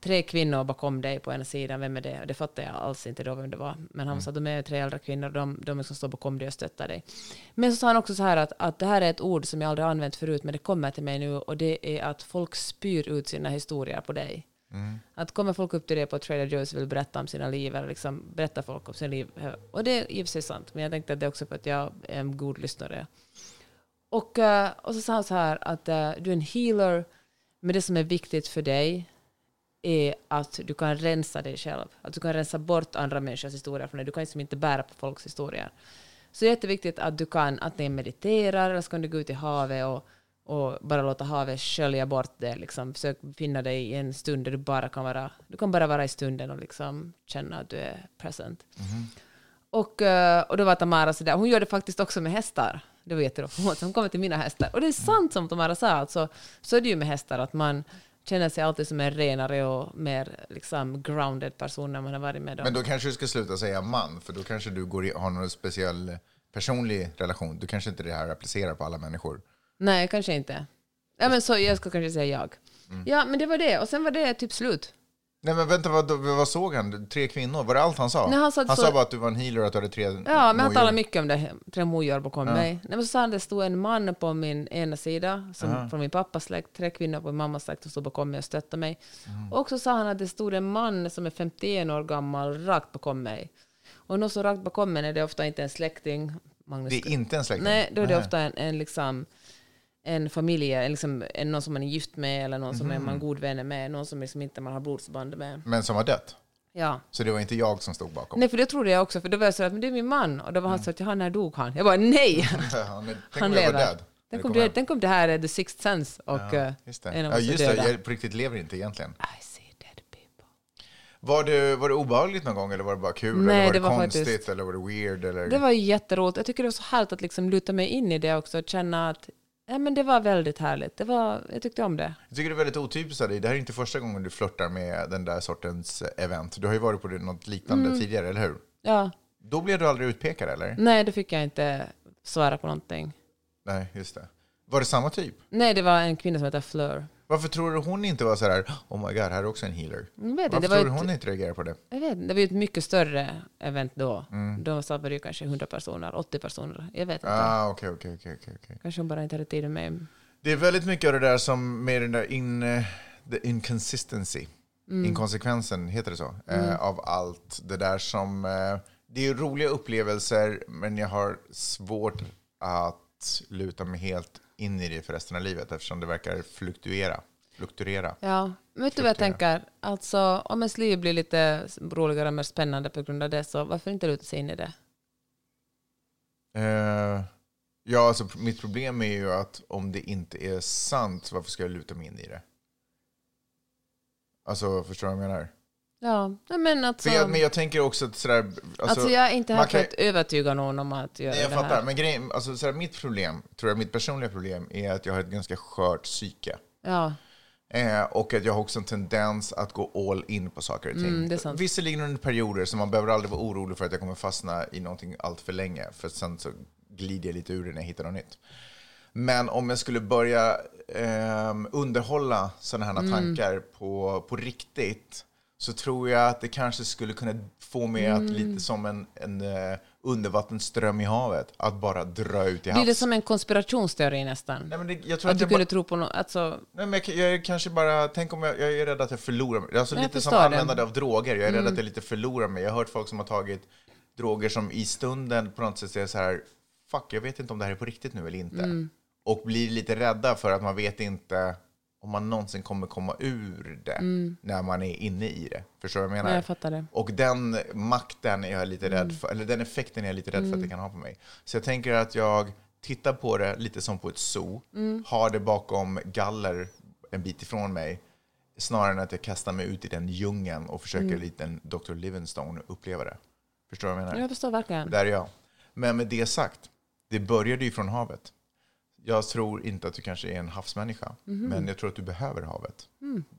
tre 0.00 0.22
kvinnor 0.22 0.64
bakom 0.64 1.00
dig 1.00 1.18
på 1.18 1.32
ena 1.32 1.44
sidan, 1.44 1.80
vem 1.80 1.96
är 1.96 2.00
det? 2.00 2.24
Det 2.28 2.34
fattade 2.34 2.68
jag 2.68 2.76
alls 2.76 3.06
inte 3.06 3.24
då 3.24 3.34
vem 3.34 3.50
det 3.50 3.56
var. 3.56 3.76
Men 3.90 4.08
han 4.08 4.22
sa 4.22 4.30
att 4.30 4.34
de 4.34 4.46
är 4.46 4.62
tre 4.62 4.78
äldre 4.78 4.98
kvinnor, 4.98 5.30
de, 5.30 5.60
de 5.62 5.84
som 5.84 5.96
står 5.96 6.08
bakom 6.08 6.38
dig 6.38 6.48
och 6.48 6.54
stöttar 6.54 6.88
dig. 6.88 7.04
Men 7.54 7.72
så 7.72 7.76
sa 7.76 7.86
han 7.86 7.96
också 7.96 8.14
så 8.14 8.22
här 8.22 8.36
att, 8.36 8.52
att 8.58 8.78
det 8.78 8.86
här 8.86 9.00
är 9.02 9.10
ett 9.10 9.20
ord 9.20 9.46
som 9.46 9.60
jag 9.60 9.68
aldrig 9.68 9.86
använt 9.86 10.16
förut, 10.16 10.44
men 10.44 10.52
det 10.52 10.58
kommer 10.58 10.90
till 10.90 11.02
mig 11.02 11.18
nu 11.18 11.36
och 11.36 11.56
det 11.56 11.96
är 11.98 12.02
att 12.02 12.22
folk 12.22 12.54
spyr 12.54 13.08
ut 13.08 13.28
sina 13.28 13.48
historier 13.48 14.00
på 14.00 14.12
dig. 14.12 14.46
Att 15.14 15.32
kommer 15.32 15.52
folk 15.52 15.74
upp 15.74 15.86
till 15.86 15.96
dig 15.96 16.06
på 16.06 16.18
Trader 16.18 16.46
Joe's 16.46 16.74
och 16.74 16.80
vill 16.80 16.88
berätta 16.88 17.20
om 17.20 17.26
sina 17.26 17.48
liv, 17.48 17.76
eller 17.76 17.88
liksom 17.88 18.24
berätta 18.34 18.62
folk 18.62 18.88
om 18.88 18.94
sina 18.94 19.08
liv. 19.10 19.30
Och 19.70 19.84
det 19.84 19.90
är 19.90 20.12
i 20.12 20.22
och 20.22 20.26
för 20.26 20.30
sig 20.30 20.42
sant, 20.42 20.74
men 20.74 20.82
jag 20.82 20.92
tänkte 20.92 21.12
att 21.12 21.20
det 21.20 21.26
är 21.26 21.28
också 21.28 21.46
för 21.46 21.54
att 21.54 21.66
jag 21.66 21.92
är 22.02 22.20
en 22.20 22.36
god 22.36 22.58
lyssnare. 22.58 23.06
Och, 24.12 24.38
eh, 24.38 24.70
och 24.82 24.94
så 24.94 25.00
sa 25.00 25.12
han 25.12 25.24
så 25.24 25.34
här 25.34 25.58
att 25.60 25.88
eh, 25.88 26.10
du 26.18 26.30
är 26.30 26.34
en 26.34 26.40
healer, 26.40 27.04
men 27.60 27.74
det 27.74 27.82
som 27.82 27.96
är 27.96 28.02
viktigt 28.02 28.48
för 28.48 28.62
dig 28.62 29.10
är 29.82 30.14
att 30.28 30.60
du 30.64 30.74
kan 30.74 30.96
rensa 30.96 31.42
dig 31.42 31.56
själv. 31.56 31.88
Att 32.02 32.12
du 32.12 32.20
kan 32.20 32.32
rensa 32.32 32.58
bort 32.58 32.96
andra 32.96 33.20
människors 33.20 33.54
historier 33.54 33.86
från 33.86 33.98
dig. 33.98 34.04
Du 34.04 34.12
kan 34.12 34.20
liksom 34.20 34.40
inte 34.40 34.56
bära 34.56 34.82
på 34.82 34.94
folks 34.94 35.26
historier. 35.26 35.70
Så 36.32 36.44
det 36.44 36.48
är 36.48 36.50
jätteviktigt 36.50 36.98
att 36.98 37.18
du 37.18 37.26
kan 37.26 37.58
antingen 37.58 37.94
meditera 37.94 38.64
eller 38.64 38.80
så 38.80 38.90
kan 38.90 39.02
du 39.02 39.08
gå 39.08 39.18
ut 39.18 39.30
i 39.30 39.32
havet 39.32 39.86
och, 39.86 40.06
och 40.44 40.78
bara 40.80 41.02
låta 41.02 41.24
havet 41.24 41.60
skölja 41.60 42.06
bort 42.06 42.34
det. 42.38 42.56
Liksom. 42.56 42.94
Försök 42.94 43.18
finna 43.36 43.62
dig 43.62 43.90
i 43.90 43.94
en 43.94 44.14
stund 44.14 44.44
där 44.44 44.50
du 44.50 44.58
bara 44.58 44.88
kan 44.88 45.04
vara, 45.04 45.30
du 45.48 45.56
kan 45.56 45.70
bara 45.70 45.86
vara 45.86 46.04
i 46.04 46.08
stunden 46.08 46.50
och 46.50 46.58
liksom 46.58 47.12
känna 47.26 47.58
att 47.58 47.68
du 47.68 47.76
är 47.76 48.06
present. 48.18 48.64
Och, 49.70 50.02
eh, 50.02 50.42
och 50.42 50.56
då 50.56 50.64
var 50.64 50.74
Tamara 50.74 51.12
sådär, 51.12 51.34
hon 51.34 51.48
gör 51.48 51.60
det 51.60 51.66
faktiskt 51.66 52.00
också 52.00 52.20
med 52.20 52.32
hästar. 52.32 52.80
Det 53.04 53.14
var 53.14 53.22
jätteroligt. 53.22 53.80
Hon 53.80 53.92
kommer 53.92 54.08
till 54.08 54.20
mina 54.20 54.36
hästar. 54.36 54.70
Och 54.72 54.80
det 54.80 54.86
är 54.86 54.92
sant 54.92 55.32
som 55.32 55.48
Tamara 55.48 55.74
sa, 55.74 55.88
alltså, 55.88 56.28
så 56.60 56.76
är 56.76 56.80
det 56.80 56.88
ju 56.88 56.96
med 56.96 57.08
hästar 57.08 57.38
att 57.38 57.52
man 57.52 57.84
känner 58.24 58.48
sig 58.48 58.64
alltid 58.64 58.88
som 58.88 59.00
en 59.00 59.10
renare 59.10 59.64
och 59.64 59.96
mer 59.98 60.46
liksom, 60.48 61.02
grounded 61.02 61.58
person 61.58 61.92
när 61.92 62.00
man 62.00 62.12
har 62.12 62.20
varit 62.20 62.42
med 62.42 62.56
dem. 62.56 62.64
Men 62.64 62.74
då 62.74 62.82
kanske 62.82 63.08
du 63.08 63.12
ska 63.12 63.26
sluta 63.26 63.56
säga 63.56 63.80
man, 63.80 64.20
för 64.20 64.32
då 64.32 64.42
kanske 64.42 64.70
du 64.70 64.86
går 64.86 65.06
i, 65.06 65.12
har 65.16 65.30
någon 65.30 65.50
speciell 65.50 66.18
personlig 66.52 67.10
relation. 67.16 67.58
Du 67.58 67.66
kanske 67.66 67.90
inte 67.90 68.02
det 68.02 68.12
här 68.12 68.28
applicerar 68.28 68.74
på 68.74 68.84
alla 68.84 68.98
människor. 68.98 69.40
Nej, 69.78 70.08
kanske 70.08 70.34
inte. 70.34 70.66
Ja, 71.18 71.28
men 71.28 71.42
så, 71.42 71.58
jag 71.58 71.76
ska 71.76 71.90
kanske 71.90 72.10
säga 72.10 72.38
jag. 72.38 72.54
Mm. 72.90 73.04
Ja, 73.06 73.24
men 73.24 73.38
det 73.38 73.46
var 73.46 73.58
det. 73.58 73.78
Och 73.78 73.88
sen 73.88 74.04
var 74.04 74.10
det 74.10 74.34
typ 74.34 74.52
slut. 74.52 74.94
Nej 75.44 75.54
men 75.54 75.68
vänta, 75.68 75.88
vad, 75.88 76.10
vad 76.10 76.48
såg 76.48 76.74
han? 76.74 77.06
Tre 77.06 77.28
kvinnor? 77.28 77.64
Var 77.64 77.74
det 77.74 77.82
allt 77.82 77.98
han 77.98 78.10
sa? 78.10 78.26
Nej, 78.30 78.38
han 78.38 78.52
sa 78.52 78.64
han 78.68 78.76
så- 78.76 78.82
sa 78.82 78.92
bara 78.92 79.02
att 79.02 79.10
du 79.10 79.16
var 79.16 79.28
en 79.28 79.36
healer 79.36 79.60
och 79.60 79.66
att 79.66 79.72
du 79.72 79.78
hade 79.78 79.88
tre 79.88 80.02
Ja, 80.04 80.52
men 80.52 80.60
han 80.60 80.74
talade 80.74 80.92
mycket 80.92 81.20
om 81.20 81.28
det. 81.28 81.52
Tre 81.72 81.84
mojor 81.84 82.20
bakom 82.20 82.44
mig. 82.44 82.72
Nej, 82.72 82.96
men 82.96 83.00
så 83.02 83.06
sa 83.06 83.18
han 83.20 83.28
att 83.28 83.32
det 83.32 83.40
stod 83.40 83.62
en 83.64 83.78
man 83.78 84.14
på 84.14 84.34
min 84.34 84.68
ena 84.68 84.96
sida, 84.96 85.52
som 85.54 85.90
från 85.90 86.00
min 86.00 86.10
pappas 86.10 86.44
släkt, 86.44 86.76
tre 86.76 86.90
kvinnor 86.90 87.20
på 87.20 87.26
min 87.26 87.36
mammas 87.36 87.64
släkt 87.64 87.82
som 87.82 87.90
stod 87.90 88.02
bakom 88.02 88.30
mig 88.30 88.38
och 88.38 88.44
stöttade 88.44 88.76
mig. 88.80 88.98
Och 89.50 89.68
så 89.68 89.78
sa 89.78 89.92
han 89.96 90.06
att 90.06 90.18
det 90.18 90.28
stod 90.28 90.54
en 90.54 90.72
man 90.72 91.10
som 91.10 91.26
är 91.26 91.30
51 91.30 91.90
år 91.90 92.04
gammal 92.04 92.66
rakt 92.66 92.92
bakom 92.92 93.22
mig. 93.22 93.50
Och 93.94 94.20
någon 94.20 94.30
så 94.30 94.42
rakt 94.42 94.62
bakom 94.62 94.92
mig 94.92 95.06
är 95.08 95.12
det 95.12 95.22
ofta 95.22 95.46
inte 95.46 95.62
en 95.62 95.68
släkting. 95.70 96.32
Magnus, 96.64 96.90
Det 96.90 96.96
är 97.08 97.12
inte 97.12 97.36
en 97.36 97.44
släkting? 97.44 97.64
Nej, 97.64 97.90
då 97.94 98.02
är 98.02 98.06
det 98.06 98.14
Nej. 98.14 98.24
ofta 98.24 98.38
en, 98.38 98.52
en, 98.56 98.78
liksom, 98.78 99.26
en 100.04 100.30
familj, 100.30 100.88
liksom, 100.88 101.24
en, 101.34 101.52
någon 101.52 101.62
som 101.62 101.72
man 101.72 101.82
är 101.82 101.86
gift 101.86 102.16
med 102.16 102.44
eller 102.44 102.58
någon 102.58 102.74
som 102.78 102.90
är 102.90 102.98
man 102.98 103.18
god 103.18 103.38
vänner 103.38 103.64
med, 103.64 103.90
någon 103.90 104.06
som 104.06 104.20
liksom 104.20 104.42
inte 104.42 104.60
man 104.60 104.72
har 104.72 104.80
blodsband 104.80 105.36
med. 105.36 105.62
Men 105.66 105.82
som 105.82 105.96
har 105.96 106.04
dött? 106.04 106.36
Ja. 106.72 107.00
Så 107.10 107.24
det 107.24 107.32
var 107.32 107.40
inte 107.40 107.54
jag 107.56 107.82
som 107.82 107.94
stod 107.94 108.10
bakom? 108.12 108.40
Nej, 108.40 108.48
för 108.48 108.56
det 108.56 108.66
trodde 108.66 108.90
jag 108.90 109.02
också, 109.02 109.20
för 109.20 109.28
då 109.28 109.36
var 109.36 109.44
jag 109.44 109.54
så 109.54 109.62
att 109.62 109.72
men 109.72 109.80
det 109.80 109.86
är 109.86 109.92
min 109.92 110.06
man. 110.06 110.40
Och 110.40 110.52
då 110.52 110.60
var 110.60 110.70
han 110.70 110.78
så 110.82 110.90
att, 110.90 111.00
jaha, 111.00 111.14
när 111.14 111.30
dog 111.30 111.56
han? 111.56 111.72
Jag 111.76 111.84
bara, 111.84 111.96
nej! 111.96 112.48
Ja, 112.72 113.04
Tänk 113.06 113.16
Han 113.30 113.50
om 113.50 113.56
lever. 113.56 113.78
död. 113.78 114.02
Tänk 114.30 114.44
om, 114.44 114.52
det, 114.52 114.68
tänk 114.68 114.90
om 114.90 115.00
det 115.00 115.08
här 115.08 115.28
är 115.28 115.38
the 115.38 115.48
sixth 115.48 115.82
sense 115.82 116.22
och 116.26 116.38
Ja, 116.38 116.54
eh, 116.54 116.72
just 116.84 117.02
det. 117.02 117.10
en 117.10 117.26
av 117.26 117.32
Ja, 117.32 117.38
oss 117.38 117.44
är 117.44 117.46
just 117.52 117.58
det. 117.66 117.88
Jag 117.90 118.04
på 118.04 118.10
riktigt 118.10 118.34
lever 118.34 118.56
inte 118.56 118.76
egentligen. 118.76 119.10
I 119.10 119.42
see 119.44 119.62
dead 119.78 120.00
people. 120.10 120.46
Var 121.20 121.44
det, 121.44 121.76
var 121.76 121.88
det 121.88 121.94
obehagligt 121.94 122.44
någon 122.44 122.54
gång 122.54 122.72
eller 122.72 122.84
var 122.84 122.94
det 122.94 123.00
bara 123.00 123.12
kul? 123.12 123.36
Nej, 123.42 123.54
eller 123.56 123.64
var 123.66 123.72
det 123.72 123.78
det, 123.78 123.80
var 123.80 123.96
konstigt 123.96 124.28
faktiskt- 124.28 124.48
eller 124.48 124.64
var 124.64 124.72
det 124.72 124.86
weird? 124.86 125.24
Eller? 125.24 125.46
Det 125.48 125.58
var 125.58 125.70
jätteroligt. 125.70 126.36
Jag 126.36 126.46
tycker 126.46 126.62
det 126.62 126.66
var 126.66 126.72
så 126.72 126.82
härligt 126.82 127.12
att 127.12 127.20
liksom 127.20 127.50
luta 127.50 127.72
mig 127.72 127.86
in 127.86 128.12
i 128.12 128.18
det 128.18 128.34
också 128.36 128.58
och 128.58 128.64
känna 128.68 129.10
att 129.10 129.28
ja, 129.66 129.78
men 129.78 129.94
det 129.94 130.02
var 130.02 130.20
väldigt 130.20 130.58
härligt. 130.58 130.96
Det 130.96 131.04
var, 131.04 131.46
jag 131.52 131.62
tyckte 131.62 131.82
om 131.82 131.96
det. 131.96 132.14
Jag 132.28 132.36
tycker 132.36 132.50
det 132.50 132.54
är 132.54 132.58
väldigt 132.58 132.76
otypiskt 132.76 133.20
av 133.20 133.28
dig. 133.28 133.40
Det 133.40 133.48
här 133.48 133.54
är 133.54 133.58
inte 133.58 133.72
första 133.72 134.00
gången 134.00 134.22
du 134.22 134.30
flörtar 134.30 134.68
med 134.68 135.10
den 135.10 135.24
där 135.24 135.40
sortens 135.40 136.02
eh, 136.02 136.24
event. 136.24 136.60
Du 136.60 136.66
har 136.66 136.74
ju 136.74 136.80
varit 136.80 137.02
på 137.02 137.08
något 137.08 137.46
liknande 137.46 137.86
Mm. 137.86 138.00
tidigare, 138.00 138.28
eller 138.28 138.40
hur? 138.40 138.56
Ja, 138.82 139.10
Då 139.44 139.60
blev 139.60 139.78
du 139.78 139.86
aldrig 139.88 140.08
utpekad, 140.08 140.48
eller? 140.48 140.74
nej, 140.78 141.04
då 141.04 141.12
fick 141.12 141.32
jag 141.32 141.42
inte 141.42 141.86
svara 142.24 142.58
på 142.58 142.66
någonting. 142.66 143.12
Nej, 143.64 143.86
just 143.92 144.14
det. 144.14 144.28
Var 144.66 144.80
det 144.80 144.86
samma 144.86 145.10
typ? 145.10 145.34
Nej, 145.48 145.74
det 145.74 145.82
var 145.82 146.00
en 146.00 146.16
kvinna 146.16 146.38
som 146.38 146.44
heter 146.44 146.60
Fleur. 146.60 147.06
Varför 147.26 147.48
tror 147.48 147.70
du 147.72 147.78
hon 147.78 148.04
inte 148.04 148.24
var 148.24 148.36
så 148.36 148.44
här, 148.44 148.64
oh 148.88 148.98
my 149.08 149.14
god, 149.14 149.22
här 149.22 149.30
är 149.42 149.44
också 149.46 149.66
en 149.66 149.72
healer? 149.72 150.06
Jag 150.14 150.36
vet, 150.36 150.52
Varför 150.52 150.60
det 150.60 150.68
var 150.68 150.76
tror 150.76 150.84
du 150.90 150.94
ett, 150.94 151.00
hon 151.00 151.10
inte 151.10 151.26
reagerar 151.26 151.54
på 151.54 151.62
det? 151.62 151.74
jag 151.90 152.00
vet, 152.00 152.12
inte, 152.12 152.26
det 152.26 152.34
var 152.34 152.38
ju 152.40 152.44
ett 152.44 152.50
mycket 152.50 152.84
större 152.84 153.42
event 153.60 153.92
då. 153.94 154.24
Mm. 154.32 154.64
Då 154.64 154.74
var 154.74 154.98
det 154.98 155.12
ju 155.14 155.18
kanske 155.18 155.44
100 155.44 155.66
personer, 155.66 156.14
80 156.14 156.38
personer. 156.38 156.90
Jag 156.94 157.06
vet 157.06 157.16
inte. 157.16 157.32
Ah, 157.34 157.68
okej, 157.68 157.88
okej, 157.88 158.14
okej, 158.14 158.38
okej. 158.62 158.78
Kanske 158.82 159.00
hon 159.00 159.08
bara 159.08 159.22
inte 159.22 159.34
hade 159.34 159.44
tid 159.44 159.70
med. 159.70 160.06
Det 160.40 160.52
är 160.52 160.56
väldigt 160.56 160.86
mycket 160.86 161.08
av 161.08 161.12
det 161.12 161.18
där 161.28 161.38
som 161.38 161.84
med 161.84 162.02
den 162.02 162.12
där 162.12 162.32
in, 162.32 162.64
the 163.30 163.48
inconsistency, 163.48 164.46
Mm. 164.90 165.04
inkonsekvensen, 165.04 165.88
heter 165.88 166.10
det 166.10 166.16
så? 166.16 166.34
Eh, 166.46 166.76
av 166.76 167.00
allt 167.04 167.60
det 167.64 167.76
där 167.76 167.98
som, 167.98 168.44
eh, 168.44 168.78
det 169.06 169.26
är 169.26 169.34
roliga 169.34 169.68
upplevelser, 169.68 170.62
men 170.68 170.96
jag 170.98 171.08
har 171.08 171.38
svårt 171.50 172.22
att 172.60 173.42
luta 173.48 173.84
mig 173.84 174.00
helt 174.00 174.40
in 174.62 174.80
i 174.80 174.88
det 174.88 175.02
för 175.02 175.12
resten 175.12 175.36
av 175.36 175.42
livet 175.42 175.72
eftersom 175.72 176.00
det 176.00 176.06
verkar 176.06 176.42
fluktuera. 176.42 177.22
fluktuera. 177.52 178.16
Ja, 178.20 178.52
men 178.74 178.84
vet 178.84 178.96
du 178.96 179.02
vad 179.02 179.08
jag 179.08 179.18
tänker? 179.18 179.68
Alltså, 179.80 180.42
om 180.44 180.62
ens 180.62 180.78
liv 180.78 181.00
blir 181.00 181.12
lite 181.12 181.68
roligare 181.80 182.28
och 182.28 182.34
mer 182.34 182.42
spännande 182.42 182.90
på 182.90 183.02
grund 183.02 183.22
av 183.22 183.30
det, 183.30 183.44
så 183.44 183.64
varför 183.64 183.90
inte 183.90 184.06
luta 184.06 184.24
sig 184.24 184.38
in 184.38 184.50
i 184.50 184.56
det? 184.56 184.72
Eh, 186.54 187.24
ja, 187.82 188.08
alltså 188.08 188.28
mitt 188.38 188.60
problem 188.60 189.02
är 189.02 189.12
ju 189.12 189.32
att 189.32 189.62
om 189.68 189.92
det 189.92 190.00
inte 190.00 190.46
är 190.46 190.60
sant, 190.60 191.32
varför 191.32 191.50
ska 191.50 191.62
jag 191.62 191.70
luta 191.70 191.94
mig 191.94 192.06
in 192.06 192.18
i 192.18 192.26
det? 192.26 192.42
Alltså, 194.44 194.84
förstår 194.84 195.08
du 195.08 195.14
vad 195.14 195.24
jag 195.24 195.30
menar? 195.30 195.48
Ja, 196.04 196.30
men 196.58 196.84
alltså... 196.84 197.08
För 197.08 197.16
jag, 197.16 197.30
men 197.30 197.40
jag 197.40 197.52
tänker 197.52 197.80
också 197.80 198.04
att 198.04 198.16
sådär... 198.16 198.38
Alltså, 198.38 198.82
Alltså, 198.82 199.08
jag 199.10 199.26
är 199.30 199.34
inte 199.34 199.54
här 199.54 199.62
för 199.64 199.70
kan- 199.70 199.80
att 199.80 199.92
övertyga 199.94 200.54
någon 200.54 200.78
om 200.78 200.92
att 200.92 201.20
göra 201.20 201.32
Nej, 201.32 201.42
jag 201.42 201.50
det 201.50 201.54
fattar. 201.54 201.68
här. 201.68 201.82
Men 201.82 201.96
grejen, 201.96 202.32
alltså, 202.32 202.56
sådär, 202.56 202.72
mitt 202.72 202.96
problem, 203.00 203.42
tror 203.56 203.70
jag, 203.70 203.78
mitt 203.78 203.92
personliga 203.92 204.30
problem 204.30 204.66
är 204.70 204.92
att 204.92 205.06
jag 205.06 205.12
har 205.12 205.20
ett 205.20 205.26
ganska 205.30 205.56
skört 205.56 206.02
psyke. 206.02 206.56
Ja, 206.86 207.12
Eh, 207.74 208.02
och 208.02 208.34
att 208.34 208.44
jag 208.44 208.52
har 208.52 208.60
också 208.60 208.78
en 208.78 208.84
tendens 208.84 209.52
att 209.52 209.72
gå 209.72 210.10
all 210.10 210.24
in 210.28 210.50
på 210.50 210.62
saker 210.62 210.88
och 210.90 210.96
ting. 210.96 211.06
Mm, 211.08 211.28
det 211.28 211.34
är 211.34 211.38
sant. 211.38 211.60
Visserligen 211.60 212.00
under 212.00 212.18
perioder, 212.18 212.64
så 212.64 212.76
man 212.76 212.90
behöver 212.90 213.12
aldrig 213.12 213.30
vara 213.30 213.40
orolig 213.40 213.78
för 213.78 213.84
att 213.84 213.92
jag 213.92 214.00
kommer 214.00 214.14
fastna 214.14 214.64
i 214.72 214.80
någonting 214.80 215.14
allt 215.18 215.40
för 215.40 215.52
länge. 215.52 215.84
För 215.92 216.08
sen 216.08 216.38
så 216.38 216.50
glider 216.90 217.28
jag 217.28 217.34
lite 217.34 217.52
ur 217.52 217.64
det 217.64 217.70
när 217.70 217.80
jag 217.80 217.86
hittar 217.86 218.04
något 218.04 218.12
nytt. 218.14 218.38
Men 219.12 219.48
om 219.48 219.68
jag 219.70 219.78
skulle 219.78 220.00
börja 220.00 220.56
ehm, 220.94 221.68
underhålla 221.72 222.50
sådana 222.60 222.84
här 222.84 222.98
Mm. 222.98 223.12
tankar 223.12 223.58
på, 223.78 224.20
på 224.28 224.36
riktigt 224.36 225.24
så 225.62 225.72
tror 225.72 226.10
jag 226.10 226.28
att 226.28 226.40
det 226.40 226.48
kanske 226.48 226.84
skulle 226.84 227.12
kunna 227.12 227.34
få 227.60 227.86
mig 227.86 228.06
att 228.06 228.20
Mm. 228.20 228.32
lite 228.32 228.62
som 228.62 228.86
en, 228.86 229.06
en 229.14 229.40
uh, 229.40 229.78
undervattensström 230.02 231.00
i 231.00 231.04
havet, 231.04 231.52
att 231.56 231.74
bara 231.74 232.04
dra 232.04 232.48
ut 232.48 232.66
i 232.66 232.70
havs. 232.70 232.80
blir 232.80 232.86
det 232.86 232.94
som 232.94 233.12
en 233.12 233.22
konspirationsteori 233.22 234.24
nästan? 234.24 234.62
Nej, 234.68 234.78
men 234.78 234.86
det, 234.86 234.92
jag 235.04 235.20
tror 235.20 235.30
att 235.30 235.34
att 235.34 235.38
du 235.38 235.44
kunde 235.44 235.64
bara, 235.64 235.68
tro 235.68 235.84
på 235.84 235.96
något, 235.96 236.10
alltså... 236.10 236.60
nej, 236.72 236.86
men 236.86 237.00
jag, 237.06 237.16
jag 237.16 237.44
kanske 237.44 237.70
bara, 237.70 238.08
tänk 238.08 238.32
om 238.32 238.42
jag, 238.42 238.60
jag 238.60 238.72
är 238.72 238.86
rädd 238.86 239.00
att 239.00 239.10
jag 239.10 239.20
förlorar 239.20 239.60
mig. 239.60 239.78
Alltså 239.78 239.94
Jag 239.94 240.02
lite 240.02 240.20
som. 240.20 240.32
Mm. 240.32 240.44
användande 240.44 240.82
av 240.82 240.92
droger. 240.92 241.36
Jag 241.36 241.48
är 241.48 241.52
rädd 241.52 241.66
att 241.66 241.76
jag 241.76 241.84
lite 241.84 242.00
förlorar 242.00 242.48
mig. 242.48 242.62
Jag 242.62 242.70
har 242.70 242.78
hört 242.78 242.88
folk 242.88 243.08
som 243.08 243.18
har 243.18 243.26
tagit 243.26 243.62
droger 244.16 244.48
som 244.48 244.72
i 244.72 244.84
stunden 244.84 245.52
på 245.52 245.62
något 245.62 245.78
sätt 245.78 245.90
säger 245.90 246.06
så 246.06 246.18
här, 246.18 246.40
fuck, 246.90 247.06
jag 247.10 247.20
vet 247.20 247.38
inte 247.40 247.52
om 247.52 247.58
det 247.58 247.64
här 247.64 247.72
är 247.72 247.76
på 247.76 247.84
riktigt 247.84 248.14
nu 248.14 248.26
eller 248.26 248.38
inte. 248.38 248.62
Mm. 248.62 248.90
Och 249.24 249.42
blir 249.44 249.70
lite 249.70 249.96
rädda 249.96 250.34
för 250.34 250.50
att 250.50 250.62
man 250.62 250.76
vet 250.76 251.00
inte 251.00 251.56
om 252.02 252.10
man 252.10 252.30
någonsin 252.30 252.62
kommer 252.62 252.86
komma 252.86 253.16
ur 253.18 253.80
det 253.84 253.98
när 254.40 254.62
man 254.62 254.82
är 254.82 254.96
inne 254.96 255.28
i 255.28 255.48
det. 255.48 255.64
Förstår 255.80 256.00
du 256.00 256.06
vad 256.06 256.16
jag 256.18 256.22
menar? 256.22 256.30
Ja, 256.30 256.36
jag 256.36 256.44
fattar 256.44 256.70
det. 256.70 256.84
Och 256.92 257.12
den 257.12 257.56
makten 257.74 258.44
är 258.44 258.52
jag 258.52 258.68
lite 258.68 258.90
rädd 258.90 259.12
för, 259.12 259.28
eller 259.28 259.44
den 259.44 259.60
effekten 259.60 260.04
är 260.04 260.08
jag 260.08 260.16
lite 260.16 260.30
rädd 260.30 260.50
för 260.50 260.56
att 260.56 260.62
det 260.62 260.68
kan 260.68 260.78
ha 260.78 260.88
på 260.88 260.96
mig. 260.96 261.18
Så 261.44 261.56
jag 261.56 261.64
tänker 261.64 261.92
att 261.92 262.14
jag 262.14 262.52
tittar 262.80 263.12
på 263.12 263.38
det 263.38 263.56
lite 263.56 263.80
som 263.80 263.98
på 263.98 264.08
ett 264.08 264.18
zoo, 264.18 264.62
har 265.06 265.30
det 265.30 265.40
bakom 265.40 266.00
galler 266.04 266.68
en 267.10 267.22
bit 267.22 267.42
ifrån 267.42 267.72
mig, 267.72 268.00
snarare 268.56 268.92
än 268.92 268.98
att 268.98 269.12
jag 269.12 269.22
kastar 269.22 269.52
mig 269.52 269.66
ut 269.66 269.84
i 269.84 269.88
den 269.88 270.08
djungeln 270.08 270.66
och 270.66 270.82
försöker 270.82 271.16
lite 271.16 271.44
en 271.44 271.60
Dr. 271.62 271.94
Livingstone 271.94 272.60
uppleva 272.66 273.04
det. 273.04 273.16
Förstår 273.70 273.88
du 273.88 273.94
vad 273.94 274.02
jag 274.02 274.06
menar? 274.06 274.20
Jag 274.20 274.30
förstår 274.30 274.50
verkligen. 274.50 274.90
Där 274.90 275.06
är 275.06 275.10
jag. 275.10 275.28
Men 275.74 275.96
med 275.96 276.06
det 276.06 276.26
sagt, 276.26 276.60
det 277.10 277.20
började 277.20 277.64
ju 277.64 277.70
från 277.70 277.88
havet. 277.88 278.32
Jag 279.04 279.28
tror 279.28 279.66
inte 279.66 279.88
att 279.88 279.94
du 279.94 280.02
kanske 280.02 280.28
är 280.28 280.38
en 280.38 280.48
havsmänniska, 280.48 281.16
men 281.24 281.68
jag 281.68 281.78
tror 281.78 281.90
att 281.90 281.96
du 281.96 282.02
behöver 282.02 282.42
havet. 282.42 282.88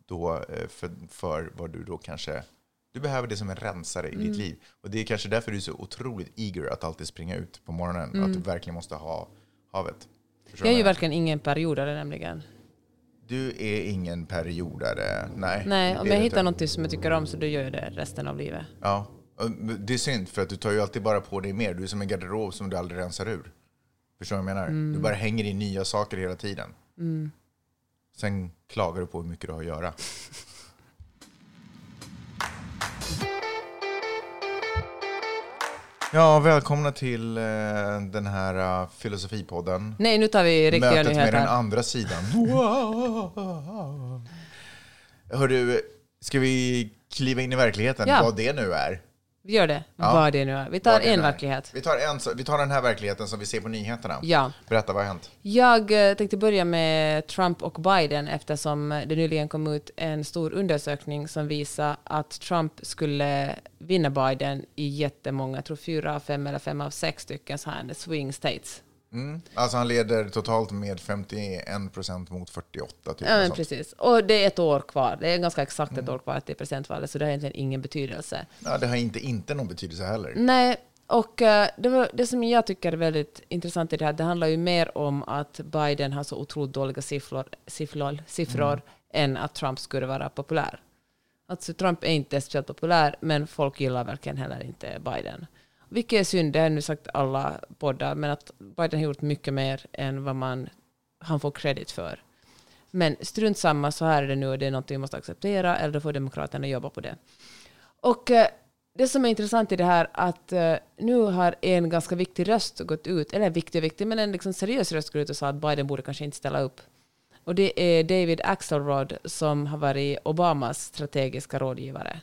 Då, 0.05 0.35
eh, 0.35 0.67
för, 0.67 0.89
för 1.09 1.51
vad 1.57 1.71
du 1.71 1.83
då 1.83 1.97
kanske... 1.97 2.43
Du 2.93 2.99
behöver 2.99 3.27
det 3.27 3.37
som 3.37 3.49
en 3.49 3.55
rensare 3.55 4.09
i 4.09 4.15
ditt 4.15 4.35
liv. 4.37 4.55
Och 4.81 4.89
det 4.89 4.99
är 4.99 5.05
kanske 5.05 5.29
därför 5.29 5.51
du 5.51 5.57
är 5.57 5.61
så 5.61 5.73
otroligt 5.73 6.31
eager 6.35 6.73
att 6.73 6.83
alltid 6.83 7.07
springa 7.07 7.35
ut 7.35 7.61
på 7.65 7.71
morgonen. 7.71 8.23
Att 8.23 8.33
du 8.33 8.39
verkligen 8.39 8.75
måste 8.75 8.95
ha 8.95 9.27
havet. 9.71 10.07
Förstår 10.49 10.67
Jag 10.67 10.71
är 10.71 10.77
ju 10.77 10.79
jag 10.79 10.85
verkligen 10.85 11.13
ingen 11.13 11.39
periodare 11.39 11.93
nämligen. 11.93 12.41
Du 13.27 13.49
är 13.49 13.81
ingen 13.81 14.25
periodare. 14.25 15.29
Nej, 15.35 15.63
Nej, 15.65 15.97
om 15.97 16.07
jag 16.07 16.15
hittar 16.15 16.39
inte. 16.47 16.65
något 16.65 16.69
som 16.69 16.83
jag 16.83 16.91
tycker 16.91 17.11
om 17.11 17.27
så 17.27 17.37
då 17.37 17.45
gör 17.45 17.63
jag 17.63 17.71
det 17.71 17.89
resten 17.95 18.27
av 18.27 18.37
livet. 18.37 18.65
Ja, 18.81 19.07
det 19.79 19.93
är 19.93 19.97
synd 19.97 20.29
för 20.29 20.41
att 20.41 20.49
du 20.49 20.55
tar 20.55 20.71
ju 20.71 20.81
alltid 20.81 21.03
bara 21.03 21.21
på 21.21 21.39
dig 21.39 21.53
mer. 21.53 21.73
Du 21.73 21.83
är 21.83 21.87
som 21.87 22.01
en 22.01 22.07
garderob 22.07 22.53
som 22.53 22.69
du 22.69 22.77
aldrig 22.77 22.99
rensar 22.99 23.27
ur. 23.29 23.51
Förstår 24.23 24.37
du 24.37 24.43
vad 24.43 24.49
jag 24.49 24.55
menar? 24.55 24.67
Mm. 24.67 24.93
Du 24.93 24.99
bara 24.99 25.13
hänger 25.13 25.43
i 25.43 25.53
nya 25.53 25.85
saker 25.85 26.17
hela 26.17 26.35
tiden. 26.35 26.69
Sen 28.17 28.51
klagar 28.67 29.01
du 29.01 29.07
på 29.07 29.21
hur 29.21 29.29
mycket 29.29 29.47
du 29.47 29.53
har 29.53 29.59
att 29.59 29.65
göra. 29.65 29.93
Ja, 36.15 36.39
välkomna 36.39 36.91
till 36.91 37.37
eh, 37.37 37.43
den 38.11 38.27
här 38.27 38.81
uh, 38.81 38.89
filosofipodden. 38.97 39.95
Nej, 39.99 40.17
nu 40.17 40.27
tar 40.27 40.43
vi 40.43 40.71
riktiga 40.71 40.91
Mötet 40.91 41.05
med 41.05 41.15
den 41.15 41.33
nyheter. 41.33 41.47
andra 41.47 41.83
sidan. 41.83 42.23
Hörru, 45.31 45.81
ska 46.21 46.39
vi 46.39 46.89
kliva 47.13 47.41
in 47.41 47.53
i 47.53 47.55
verkligheten? 47.55 48.07
Ja. 48.07 48.23
Vad 48.23 48.35
det 48.35 48.53
nu 48.53 48.73
är. 48.73 49.01
Vi 49.45 49.53
gör 49.53 49.67
det, 49.67 49.83
Ja. 49.95 50.13
vad 50.13 50.33
det 50.33 50.45
nu 50.45 50.51
är. 50.51 50.69
Vi 50.69 50.79
tar 50.79 50.99
en 50.99 51.21
verklighet. 51.21 51.71
Vi 51.73 51.81
tar, 51.81 51.97
en, 51.97 52.37
vi 52.37 52.43
tar 52.43 52.57
den 52.57 52.71
här 52.71 52.81
verkligheten 52.81 53.27
som 53.27 53.39
vi 53.39 53.45
ser 53.45 53.61
på 53.61 53.67
nyheterna. 53.67 54.19
Ja. 54.21 54.51
Berätta, 54.69 54.93
vad 54.93 55.01
har 55.01 55.07
hänt? 55.07 55.31
Jag 55.41 56.09
eh, 56.09 56.15
tänkte 56.15 56.37
börja 56.37 56.65
med 56.65 57.27
Trump 57.27 57.63
och 57.63 57.81
Biden 57.81 58.27
eftersom 58.27 58.89
det 58.89 59.15
nyligen 59.15 59.47
kom 59.49 59.67
ut 59.67 59.91
en 59.95 60.23
stor 60.25 60.53
undersökning 60.53 61.27
som 61.27 61.47
visar 61.47 61.97
att 62.03 62.29
Trump 62.29 62.73
skulle 62.81 63.55
vinna 63.77 64.09
Biden 64.09 64.65
i 64.75 64.87
jättemånga, 64.87 65.57
jag 65.57 65.65
tror 65.65 65.77
fyra 65.77 66.15
av 66.15 66.19
fem 66.19 66.47
eller 66.47 66.59
fem 66.59 66.81
av 66.81 66.89
sex 66.89 67.23
stycken 67.23 67.57
så 67.57 67.69
här 67.69 67.93
swing 67.93 68.33
states. 68.33 68.81
Mm. 69.13 69.41
Alltså 69.53 69.77
han 69.77 69.87
leder 69.87 70.29
totalt 70.29 70.71
med 70.71 70.99
51 70.99 71.93
procent 71.93 72.29
mot 72.29 72.49
48. 72.49 73.13
Typ, 73.13 73.27
Ja, 73.29 73.37
men 73.37 73.51
precis. 73.51 73.93
Och 73.93 74.23
det 74.23 74.43
är 74.43 74.47
ett 74.47 74.59
år 74.59 74.79
kvar. 74.79 75.17
Det 75.21 75.29
är 75.33 75.37
ganska 75.37 75.61
exakt 75.61 75.91
Mm. 75.91 76.03
ett 76.03 76.09
år 76.09 76.19
kvar 76.19 76.39
till 76.39 76.55
presidentvalet, 76.55 77.09
så 77.09 77.17
det 77.17 77.25
har 77.25 77.29
egentligen 77.29 77.55
ingen 77.55 77.81
betydelse. 77.81 78.45
ja, 78.59 78.77
det 78.77 78.87
har 78.87 78.95
inte, 78.95 79.19
inte 79.19 79.53
någon 79.53 79.67
betydelse 79.67 80.03
heller. 80.03 80.33
Nej, 80.35 80.75
och 81.07 81.41
eh, 81.41 81.67
det, 81.77 81.89
var, 81.89 82.09
det 82.13 82.27
som 82.27 82.43
jag 82.43 82.67
tycker 82.67 82.91
är 82.91 82.97
väldigt 82.97 83.41
intressant 83.49 83.93
i 83.93 83.97
det 83.97 84.05
här, 84.05 84.13
det 84.13 84.23
handlar 84.23 84.47
ju 84.47 84.57
mer 84.57 84.97
om 84.97 85.23
att 85.23 85.59
Biden 85.59 86.13
har 86.13 86.23
så 86.23 86.35
otroligt 86.37 86.73
dåliga 86.73 87.01
siffror, 87.01 87.45
siffror, 87.67 88.23
siffror 88.27 88.81
än 89.13 89.37
att 89.37 89.55
Trump 89.55 89.79
skulle 89.79 90.05
vara 90.05 90.29
populär. 90.29 90.79
Alltså 91.47 91.73
Trump 91.73 92.03
är 92.03 92.07
inte 92.07 92.41
speciellt 92.41 92.67
populär, 92.67 93.15
men 93.19 93.47
folk 93.47 93.79
gillar 93.81 94.03
verkligen 94.03 94.37
heller 94.37 94.63
inte 94.63 94.99
Biden. 95.05 95.45
Vilket 95.93 96.19
är 96.19 96.23
synd, 96.23 96.53
det 96.53 96.59
har 96.59 96.65
jag 96.65 96.71
nu 96.71 96.81
sagt 96.81 97.07
alla 97.13 97.59
poddar, 97.77 98.15
men 98.15 98.29
att 98.29 98.51
Biden 98.57 98.99
har 98.99 99.05
gjort 99.05 99.21
mycket 99.21 99.53
mer 99.53 99.85
än 99.91 100.23
vad 100.23 100.35
man, 100.35 100.69
han 101.19 101.39
får 101.39 101.51
credit 101.51 101.91
för. 101.91 102.23
Men 102.91 103.15
strunt 103.21 103.57
samma, 103.57 103.91
så 103.91 104.05
här 104.05 104.23
är 104.23 104.27
det 104.27 104.35
nu 104.35 104.47
och 104.47 104.59
det 104.59 104.65
är 104.65 104.71
något 104.71 104.91
vi 104.91 104.97
måste 104.97 105.17
acceptera, 105.17 105.77
eller 105.77 105.93
då 105.93 105.99
får 105.99 106.13
Demokraterna 106.13 106.67
jobba 106.67 106.89
på 106.89 107.01
det. 107.01 107.15
Och 108.01 108.31
eh, 108.31 108.47
det 108.97 109.07
som 109.07 109.25
är 109.25 109.29
intressant 109.29 109.71
i 109.71 109.75
det 109.75 109.83
här 109.83 110.07
att 110.13 110.51
eh, 110.51 110.75
nu 110.97 111.21
har 111.21 111.55
en 111.61 111.89
ganska 111.89 112.15
viktig 112.15 112.49
röst 112.49 112.79
gått 112.79 113.07
ut, 113.07 113.33
eller 113.33 113.49
viktig 113.49 113.79
och 113.79 113.83
viktig, 113.83 114.07
men 114.07 114.19
en 114.19 114.31
liksom 114.31 114.53
seriös 114.53 114.91
röst 114.91 115.13
gått 115.13 115.19
ut 115.19 115.29
och 115.29 115.37
sa 115.37 115.47
att 115.47 115.55
Biden 115.55 115.87
borde 115.87 116.01
kanske 116.01 116.25
inte 116.25 116.37
ställa 116.37 116.61
upp. 116.61 116.81
Och 117.43 117.55
det 117.55 117.81
är 117.81 118.03
David 118.03 118.41
Axelrod 118.43 119.17
som 119.25 119.67
har 119.67 119.77
varit 119.77 120.19
Obamas 120.23 120.83
strategiska 120.83 121.59
rådgivare. 121.59 122.21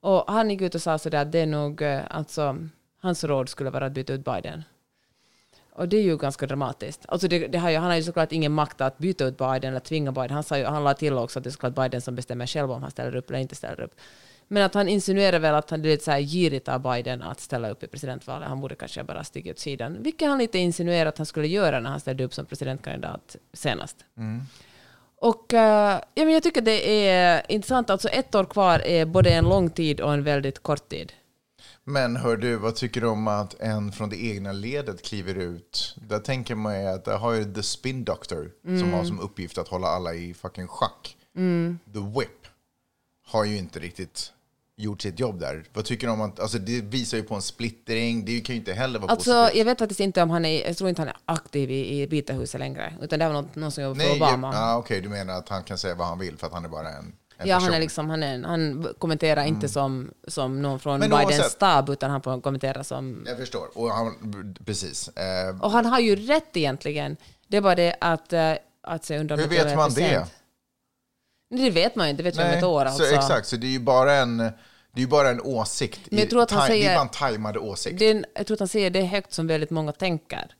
Och 0.00 0.24
han 0.32 0.50
gick 0.50 0.60
ut 0.60 0.74
och 0.74 0.82
sa 0.82 0.98
sådär 0.98 1.22
att 1.22 1.32
det 1.32 1.38
är 1.38 1.46
nog, 1.46 1.82
eh, 1.82 2.02
alltså, 2.10 2.58
hans 3.06 3.24
råd 3.24 3.48
skulle 3.48 3.70
vara 3.70 3.86
att 3.86 3.92
byta 3.92 4.12
ut 4.12 4.24
Biden. 4.24 4.62
Och 5.72 5.88
det 5.88 5.96
är 5.96 6.02
ju 6.02 6.16
ganska 6.16 6.46
dramatiskt. 6.46 7.06
Alltså 7.08 7.28
det, 7.28 7.46
det 7.46 7.58
har 7.58 7.70
ju, 7.70 7.76
han 7.76 7.90
har 7.90 7.96
ju 7.96 8.02
såklart 8.02 8.32
ingen 8.32 8.52
makt 8.52 8.80
att 8.80 8.98
byta 8.98 9.24
ut 9.24 9.38
Biden 9.38 9.64
eller 9.64 9.80
tvinga 9.80 10.12
Biden. 10.12 10.30
Han, 10.30 10.42
sa 10.42 10.58
ju, 10.58 10.64
han 10.64 10.84
la 10.84 10.94
till 10.94 11.12
också 11.12 11.38
att 11.38 11.44
det 11.44 11.48
är 11.48 11.52
såklart 11.52 11.74
Biden 11.74 12.00
som 12.00 12.14
bestämmer 12.14 12.46
själv 12.46 12.72
om 12.72 12.82
han 12.82 12.90
ställer 12.90 13.16
upp 13.16 13.30
eller 13.30 13.38
inte 13.38 13.54
ställer 13.54 13.80
upp. 13.80 13.94
Men 14.48 14.62
att 14.62 14.74
han 14.74 14.88
insinuerar 14.88 15.38
väl 15.38 15.54
att 15.54 15.70
han 15.70 15.80
är 15.80 15.84
lite 15.84 16.04
så 16.04 16.10
här 16.10 16.20
girigt 16.20 16.68
av 16.68 16.80
Biden 16.80 17.22
att 17.22 17.40
ställa 17.40 17.70
upp 17.70 17.82
i 17.82 17.86
presidentvalet. 17.86 18.48
Han 18.48 18.60
borde 18.60 18.74
kanske 18.74 19.04
bara 19.04 19.24
stiga 19.24 19.50
åt 19.50 19.58
sidan. 19.58 19.96
Vilket 20.02 20.28
han 20.28 20.38
lite 20.38 20.58
insinuerar 20.58 21.08
att 21.08 21.18
han 21.18 21.26
skulle 21.26 21.48
göra 21.48 21.80
när 21.80 21.90
han 21.90 22.00
ställde 22.00 22.24
upp 22.24 22.34
som 22.34 22.46
presidentkandidat 22.46 23.36
senast. 23.52 23.96
Och 25.18 25.54
eh, 25.54 26.00
ja, 26.14 26.24
men 26.24 26.30
jag 26.30 26.42
tycker 26.42 26.60
det 26.60 27.08
är 27.08 27.42
intressant. 27.48 27.90
Alltså 27.90 28.08
ett 28.08 28.34
år 28.34 28.44
kvar 28.44 28.78
är 28.78 29.04
både 29.04 29.30
en 29.30 29.44
lång 29.44 29.70
tid 29.70 30.00
och 30.00 30.12
en 30.12 30.24
väldigt 30.24 30.58
kort 30.62 30.88
tid. 30.88 31.12
Men 31.88 32.16
hör 32.16 32.36
du, 32.36 32.56
vad 32.56 32.74
tycker 32.74 33.00
du 33.00 33.06
om 33.06 33.28
att 33.28 33.54
en 33.60 33.92
från 33.92 34.08
det 34.10 34.24
egna 34.24 34.52
ledet 34.52 35.02
kliver 35.04 35.34
ut? 35.34 35.96
Där 36.08 36.18
tänker 36.18 36.54
man 36.54 36.80
ju 36.80 36.86
att 36.86 37.04
där 37.04 37.16
har 37.18 37.32
ju 37.32 37.54
The 37.54 37.62
Spin 37.62 38.04
Doctor 38.04 38.50
som 38.80 38.92
har 38.92 39.04
som 39.04 39.20
uppgift 39.20 39.58
att 39.58 39.68
hålla 39.68 39.86
alla 39.88 40.14
i 40.14 40.34
fucking 40.34 40.66
schack. 40.68 41.16
The 41.92 42.00
Whip 42.18 42.46
har 43.26 43.44
ju 43.44 43.56
inte 43.58 43.78
riktigt 43.78 44.32
gjort 44.76 45.02
sitt 45.02 45.20
jobb 45.20 45.40
där. 45.40 45.64
Vad 45.72 45.84
tycker 45.84 46.06
du 46.06 46.12
om 46.12 46.20
att, 46.20 46.40
alltså 46.40 46.58
det 46.58 46.80
visar 46.80 47.16
ju 47.18 47.22
på 47.24 47.34
en 47.34 47.42
splittring, 47.42 48.24
det 48.24 48.40
kan 48.40 48.54
ju 48.54 48.58
inte 48.60 48.72
heller 48.72 48.98
vara 48.98 49.10
Alltså, 49.12 49.30
positivt. 49.42 49.58
jag 49.58 49.64
vet 49.64 49.78
faktiskt 49.78 50.00
inte 50.00 50.22
om 50.22 50.30
han 50.30 50.44
är, 50.44 50.66
jag 50.66 50.76
tror 50.76 50.88
inte 50.90 51.00
han 51.02 51.08
är 51.08 51.16
aktiv 51.24 51.70
i, 51.70 52.02
i 52.02 52.06
Vita 52.06 52.32
huset 52.32 52.60
längre, 52.60 52.94
utan 53.02 53.18
det 53.18 53.26
var 53.26 53.32
någon, 53.32 53.48
någon 53.54 53.72
som 53.72 53.84
jobbar 53.84 54.00
för 54.04 54.16
Obama. 54.16 54.52
ah, 54.54 54.76
okej, 54.76 55.00
du 55.00 55.08
menar 55.08 55.34
att 55.34 55.48
han 55.48 55.62
kan 55.64 55.78
säga 55.78 55.94
vad 55.94 56.06
han 56.06 56.18
vill 56.18 56.36
för 56.36 56.46
att 56.46 56.52
han 56.52 56.64
är 56.64 56.68
bara 56.68 56.88
en 56.88 57.12
ja, 57.38 57.44
person? 57.44 57.62
han, 57.62 57.74
är 57.74 57.80
liksom, 57.80 58.10
han, 58.10 58.22
är, 58.22 58.42
han 58.42 58.88
kommenterar 58.98 59.44
inte 59.44 59.68
som, 59.68 60.10
som 60.28 60.62
någon 60.62 60.80
från 60.80 61.00
Men 61.00 61.10
Bidens 61.10 61.24
oavsett- 61.26 61.50
stab, 61.50 61.88
utan 61.88 62.10
han 62.10 62.42
kommenterar 62.42 62.82
som... 62.82 63.24
Jag 63.26 63.36
förstår, 63.38 63.78
och 63.78 63.90
han, 63.90 64.54
precis. 64.64 65.08
Eh, 65.08 65.60
Och 65.62 65.70
han 65.70 65.86
har 65.86 66.00
ju 66.00 66.16
rätt 66.16 66.56
egentligen. 66.56 67.16
Det 67.48 67.56
är 67.56 67.60
bara 67.60 67.74
det 67.74 67.96
att... 68.00 68.32
eh, 68.32 68.52
att 68.82 69.10
undrar 69.10 69.36
om 69.36 69.42
Hur 69.42 69.48
vet 69.48 69.76
man 69.76 69.88
det? 69.90 69.94
sent. 69.94 70.32
Det 71.50 71.70
vet 71.70 71.94
man 71.96 72.06
ju 72.06 72.10
inte, 72.10 72.22
det 72.22 72.30
vet 72.30 72.38
vi 72.38 72.42
om 72.44 72.50
ett 72.58 72.64
år 72.64 72.84
alltså. 72.84 73.04
så 73.04 73.14
exakt, 73.14 73.46
så 73.48 73.56
det 73.56 73.66
är 73.66 73.70
ju 73.70 73.80
bara 73.80 74.14
en, 74.14 74.36
det 74.38 74.50
är 74.94 75.00
ju 75.00 75.06
bara 75.06 75.30
en 75.30 75.40
åsikt. 75.40 76.00
Men 76.10 76.18
jag 76.18 76.30
tror 76.30 76.42
att 76.42 76.50
han 76.50 76.60
Ti- 76.60 76.66
Det 76.66 76.72
säger- 76.72 76.90
är 76.90 76.94
bara 76.94 77.02
en 77.02 77.08
tajmad 77.08 77.56
åsikt. 77.56 77.98
Det 77.98 78.24
jag 78.34 78.46
tror 78.46 78.54
att 78.54 78.58
han 78.58 78.68
säger 78.68 78.90
det 78.90 79.02
högt 79.02 79.32
som 79.32 79.46
väldigt 79.46 79.70
många 79.70 79.92
tänker. 79.92 80.54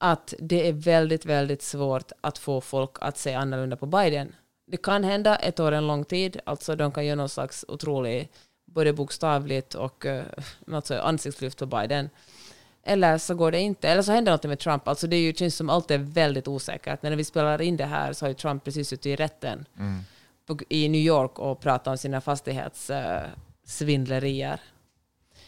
Att 0.00 0.34
det 0.38 0.68
är 0.68 0.72
väldigt, 0.72 1.26
väldigt 1.26 1.62
svårt 1.62 2.12
att 2.20 2.38
få 2.38 2.60
folk 2.60 2.90
att 3.00 3.18
se 3.18 3.34
annorlunda 3.34 3.76
på 3.76 3.86
Biden. 3.86 4.32
Det 4.70 4.76
kan 4.76 5.04
hända, 5.04 5.36
ett 5.36 5.60
år 5.60 5.72
är 5.72 5.76
en 5.76 5.86
lång 5.86 6.04
tid. 6.04 6.40
Alltså 6.44 6.76
de 6.76 6.92
kan 6.92 7.06
göra 7.06 7.16
någon 7.16 7.28
slags 7.28 7.64
otrolig, 7.68 8.28
både 8.64 8.92
bokstavligt 8.92 9.74
och 9.74 10.04
uh, 10.04 10.22
alltså 10.72 10.98
ansiktslyft 10.98 11.58
på 11.58 11.66
Biden. 11.66 12.10
Eller 12.82 13.18
så 13.18 13.34
går 13.34 13.52
det 13.52 13.60
inte. 13.60 13.88
Eller 13.88 14.02
så 14.02 14.12
händer 14.12 14.32
något 14.32 14.44
med 14.44 14.58
Trump. 14.58 14.88
Alltså 14.88 15.06
det 15.06 15.16
är 15.16 15.20
ju, 15.20 15.32
känns 15.32 15.56
som 15.56 15.70
allt 15.70 15.90
är 15.90 15.98
väldigt 15.98 16.48
osäkert. 16.48 17.02
När 17.02 17.16
vi 17.16 17.24
spelar 17.24 17.62
in 17.62 17.76
det 17.76 17.84
här 17.84 18.12
så 18.12 18.24
har 18.24 18.28
ju 18.28 18.34
Trump 18.34 18.64
precis 18.64 18.88
suttit 18.88 19.06
i 19.06 19.16
rätten 19.16 19.66
på, 20.46 20.58
i 20.68 20.88
New 20.88 21.00
York 21.00 21.38
och 21.38 21.60
pratat 21.60 21.86
om 21.86 21.98
sina 21.98 22.20
fastighetssvindlerier. 22.20 24.60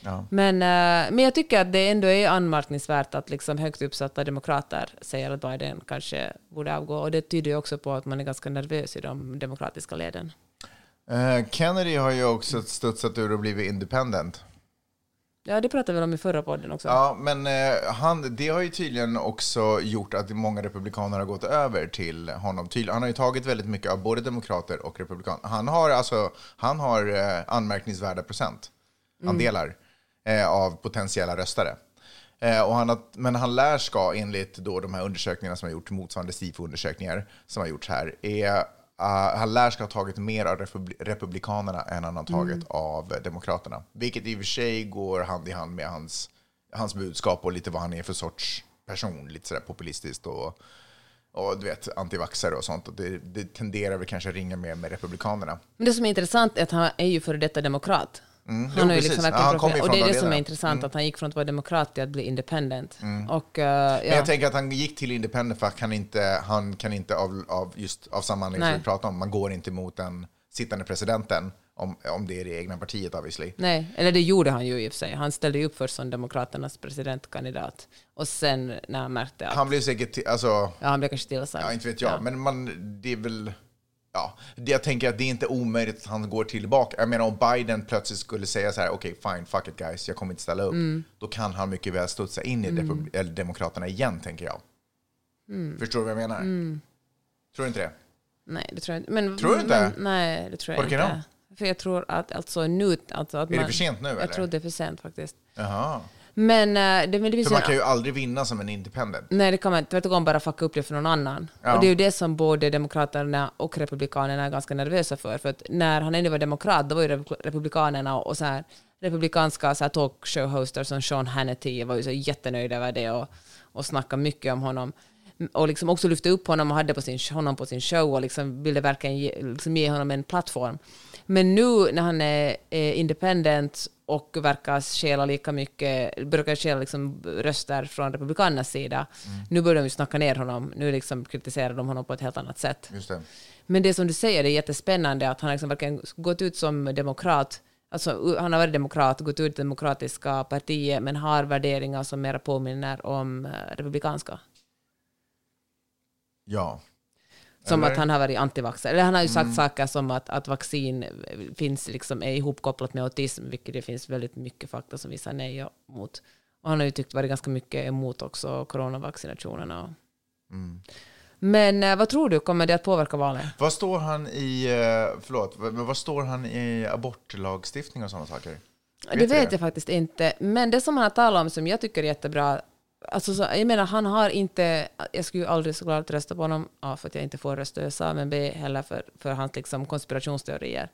Ja. 0.05 0.25
Men, 0.31 0.55
eh, 0.55 1.15
men 1.15 1.19
jag 1.19 1.35
tycker 1.35 1.61
att 1.61 1.73
det 1.73 1.89
ändå 1.89 2.09
är 2.09 2.29
anmärkningsvärt 2.29 3.15
att 3.15 3.31
liksom 3.31 3.59
högt 3.59 3.83
uppsatta 3.83 4.25
demokrater 4.25 4.91
säger 5.01 5.31
att 5.31 5.41
Biden 5.41 5.81
kanske 5.87 6.33
borde 6.49 6.77
avgå. 6.77 6.97
Och 6.97 7.11
det 7.11 7.21
tyder 7.21 7.51
ju 7.51 7.57
också 7.57 7.79
på 7.79 7.93
att 7.93 8.05
man 8.05 8.21
är 8.21 8.25
ganska 8.25 8.51
nervös 8.51 8.97
i 8.97 9.01
de 9.01 9.39
demokratiska 9.39 9.97
leden. 9.97 10.33
Eh, 11.11 11.47
Kennedy 11.51 11.97
har 11.97 12.11
ju 12.11 12.25
också 12.25 12.63
studsat 12.63 13.19
ur 13.19 13.33
och 13.33 13.39
blivit 13.39 13.69
independent. 13.69 14.45
Ja, 15.45 15.61
det 15.61 15.69
pratade 15.69 15.99
vi 15.99 16.05
om 16.05 16.15
i 16.15 16.19
förra 16.19 16.43
podden 16.43 16.73
också. 16.73 16.89
Ja, 16.89 17.17
men 17.21 17.47
eh, 17.47 17.93
han, 17.93 18.37
det 18.37 18.49
har 18.49 18.61
ju 18.61 18.69
tydligen 18.69 19.17
också 19.17 19.81
gjort 19.83 20.15
att 20.15 20.31
många 20.31 20.63
republikaner 20.63 21.19
har 21.19 21.27
gått 21.27 21.45
över 21.45 21.87
till 21.87 22.29
honom. 22.29 22.69
Han 22.89 23.03
har 23.03 23.07
ju 23.07 23.15
tagit 23.15 23.47
väldigt 23.47 23.67
mycket 23.67 23.93
av 23.93 24.03
både 24.03 24.21
demokrater 24.21 24.87
och 24.87 25.01
republikaner. 25.01 25.49
Han 25.49 25.69
har, 25.69 25.91
alltså, 25.91 26.31
han 26.57 26.81
har 26.81 27.15
anmärkningsvärda 27.47 28.23
procentandelar 28.23 29.77
eh, 30.25 30.49
av 30.49 30.71
potentiella 30.71 31.37
röstare. 31.37 31.77
Eh, 32.41 32.63
och 32.63 32.75
han 32.75 32.89
har, 32.89 32.99
men 33.13 33.35
han 33.35 33.55
lär 33.55 33.79
ska, 33.79 34.15
enligt 34.15 34.59
då 34.59 34.81
de 34.81 34.95
här 34.95 35.05
undersökningarna 35.05 35.57
som 35.57 35.67
har 35.67 35.73
gjorts, 35.73 35.91
motsvarande 35.91 36.33
SIFO-undersökningar 36.33 37.29
som 37.47 37.61
har 37.61 37.69
gjorts 37.69 37.89
här, 37.89 38.15
är 38.23 38.57
uh, 38.57 39.39
han 39.39 39.53
lär 39.55 39.71
ska 39.71 39.83
ha 39.83 39.91
tagit 39.91 40.17
mer 40.17 40.45
av 40.47 40.57
republi 40.57 40.95
republikanerna 40.99 41.83
än 41.83 42.05
han 42.05 42.17
har 42.17 42.25
tagit 42.25 42.55
Mm. 42.55 42.67
av 42.69 43.15
demokraterna. 43.25 43.83
Vilket 43.93 44.27
i 44.27 44.35
och 44.35 44.39
för 44.39 44.45
sig 44.45 44.85
går 44.85 45.21
hand 45.21 45.49
i 45.49 45.53
hand 45.53 45.75
med 45.75 45.89
hans, 45.89 46.31
hans 46.73 46.95
budskap 46.95 47.45
och 47.45 47.53
lite 47.53 47.71
vad 47.71 47.83
han 47.83 47.93
är 47.93 48.03
för 48.03 48.13
sorts 48.13 48.65
person. 48.87 49.29
Lite 49.29 49.49
sådär 49.49 49.61
populistiskt 49.61 50.27
och, 50.27 50.59
och 51.33 51.59
du 51.59 51.67
vet, 51.67 51.99
antivaxxare 51.99 52.55
och 52.55 52.65
sånt. 52.65 52.89
Och 52.89 52.95
det, 52.95 53.19
det 53.19 53.55
tenderar 53.55 53.97
väl 53.97 54.07
kanske 54.07 54.29
att 54.29 54.35
ringa 54.35 54.57
mer 54.57 54.75
med 54.75 54.91
republikanerna. 54.91 55.59
Men 55.77 55.85
det 55.85 55.93
som 55.93 56.05
är 56.05 56.09
intressant 56.09 56.59
är 56.59 56.63
att 56.63 56.71
han 56.71 56.91
är 56.97 57.07
ju 57.07 57.21
före 57.21 57.37
detta 57.37 57.61
demokrat. 57.61 58.23
Mm. 58.51 58.71
Han 58.71 58.89
har 58.89 58.95
ju 58.95 59.01
precis. 59.01 59.11
liksom 59.11 59.33
Ja, 59.35 59.59
han 59.61 59.77
ju 59.77 59.81
och 59.83 59.91
det 59.91 59.99
är 59.99 60.03
från 60.05 60.09
det 60.09 60.15
som 60.15 60.27
är 60.27 60.31
det. 60.31 60.39
intressant, 60.39 60.85
att 60.85 60.95
han 60.95 61.05
gick 61.05 61.19
från 61.19 61.29
att 61.29 61.35
vara 61.35 61.45
demokrat 61.45 61.95
till 61.95 62.03
att 62.03 62.09
bli 62.09 62.23
independent. 62.23 62.99
Och, 63.29 63.59
uh, 63.59 63.65
Men 63.65 63.65
ja. 63.65 64.03
jag 64.05 64.27
tänker 64.27 64.47
att 64.47 64.53
han 64.55 64.71
gick 64.71 64.97
till 64.99 65.13
Independent 65.13 65.61
för 65.61 65.67
att 65.67 65.81
han 65.81 65.93
inte, 65.93 66.41
han 66.45 66.77
kan 66.77 66.93
inte 66.93 67.17
av, 67.17 67.45
av, 67.49 67.73
just 67.77 68.07
av 68.07 68.21
samma 68.23 68.47
anledning 68.47 68.69
som 68.71 68.79
vi 68.79 68.85
pratade 68.85 69.09
om, 69.09 69.19
man 69.19 69.31
går 69.31 69.53
inte 69.53 69.71
mot 69.71 69.97
den 69.97 70.27
sittande 70.53 70.85
presidenten 70.85 71.53
om, 71.75 71.97
om 72.15 72.27
det 72.27 72.41
är 72.41 72.45
det 72.45 72.51
egna 72.61 72.77
partiet 72.77 73.15
obviously. 73.15 73.53
Nej, 73.57 73.87
eller 73.97 74.13
det 74.13 74.21
gjorde 74.21 74.51
han 74.51 74.67
ju 74.67 74.81
i 74.85 74.89
och 74.89 74.93
för 74.93 74.99
sig. 74.99 75.15
Han 75.15 75.33
ställde 75.33 75.59
ju 75.59 75.65
upp 75.65 75.77
först 75.77 75.95
som 75.95 76.11
Demokraternas 76.11 76.77
presidentkandidat. 76.79 77.89
Och 78.15 78.29
sen 78.29 78.73
när 78.89 78.99
han 78.99 79.13
märkte 79.13 79.49
att... 79.49 79.55
Han 79.57 79.69
blev 79.69 79.81
säkert, 79.81 80.27
alltså, 80.27 80.47
ja, 80.47 80.73
han 80.81 81.01
blev 81.01 81.09
kanske 81.09 81.29
tillsagd. 81.29 81.65
ja 81.65 81.73
inte 81.73 81.89
vet 81.89 82.01
jag, 82.01 82.13
Ja. 82.13 82.21
men 82.21 82.39
man, 82.41 82.71
det 83.03 83.13
är 83.13 83.17
väl, 83.17 83.53
ja, 84.13 84.39
jag 84.55 84.83
tänker 84.83 85.09
att 85.09 85.19
det 85.19 85.25
är 85.25 85.29
inte 85.29 85.47
omöjligt 85.47 85.97
att 85.97 86.07
han 86.07 86.31
går 86.31 86.45
tillbaka. 86.45 86.97
Jag 86.99 87.09
menar 87.09 87.25
om 87.27 87.37
Biden 87.37 87.85
plötsligt 87.85 88.19
skulle 88.19 88.47
säga 88.47 88.73
så 88.73 88.81
här, 88.81 88.91
okej 88.91 89.15
fine, 89.23 89.47
fuck 89.47 89.69
it 89.69 89.77
guys, 89.77 90.09
jag 90.09 90.17
kommer 90.17 90.33
inte 90.33 90.43
ställa 90.43 90.63
upp. 90.63 90.73
Mm. 90.73 91.05
Då 91.19 91.29
kan 91.29 91.53
han 91.53 91.71
mycket 91.71 91.95
väl 91.95 92.09
studsa 92.09 92.43
in 92.43 92.65
i 92.65 92.69
eller 93.13 93.33
Demokraterna 93.33 93.87
igen, 93.87 94.21
tänker 94.21 94.45
jag. 94.45 94.61
Mm. 95.49 95.79
Förstår 95.79 95.99
du 95.99 96.05
vad 96.05 96.23
jag 96.23 96.29
menar? 96.29 96.41
Tror 97.57 97.65
du 97.65 97.67
inte 97.67 97.81
det? 97.81 97.91
Nej, 98.47 98.71
det 98.73 98.81
tror 98.81 98.95
jag 98.95 99.01
inte. 99.01 99.13
Men, 99.13 99.39
Tror 99.39 99.55
du 99.55 99.61
inte? 99.61 99.93
Men, 99.97 100.05
nej, 100.05 100.49
det 100.51 100.57
tror 100.57 100.77
jag 100.77 100.83
Varför 100.83 100.95
inte. 100.95 101.23
För 101.57 101.67
jag 101.67 101.79
tror 101.79 102.05
att 102.09 102.33
alltså 102.33 102.67
nu... 102.67 102.97
Alltså 103.11 103.39
att 103.39 103.51
Är 103.51 103.55
man, 103.55 103.65
det 103.65 103.67
för 103.67 103.79
sent 103.79 104.01
nu 104.01 104.09
eller? 104.09 104.21
Jag 104.21 104.33
tror 104.33 104.47
det 104.47 104.57
är 104.57 104.61
för 104.61 104.71
sent 104.71 105.01
faktiskt. 105.01 105.37
Jaha. 105.55 106.01
Men 106.35 106.69
eh, 106.77 107.11
det, 107.11 107.19
men 107.19 107.31
det 107.31 107.37
finns 107.37 107.49
För 107.49 107.55
man 107.55 107.63
kan 107.63 107.75
ju 107.75 107.83
aldrig 107.83 108.15
vinna 108.15 108.45
som 108.45 108.61
en 108.61 108.69
independent. 108.69 109.27
Nej, 109.31 109.51
det 109.51 109.57
kan 109.57 109.73
man 109.73 109.79
inte. 109.79 109.97
Vet 109.97 110.05
du, 110.05 110.11
om 110.11 110.25
bara 110.25 110.41
fucka 110.41 110.65
upp 110.65 110.75
det 110.75 110.83
för 110.83 110.95
någon 110.95 111.07
annan. 111.07 111.51
Ja. 111.63 111.75
Och 111.75 111.81
det 111.81 111.87
är 111.87 111.89
ju 111.89 111.95
det 111.95 112.13
som 112.13 112.37
både 112.37 112.71
Demokraterna 112.71 113.51
och 113.57 113.79
Republikanerna 113.79 114.45
är 114.45 114.51
ganska 114.51 114.75
nervösa 114.75 115.17
för. 115.17 115.39
För 115.39 115.49
att 115.49 115.63
när 115.69 116.01
han 116.01 116.15
ännu 116.15 116.29
var 116.29 116.39
demokrat, 116.39 116.89
då 116.89 116.95
var 116.95 117.03
ju 117.03 117.09
Repu- 117.09 117.41
Republikanerna 117.45 118.19
och 118.19 118.37
så 118.37 118.45
här, 118.45 118.65
republikanska 119.03 119.75
så 119.75 119.85
här 119.85 119.89
talkshow-hoster 119.89 120.83
som 120.85 121.03
Sean 121.03 121.27
Hannity 121.27 121.85
var 121.85 121.97
ju 121.97 122.03
så 122.03 122.11
jättenöjda 122.11 122.77
över 122.77 122.93
det 122.93 123.11
och, 123.11 123.29
och 123.73 123.87
snackade 123.87 124.23
mycket 124.23 124.53
om 124.53 124.63
honom. 124.63 124.93
Och 125.53 125.69
liksom 125.69 125.89
också 125.89 126.09
lyfte 126.09 126.31
upp 126.31 126.47
honom 126.47 126.71
och 126.71 126.77
hade 126.77 126.95
på 126.95 127.03
sin, 127.03 127.19
honom 127.33 127.57
på 127.57 127.67
sin 127.67 127.81
show 127.81 128.15
och 128.15 128.21
liksom 128.21 128.63
ville 128.63 128.81
verkligen 128.81 129.19
ge, 129.19 129.43
liksom 129.43 129.77
ge 129.77 129.91
honom 129.91 130.11
en 130.11 130.23
plattform. 130.23 130.79
Men 131.27 131.55
nu 131.55 131.93
när 131.93 132.03
han 132.03 132.21
är 132.21 132.57
eh, 132.71 133.01
independent 133.01 133.87
och 134.11 134.37
verkar 134.41 134.81
stjäla 134.81 135.25
lika 135.25 135.53
mycket, 135.53 136.27
brukar 136.27 136.57
stjäla 136.57 136.81
liksom 136.81 137.23
röster 137.25 137.85
från 137.85 138.13
Republikanernas 138.13 138.71
sida, 138.71 139.07
nu 139.51 139.63
börjar 139.63 139.75
de 139.75 139.85
ju 139.85 139.91
snacka 139.91 140.19
ner 140.19 140.35
honom. 140.35 140.73
Nu 140.77 140.93
liksom 140.93 141.25
kritiserar 141.25 141.75
de 141.75 141.89
honom 141.89 142.05
på 142.05 142.13
ett 142.13 142.21
helt 142.21 142.37
annat 142.37 142.59
sätt. 142.59 142.91
Det. 143.09 143.23
Men 143.67 143.83
det 143.83 143.95
som 143.95 144.07
du 144.07 144.13
säger, 144.13 144.43
det 144.43 144.49
är 144.49 144.53
jättespännande 144.53 145.31
att 145.31 145.41
han 145.41 145.51
liksom 145.51 145.69
verkligen 145.69 146.01
gått 146.17 146.43
ut 146.43 146.57
som 146.57 146.85
demokrat. 146.85 147.63
Alltså, 147.91 148.37
han 148.39 148.53
har 148.53 148.61
varit 148.61 148.73
demokrat, 148.73 149.21
gått 149.21 149.41
ut 149.41 149.59
i 149.59 149.63
demokratiska 149.63 150.45
partiet, 150.45 151.03
men 151.03 151.17
har 151.17 151.45
värderingar 151.45 152.03
som 152.03 152.21
mera 152.21 152.39
påminner 152.39 153.07
om 153.07 153.47
eh, 153.47 153.51
republikanska. 153.77 154.41
Ja. 156.45 156.81
Som 157.65 157.83
Eller? 157.85 157.93
att 157.93 157.99
han 157.99 158.11
har 158.11 158.19
varit 158.19 158.39
antivaxxare. 158.39 158.93
Eller 158.93 159.03
han 159.03 159.15
har 159.15 159.23
ju 159.23 159.29
sagt 159.29 159.55
saker 159.55 159.87
som 159.87 160.11
att, 160.11 160.29
att 160.29 160.49
vaccin 160.49 161.05
finns 161.57 161.89
liksom, 161.89 162.23
är 162.23 162.33
ihopkopplat 162.33 162.95
med 162.95 163.03
autism, 163.03 163.51
vilket 163.51 163.73
det 163.75 163.83
finns 163.83 164.09
väldigt 164.11 164.37
mycket 164.37 164.71
fakta 164.71 164.99
som 164.99 165.11
visar 165.11 165.33
nej 165.33 165.67
mot. 165.89 166.23
Och 166.63 166.71
han 166.71 166.79
har 166.81 166.85
ju 166.85 166.91
tyckt 166.91 167.15
varit 167.15 167.29
ganska 167.29 167.51
mycket 167.51 167.87
emot 167.87 168.23
också 168.23 168.65
coronavaccinationerna. 168.65 169.83
och- 169.83 169.91
Men 171.39 171.83
eh, 171.83 171.97
vad 171.97 172.09
tror 172.09 172.29
du, 172.29 172.41
kommer 172.41 172.67
det 172.67 172.75
att 172.75 172.83
påverka 172.85 173.17
valet? 173.17 173.45
Vad 173.59 173.73
står 173.73 173.99
han 173.99 174.27
i, 174.29 174.65
eh, 174.65 175.21
förlåt, 175.23 175.59
men 175.59 175.87
vad 175.87 175.97
står 175.97 176.23
han 176.23 176.47
i 176.47 176.87
abortlagstiftning 176.87 178.05
och 178.05 178.11
sådana 178.11 178.27
saker? 178.27 178.57
det 179.13 179.19
du 179.19 179.27
vet 179.27 179.53
jag 179.53 179.61
faktiskt 179.61 179.89
inte. 179.89 180.33
Men 180.41 180.71
det 180.71 180.81
som 180.81 180.97
han 180.97 181.03
har 181.03 181.11
talat 181.11 181.41
om 181.41 181.51
som 181.51 181.67
jag 181.67 181.81
tycker 181.81 182.03
är 182.03 182.07
jättebra, 182.07 182.61
alltså 183.09 183.35
så, 183.35 183.43
jag 183.43 183.67
menar 183.67 183.87
han 183.87 184.07
har 184.07 184.31
inte, 184.31 184.89
jag 185.13 185.25
skulle 185.25 185.49
aldrig 185.49 185.77
såklart 185.77 186.11
rösta 186.11 186.35
på 186.35 186.43
honom, 186.43 186.69
A 186.81 186.97
för 186.97 187.09
att 187.09 187.15
jag 187.15 187.25
inte 187.25 187.39
får 187.39 187.57
rösta 187.57 187.81
i 187.81 187.85
USA, 187.85 188.15
men 188.15 188.31
B 188.31 188.51
heller 188.51 188.83
för, 188.83 189.03
för 189.19 189.31
hans 189.31 189.57
liksom, 189.57 189.87
konspirationsteorier. 189.87 190.89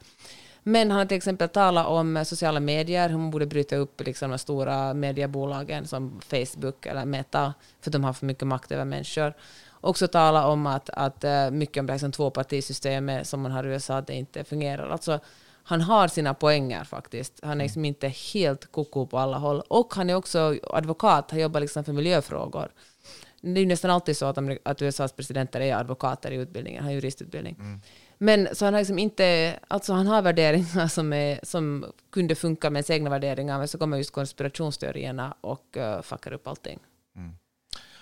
Men 0.63 0.91
han 0.91 0.99
har 0.99 1.07
till 1.07 1.17
exempel 1.17 1.49
talat 1.49 1.87
om 1.87 2.25
sociala 2.25 2.61
medier, 2.61 3.09
hur 3.09 3.19
man 3.19 3.31
borde 3.31 3.47
bryta 3.47 3.77
upp 3.77 4.01
liksom, 4.01 4.31
de 4.31 4.39
stora 4.39 4.95
mediebolagen 4.95 5.87
som 5.87 6.21
Facebook 6.21 6.87
eller 6.87 7.05
Meta, 7.05 7.55
för 7.81 7.91
de 7.91 8.05
har 8.05 8.13
för 8.13 8.27
mycket 8.27 8.47
makt 8.47 8.73
över 8.73 8.85
människor. 8.85 9.35
Också 9.81 10.09
tala 10.09 10.47
om 10.47 10.67
att, 10.67 10.91
att 10.91 11.25
eh, 11.25 11.51
mycket 11.51 11.81
om 11.81 11.87
det 11.87 11.93
här 11.93 11.99
liksom, 11.99 12.13
tvåpartisystemet 12.13 13.27
som 13.27 13.41
man 13.41 13.53
har 13.53 13.65
i 13.65 13.69
USA, 13.69 13.97
att 13.97 14.07
det 14.07 14.15
inte 14.15 14.45
fungerar. 14.45 14.91
Alltså, 14.91 15.21
han 15.69 15.81
har 15.81 16.09
sina 16.09 16.35
poänger 16.35 16.85
faktiskt. 16.85 17.41
Han 17.43 17.61
är 17.61 17.65
liksom 17.65 17.85
inte 17.85 18.09
helt 18.09 18.73
koko 18.73 19.07
på 19.07 19.19
alla 19.19 19.39
håll. 19.39 19.63
Och 19.69 19.95
han 19.95 20.11
är 20.11 20.15
också 20.15 20.59
advokat, 20.63 21.31
han 21.31 21.41
jobbar 21.41 21.61
liksom 21.61 21.85
för 21.85 21.93
miljöfrågor. 21.93 22.73
Det 23.41 23.61
är 23.61 23.63
ju 23.63 23.67
nästan 23.67 23.91
alltid 23.91 24.17
så 24.17 24.27
att, 24.27 24.39
att 24.63 24.83
USAs 24.83 25.13
presidenter 25.13 25.61
är 25.61 25.77
advokater 25.77 26.31
i 26.31 26.35
utbildningen, 26.35 26.83
han 26.83 26.89
har 26.89 26.95
juristutbildning. 26.95 27.81
Men 28.19 28.49
så 28.53 28.65
han 28.65 28.75
har 28.75 28.81
liksom 28.81 28.99
inte, 28.99 29.59
alltså 29.69 29.93
han 29.93 30.07
har 30.07 30.23
värderingar 30.23 30.89
som, 30.89 31.13
är, 31.13 31.41
som 31.43 31.85
kunde 32.13 32.35
funka 32.35 32.71
med 32.71 32.79
ens 32.79 32.91
egna 32.91 33.11
värderingar, 33.11 33.59
men 33.59 33.69
så 33.69 33.79
kommer 33.79 33.97
just 33.97 34.13
konspirationsteorierna 34.13 35.35
och 35.41 35.77
uh, 35.77 36.03
fuckar 36.03 36.33
upp 36.33 36.47
allting. 36.47 36.79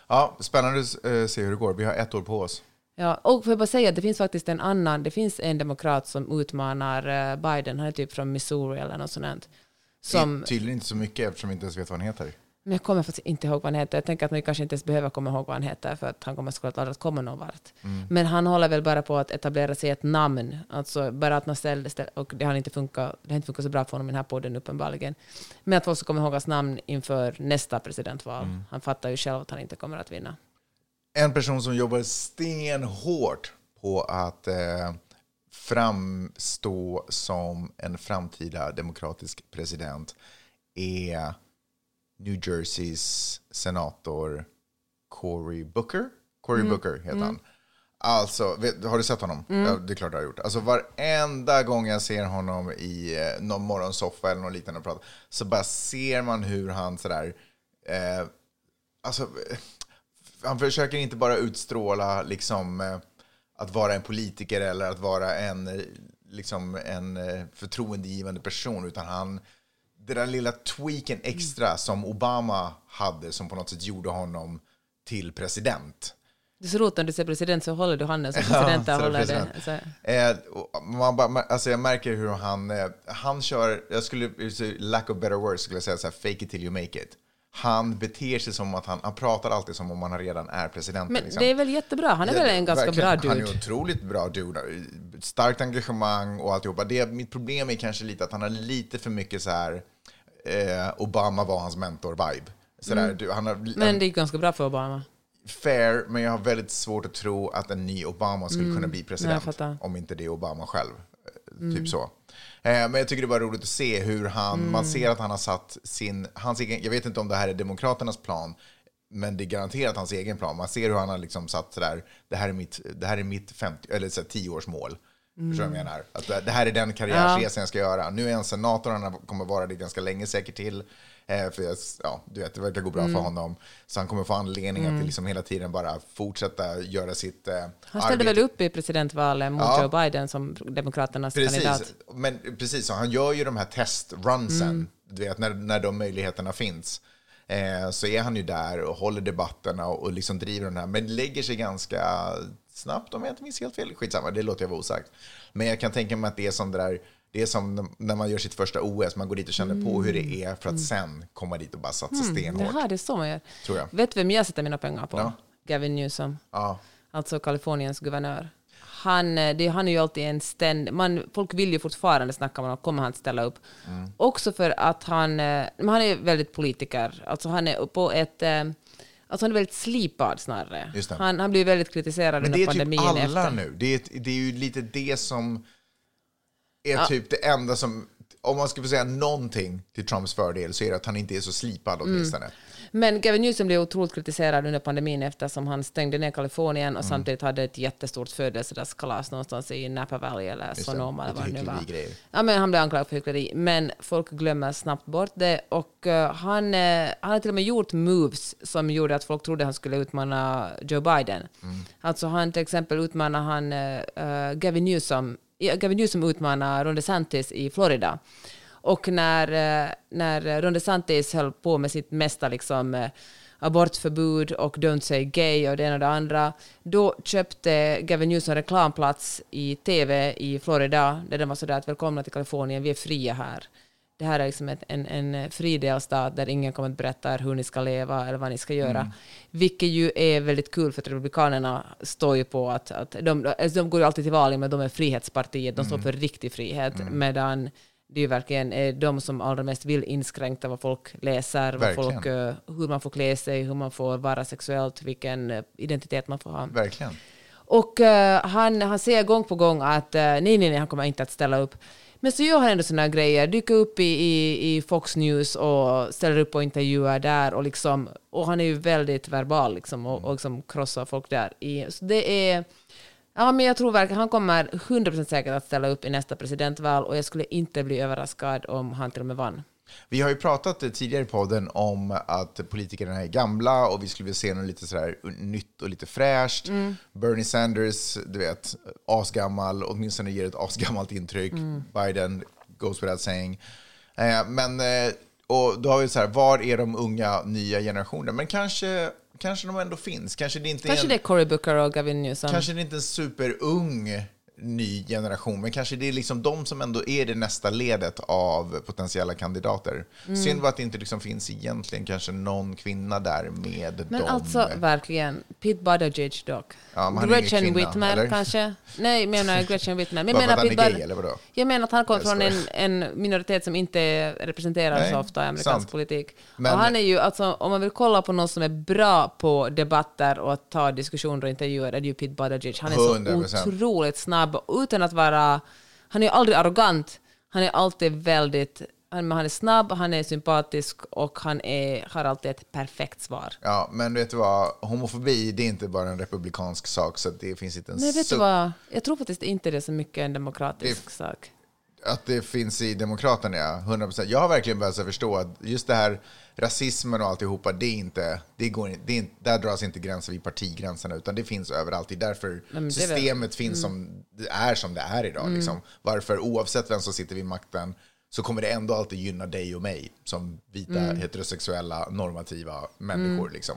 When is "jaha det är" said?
162.75-162.97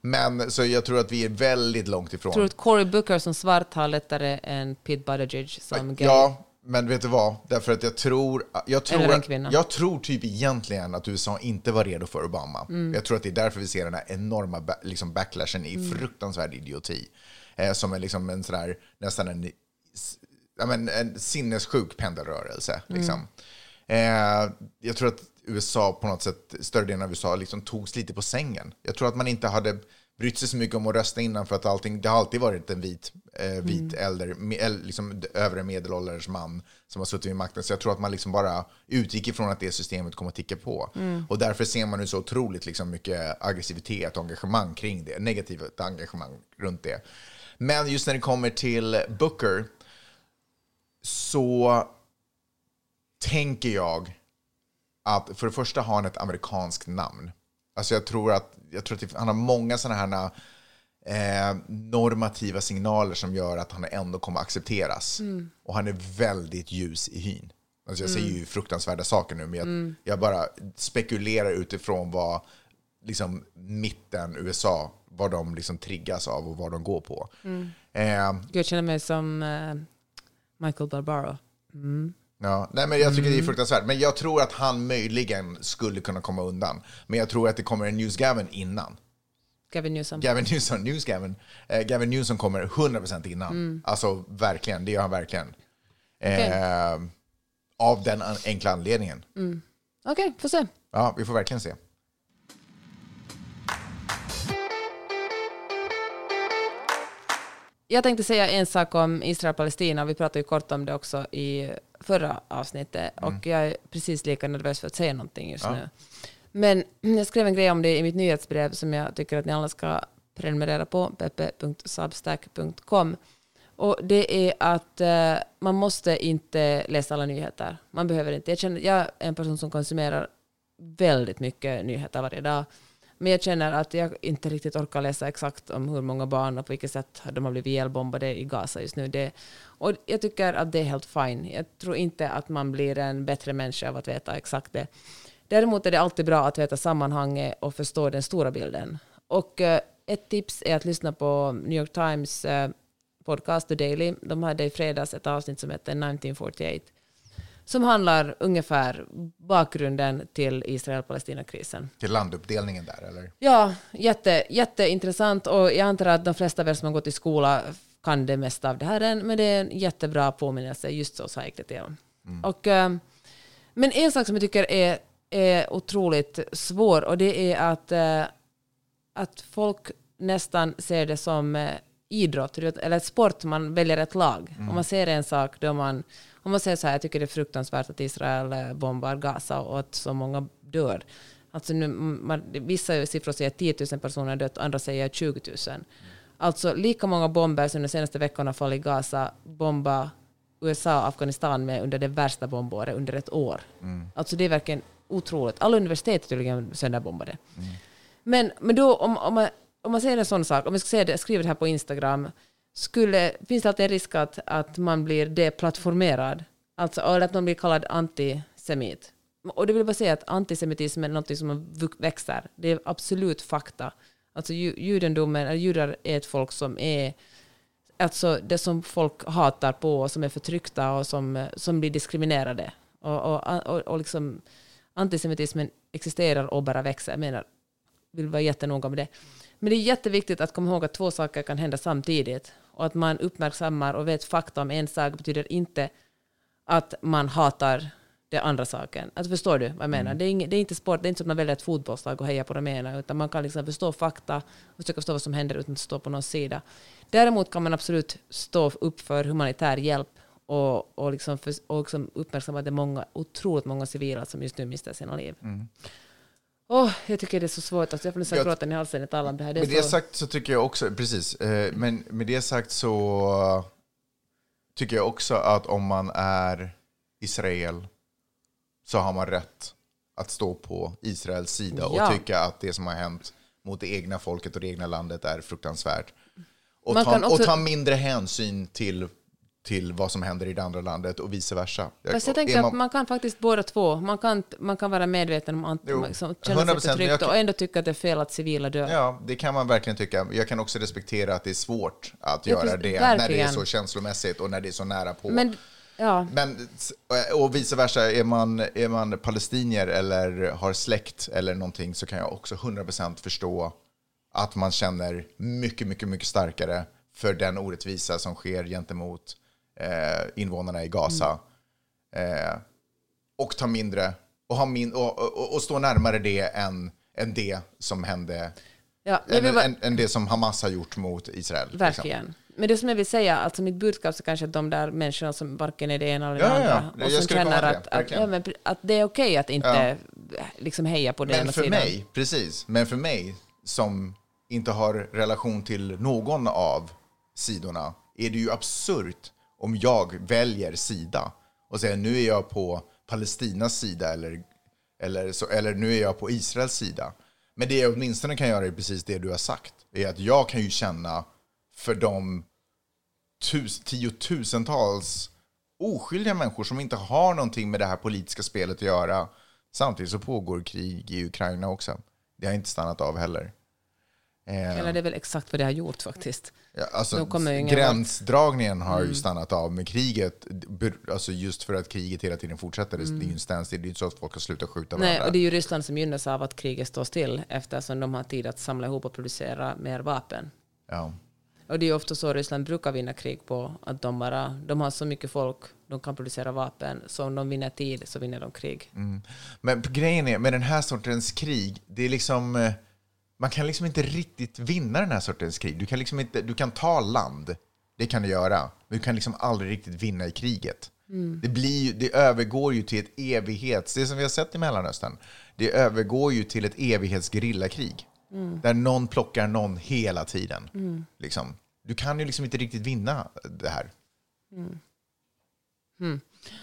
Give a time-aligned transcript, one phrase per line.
[0.00, 2.32] Men så jag tror att vi är väldigt långt ifrån.
[2.32, 6.06] Tror du att Cory Booker som svart har lättare än Pete Buttigieg som gay?
[6.06, 7.36] Ja, men vet du vad?
[7.48, 11.84] Därför att jag tror, jag tror, att- jag tror typ egentligen att USA inte var
[11.84, 12.66] redo för Obama.
[12.68, 12.94] Mm.
[12.94, 15.90] Jag tror att det är därför vi ser den här enorma liksom backlashen i Mm.
[15.90, 17.08] fruktansvärd idioti.
[17.56, 19.50] Eh, som är liksom en sådär, nästan en,
[20.58, 22.82] ja, men en sinnessjuk pendelrörelse.
[22.88, 23.00] Mm.
[23.00, 23.28] Liksom.
[23.86, 24.50] Eh,
[24.80, 28.22] jag tror att USA på något sätt, större delen av USA liksom togs lite på
[28.22, 28.74] sängen.
[28.82, 29.78] Jag tror att man inte hade
[30.18, 32.70] brytt sig så mycket om att rösta innan för att allting, det har alltid varit
[32.70, 37.36] en vit, eh, vit äldre, me, äl- liksom övre medelålders man som har suttit vid
[37.36, 37.62] makten.
[37.62, 40.56] Så jag tror att man liksom bara utgick ifrån att det systemet kommer att ticka
[40.56, 40.90] på.
[41.28, 45.80] Och därför ser man nu så otroligt liksom mycket aggressivitet och engagemang kring det, negativt
[45.80, 47.04] engagemang runt det.
[47.58, 49.64] Men just när det kommer till Booker
[51.04, 51.82] så
[53.24, 54.18] tänker jag
[55.08, 57.30] att för det första har han ett amerikanskt namn.
[57.76, 60.30] Alltså jag tror att, jag tror att det, han har många sådana här
[61.06, 65.20] eh, normativa signaler som gör att han ändå kommer accepteras.
[65.64, 67.52] Och han är väldigt ljus i hyn.
[67.88, 70.44] Alltså jag säger ju fruktansvärda saker nu, men jag, jag bara
[70.76, 72.40] spekulerar utifrån vad
[73.04, 77.28] liksom, mitten USA, vad de liksom triggas av och vad de går på.
[77.92, 79.74] Eh, Jag känner mig som eh,
[80.66, 81.38] Michael Barbaro.
[82.42, 83.32] Ja, nej, men jag tycker Mm.
[83.38, 83.84] det är fruktansvärt.
[83.86, 86.82] Men jag tror att han möjligen skulle kunna komma undan.
[87.06, 88.96] Men jag tror att det kommer en News Gavin innan.
[89.72, 90.20] Gavin Newsom.
[90.20, 91.34] Gavin Newsom, News Gavin,
[91.68, 93.50] eh, Gavin Newsom kommer 100% innan.
[93.50, 93.82] Mm.
[93.84, 95.54] Alltså verkligen, det gör han verkligen.
[96.20, 97.00] Eh,
[97.78, 99.24] av den enkla anledningen.
[100.04, 100.66] Okej, får se.
[100.92, 101.74] Ja, vi får verkligen se.
[107.92, 110.04] Jag tänkte säga en sak om Israel-Palestina.
[110.04, 111.70] Vi pratade ju kort om det också i
[112.00, 113.12] förra avsnittet.
[113.20, 115.88] Och jag är precis lika nervös för att säga någonting just nu.
[116.52, 119.52] Men jag skrev en grej om det i mitt nyhetsbrev som jag tycker att ni
[119.52, 120.00] alla ska
[120.34, 121.10] prenumerera på.
[121.18, 123.16] peppe.substack.com.
[123.76, 127.76] Och det är att eh, man måste inte läsa alla nyheter.
[127.90, 128.50] Man behöver inte.
[128.50, 130.28] Jag, känner, jag är en person som konsumerar
[130.78, 132.64] väldigt mycket nyheter varje dag.
[133.22, 136.66] Men jag känner att jag inte riktigt orkar läsa exakt om hur många barn och
[136.66, 139.08] på vilket sätt de har blivit ihjälbombade i Gaza just nu.
[139.08, 139.30] Det,
[139.62, 141.50] och jag tycker att det är helt fine.
[141.54, 144.86] Jag tror inte att man blir en bättre människa av att veta exakt det.
[145.48, 148.98] Däremot är det alltid bra att veta sammanhanget och förstå den stora bilden.
[149.26, 152.70] Och eh, ett tips är att lyssna på New York Times eh,
[153.24, 154.14] podcast The Daily.
[154.22, 156.64] De hade i fredags ett avsnitt som heter 1948
[157.64, 159.06] som handlar ungefär
[159.36, 161.90] bakgrunden till Israel-Palestina-krisen.
[161.98, 163.30] Till landuppdelningen där, eller?
[163.38, 167.12] Ja, jätte, jätteintressant och jag antar att de flesta av er som har gått i
[167.12, 167.62] skola
[168.02, 171.28] kan det mesta av det här än, men det är en jättebra påminnelse, just så
[171.28, 171.82] sa gick det till.
[172.42, 172.92] Och, eh,
[173.74, 174.98] men en sak som jag tycker är,
[175.30, 178.24] är otroligt svår och det är att, eh,
[179.14, 181.70] att folk nästan ser det som eh,
[182.08, 184.56] idrott, eller ett sport, man väljer ett lag.
[184.58, 186.02] Om man ser en sak, då man,
[186.42, 189.60] om man säger så här, jag tycker det är fruktansvärt att Israel eh, bombar Gaza
[189.60, 191.04] och att så många dör.
[191.50, 195.40] Alltså nu, man, vissa siffror säger att 10 000 personer har dött, andra säger 20
[195.68, 195.80] 000.
[196.38, 200.10] Alltså lika många bomber som de senaste veckorna fallit i Gaza bomba
[200.60, 203.60] USA och Afghanistan med under det värsta bombåret under ett år.
[204.14, 205.56] Alltså det är verkligen otroligt.
[205.58, 207.36] Alla universitet är tydligen sönderbombade.
[208.22, 209.48] Men, men då om, om, man,
[209.82, 211.66] om man säger en sån sak, om vi ska säga det, skriver det här på
[211.66, 212.28] Instagram,
[212.74, 216.44] skulle, finns det alltid en risk att, att man blir deplattformerad?
[216.74, 219.12] Alltså, eller att man blir kallad antisemit.
[219.54, 222.46] Och det vill jag bara säga att antisemitism är något som växer.
[222.54, 223.92] Det är absolut fakta.
[224.32, 227.14] Alltså judendomen, eller judar är ett folk som är
[227.96, 232.72] alltså det som folk hatar på och som är förtryckta och som, som blir diskriminerade.
[233.00, 234.40] Och, och, och, och liksom
[234.94, 237.12] antisemitismen existerar och bara växer.
[237.12, 237.44] Jag menar,
[238.12, 239.08] vill vara jättenoga med det.
[239.58, 242.52] Men det är jätteviktigt att komma ihåg att två saker kan hända samtidigt.
[242.72, 245.90] Och att man uppmärksammar och vet fakta om en sak betyder inte
[246.66, 247.90] att man hatar
[248.28, 249.10] den andra saken.
[249.14, 250.14] Alltså förstår du vad jag menar?
[250.14, 251.62] Det, är inget, det är inte sport, det är inte som att man väljer ett
[251.62, 255.12] fotbollslag och hejar på de ena, utan man kan liksom förstå fakta och försöka förstå
[255.12, 256.62] vad som händer utan att stå på någon sida.
[257.10, 260.08] Däremot kan man absolut stå upp för humanitär hjälp
[260.46, 264.42] och, och, liksom för, och liksom uppmärksamma att det är många, otroligt många civila som
[264.42, 265.34] just nu mister sina liv.
[266.68, 267.92] Åh, jag tycker det är så svårt.
[267.92, 269.54] Alltså jag får nästan Jag- gråta i halsen när jag talar om det här.
[269.54, 272.70] Det Med det så, sagt så tycker jag också, precis, eh, men med det sagt
[272.70, 273.64] så
[274.76, 276.76] tycker jag också att om man är
[277.20, 277.86] Israel
[278.86, 279.74] så har man rätt
[280.16, 282.06] att stå på Israels sida Ja.
[282.06, 283.32] och tycka att det som har hänt
[283.64, 286.12] mot det egna folket och det egna landet är fruktansvärt.
[286.84, 289.08] Och, ta, också- och ta mindre hänsyn till,
[289.62, 291.90] till vad som händer i det andra landet och vice versa.
[292.10, 293.96] Fast jag tänker man- att man kan faktiskt båda två.
[293.96, 297.28] Man kan, man kan vara medveten om anti, Jo, liksom, känna 100%, sig jag kan-
[297.28, 298.88] och ändå tycka att det är fel att civila dör.
[298.88, 300.26] Ja, det kan man verkligen tycka.
[300.32, 303.18] Jag kan också respektera att det är svårt att Ja, göra det när det är
[303.18, 303.52] verkligen.
[303.52, 305.30] så känslomässigt och när det är så nära på.
[305.30, 305.56] Men,
[305.96, 306.68] ja, Men,
[307.34, 312.18] och vice versa, är man, är man palestinier eller har släkt eller någonting så kan
[312.18, 313.72] jag också 100% förstå
[314.34, 316.84] att man känner mycket, mycket, mycket starkare
[317.14, 319.36] för den orättvisa som sker gentemot
[319.80, 321.38] eh, invånarna i Gaza.
[322.16, 322.58] Eh,
[323.38, 324.12] och ta mindre,
[324.48, 328.52] och, ha min, och, och, och stå närmare det än, än det som hände
[329.04, 331.66] Ja, än, bara, än, än det som Hamas har gjort mot Israel.
[331.66, 331.78] liksom.
[331.78, 332.34] verkligen.
[332.56, 335.32] Men det som jag vill säga, alltså mitt budskap är kanske att de där människorna
[335.32, 336.72] som varken är det ena eller det Ja, ja, ja.
[336.92, 339.96] andra, och som känner att, det, att, ja, men, att det är okej att inte
[340.58, 341.78] liksom heja på den ena Men för sidan.
[341.80, 344.14] mig, precis, men för mig som
[344.48, 346.90] inte har relation till någon av
[347.34, 351.32] sidorna är det ju absurt om jag väljer sida
[351.70, 354.42] och säger nu är jag på Palestinas sida eller,
[355.02, 357.12] eller, så, eller nu är jag på Israels sida.
[357.54, 359.74] Men det jag åtminstone kan göra är precis det du har sagt.
[359.92, 361.24] är att jag kan ju känna
[361.74, 362.44] för de
[363.50, 365.30] tus, tiotusentals
[365.78, 369.28] oskyldiga människor som inte har någonting med det här politiska spelet att göra.
[369.72, 372.00] Samtidigt så pågår krig i Ukraina också.
[372.38, 373.52] Det har inte stannat av heller.
[374.46, 377.24] Eller det är väl exakt vad det har gjort faktiskt ja, alltså,
[377.68, 379.08] gränsdragningen har Mm.
[379.08, 380.46] ju stannat av med kriget.
[381.12, 382.98] Alltså just för att kriget hela tiden fortsätter.
[382.98, 383.82] Det är ju en standstill.
[383.82, 385.06] Det är inte så att folk har slutat skjuta Mm.
[385.06, 385.26] Nej, varandra.
[385.26, 388.22] och det är ju Ryssland som gynnas av att kriget står still eftersom de har
[388.24, 390.50] tid att samla ihop och producera mer vapen.
[390.90, 391.12] ja.
[391.68, 394.80] Och det är ju ofta så Ryssland brukar vinna krig på, att de bara, de
[394.80, 395.56] har så mycket folk,
[395.88, 398.90] de kan producera vapen, så om de vinner tid så vinner de krig.
[398.96, 399.22] Mm.
[399.60, 402.70] Men grejen är, med den här sortens krig, det är liksom...
[403.42, 405.78] Man kan liksom inte riktigt vinna den här sortens krig.
[405.78, 407.56] Du kan liksom inte, du kan ta land,
[407.98, 410.90] det kan du göra, men du kan liksom aldrig riktigt vinna i kriget.
[411.42, 413.94] Det, blir, det övergår ju till ett evighets...
[413.94, 415.16] Det som vi har sett i Mellanöstern,
[415.56, 418.06] det övergår ju till ett evighetsgerillakrig.
[418.62, 420.68] Där någon plockar någon hela tiden.
[421.18, 421.56] Liksom.
[421.84, 423.28] Du kan ju liksom inte riktigt vinna
[423.60, 423.90] det här.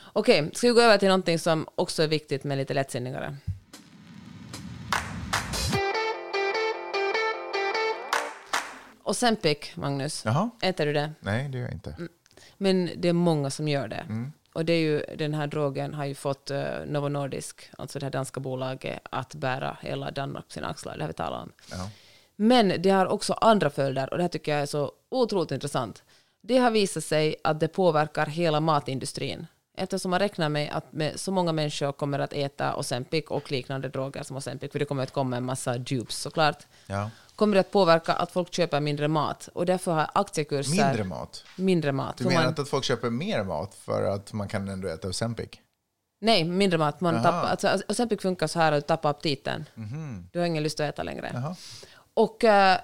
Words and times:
Okej, 0.03 0.49
ska 0.53 0.67
vi 0.67 0.73
gå 0.73 0.81
över 0.81 0.97
till 0.97 1.07
någonting 1.07 1.39
som 1.39 1.67
också 1.75 2.03
är 2.03 2.07
viktigt 2.07 2.43
men 2.43 2.57
lite 2.57 2.73
lättsinnigare? 2.73 3.37
Ozempic, 9.09 9.75
Magnus. 9.75 10.25
Jaha? 10.25 10.49
Äter 10.61 10.85
du 10.85 10.93
det? 10.93 11.11
Nej, 11.19 11.49
det 11.49 11.57
gör 11.57 11.65
jag 11.65 11.73
inte. 11.73 11.89
Mm. 11.97 12.09
Men 12.57 12.89
det 12.97 13.09
är 13.09 13.13
många 13.13 13.49
som 13.49 13.67
gör 13.67 13.87
det. 13.87 14.05
Mm. 14.09 14.33
Och 14.53 14.65
det 14.65 14.73
är 14.73 14.79
ju, 14.79 15.15
den 15.17 15.33
här 15.33 15.47
drogen 15.47 15.93
har 15.93 16.05
ju 16.05 16.15
fått 16.15 16.51
uh, 16.51 16.85
Novo 16.85 17.09
Nordisk, 17.09 17.69
alltså 17.77 17.99
det 17.99 18.05
här 18.05 18.11
danska 18.11 18.39
bolaget, 18.39 18.99
att 19.11 19.35
bära 19.35 19.77
hela 19.81 20.11
Danmark 20.11 20.47
på 20.47 20.51
sina 20.51 20.67
axlar. 20.67 20.97
Det 20.97 21.03
har 21.03 21.07
vi 21.07 21.13
talat 21.13 21.43
om. 21.43 21.51
Ja. 21.71 21.89
Men 22.35 22.73
det 22.81 22.89
har 22.89 23.05
också 23.05 23.33
andra 23.33 23.69
följder 23.69 24.09
och 24.09 24.17
det 24.17 24.23
här 24.23 24.29
tycker 24.29 24.51
jag 24.51 24.61
är 24.61 24.65
så 24.65 24.91
otroligt 25.09 25.51
intressant. 25.51 26.03
Det 26.41 26.57
har 26.57 26.71
visat 26.71 27.03
sig 27.03 27.35
att 27.43 27.59
det 27.59 27.67
påverkar 27.67 28.25
hela 28.25 28.59
matindustrin. 28.59 29.47
Eftersom 29.77 30.11
man 30.11 30.19
räknar 30.19 30.49
med 30.49 30.69
att 30.73 30.93
med 30.93 31.19
så 31.19 31.31
många 31.31 31.51
människor 31.51 31.91
kommer 31.91 32.19
att 32.19 32.33
äta 32.33 32.75
Ozempic 32.75 33.25
och 33.27 33.51
liknande 33.51 33.89
droger 33.89 34.23
som 34.23 34.37
Ozempic, 34.37 34.71
för 34.71 34.79
det 34.79 34.85
kommer 34.85 35.03
att 35.03 35.13
komma 35.13 35.37
en 35.37 35.45
massa 35.45 35.77
dupes 35.77 36.15
såklart, 36.15 36.63
Ja. 36.87 37.09
Kommer 37.39 37.53
det 37.53 37.59
att 37.59 37.71
påverka 37.71 38.13
att 38.13 38.31
folk 38.31 38.53
köper 38.53 38.79
mindre 38.79 39.07
mat. 39.07 39.49
Och 39.53 39.65
därför 39.65 39.91
har 39.91 40.09
aktiekurser... 40.13 40.85
Mindre 40.85 41.03
mat. 41.03 41.43
Mindre 41.55 41.91
mat. 41.91 42.17
Du 42.17 42.23
menar 42.23 42.41
man, 42.41 42.49
inte 42.49 42.61
att 42.61 42.69
folk 42.69 42.85
köper 42.85 43.09
mer 43.09 43.43
mat 43.43 43.75
för 43.75 44.03
att 44.03 44.33
man 44.33 44.47
kan 44.47 44.69
ändå 44.69 44.87
äta 44.87 45.07
Ozempic? 45.07 45.49
Nej, 46.21 46.43
mindre 46.43 46.77
mat. 46.77 47.01
Man 47.01 47.23
tappar, 47.23 47.47
alltså, 47.47 47.79
Ozempic 47.87 48.21
funkar 48.21 48.47
så 48.47 48.59
här 48.59 48.71
att 48.71 48.83
du 48.83 48.87
tappar 48.87 49.09
aptiten. 49.09 49.65
Du 50.31 50.39
har 50.39 50.45
ingen 50.45 50.63
lust 50.63 50.79
att 50.79 50.89
äta 50.89 51.03
längre. 51.03 51.55
Och, 52.13 52.43
eh, 52.43 52.77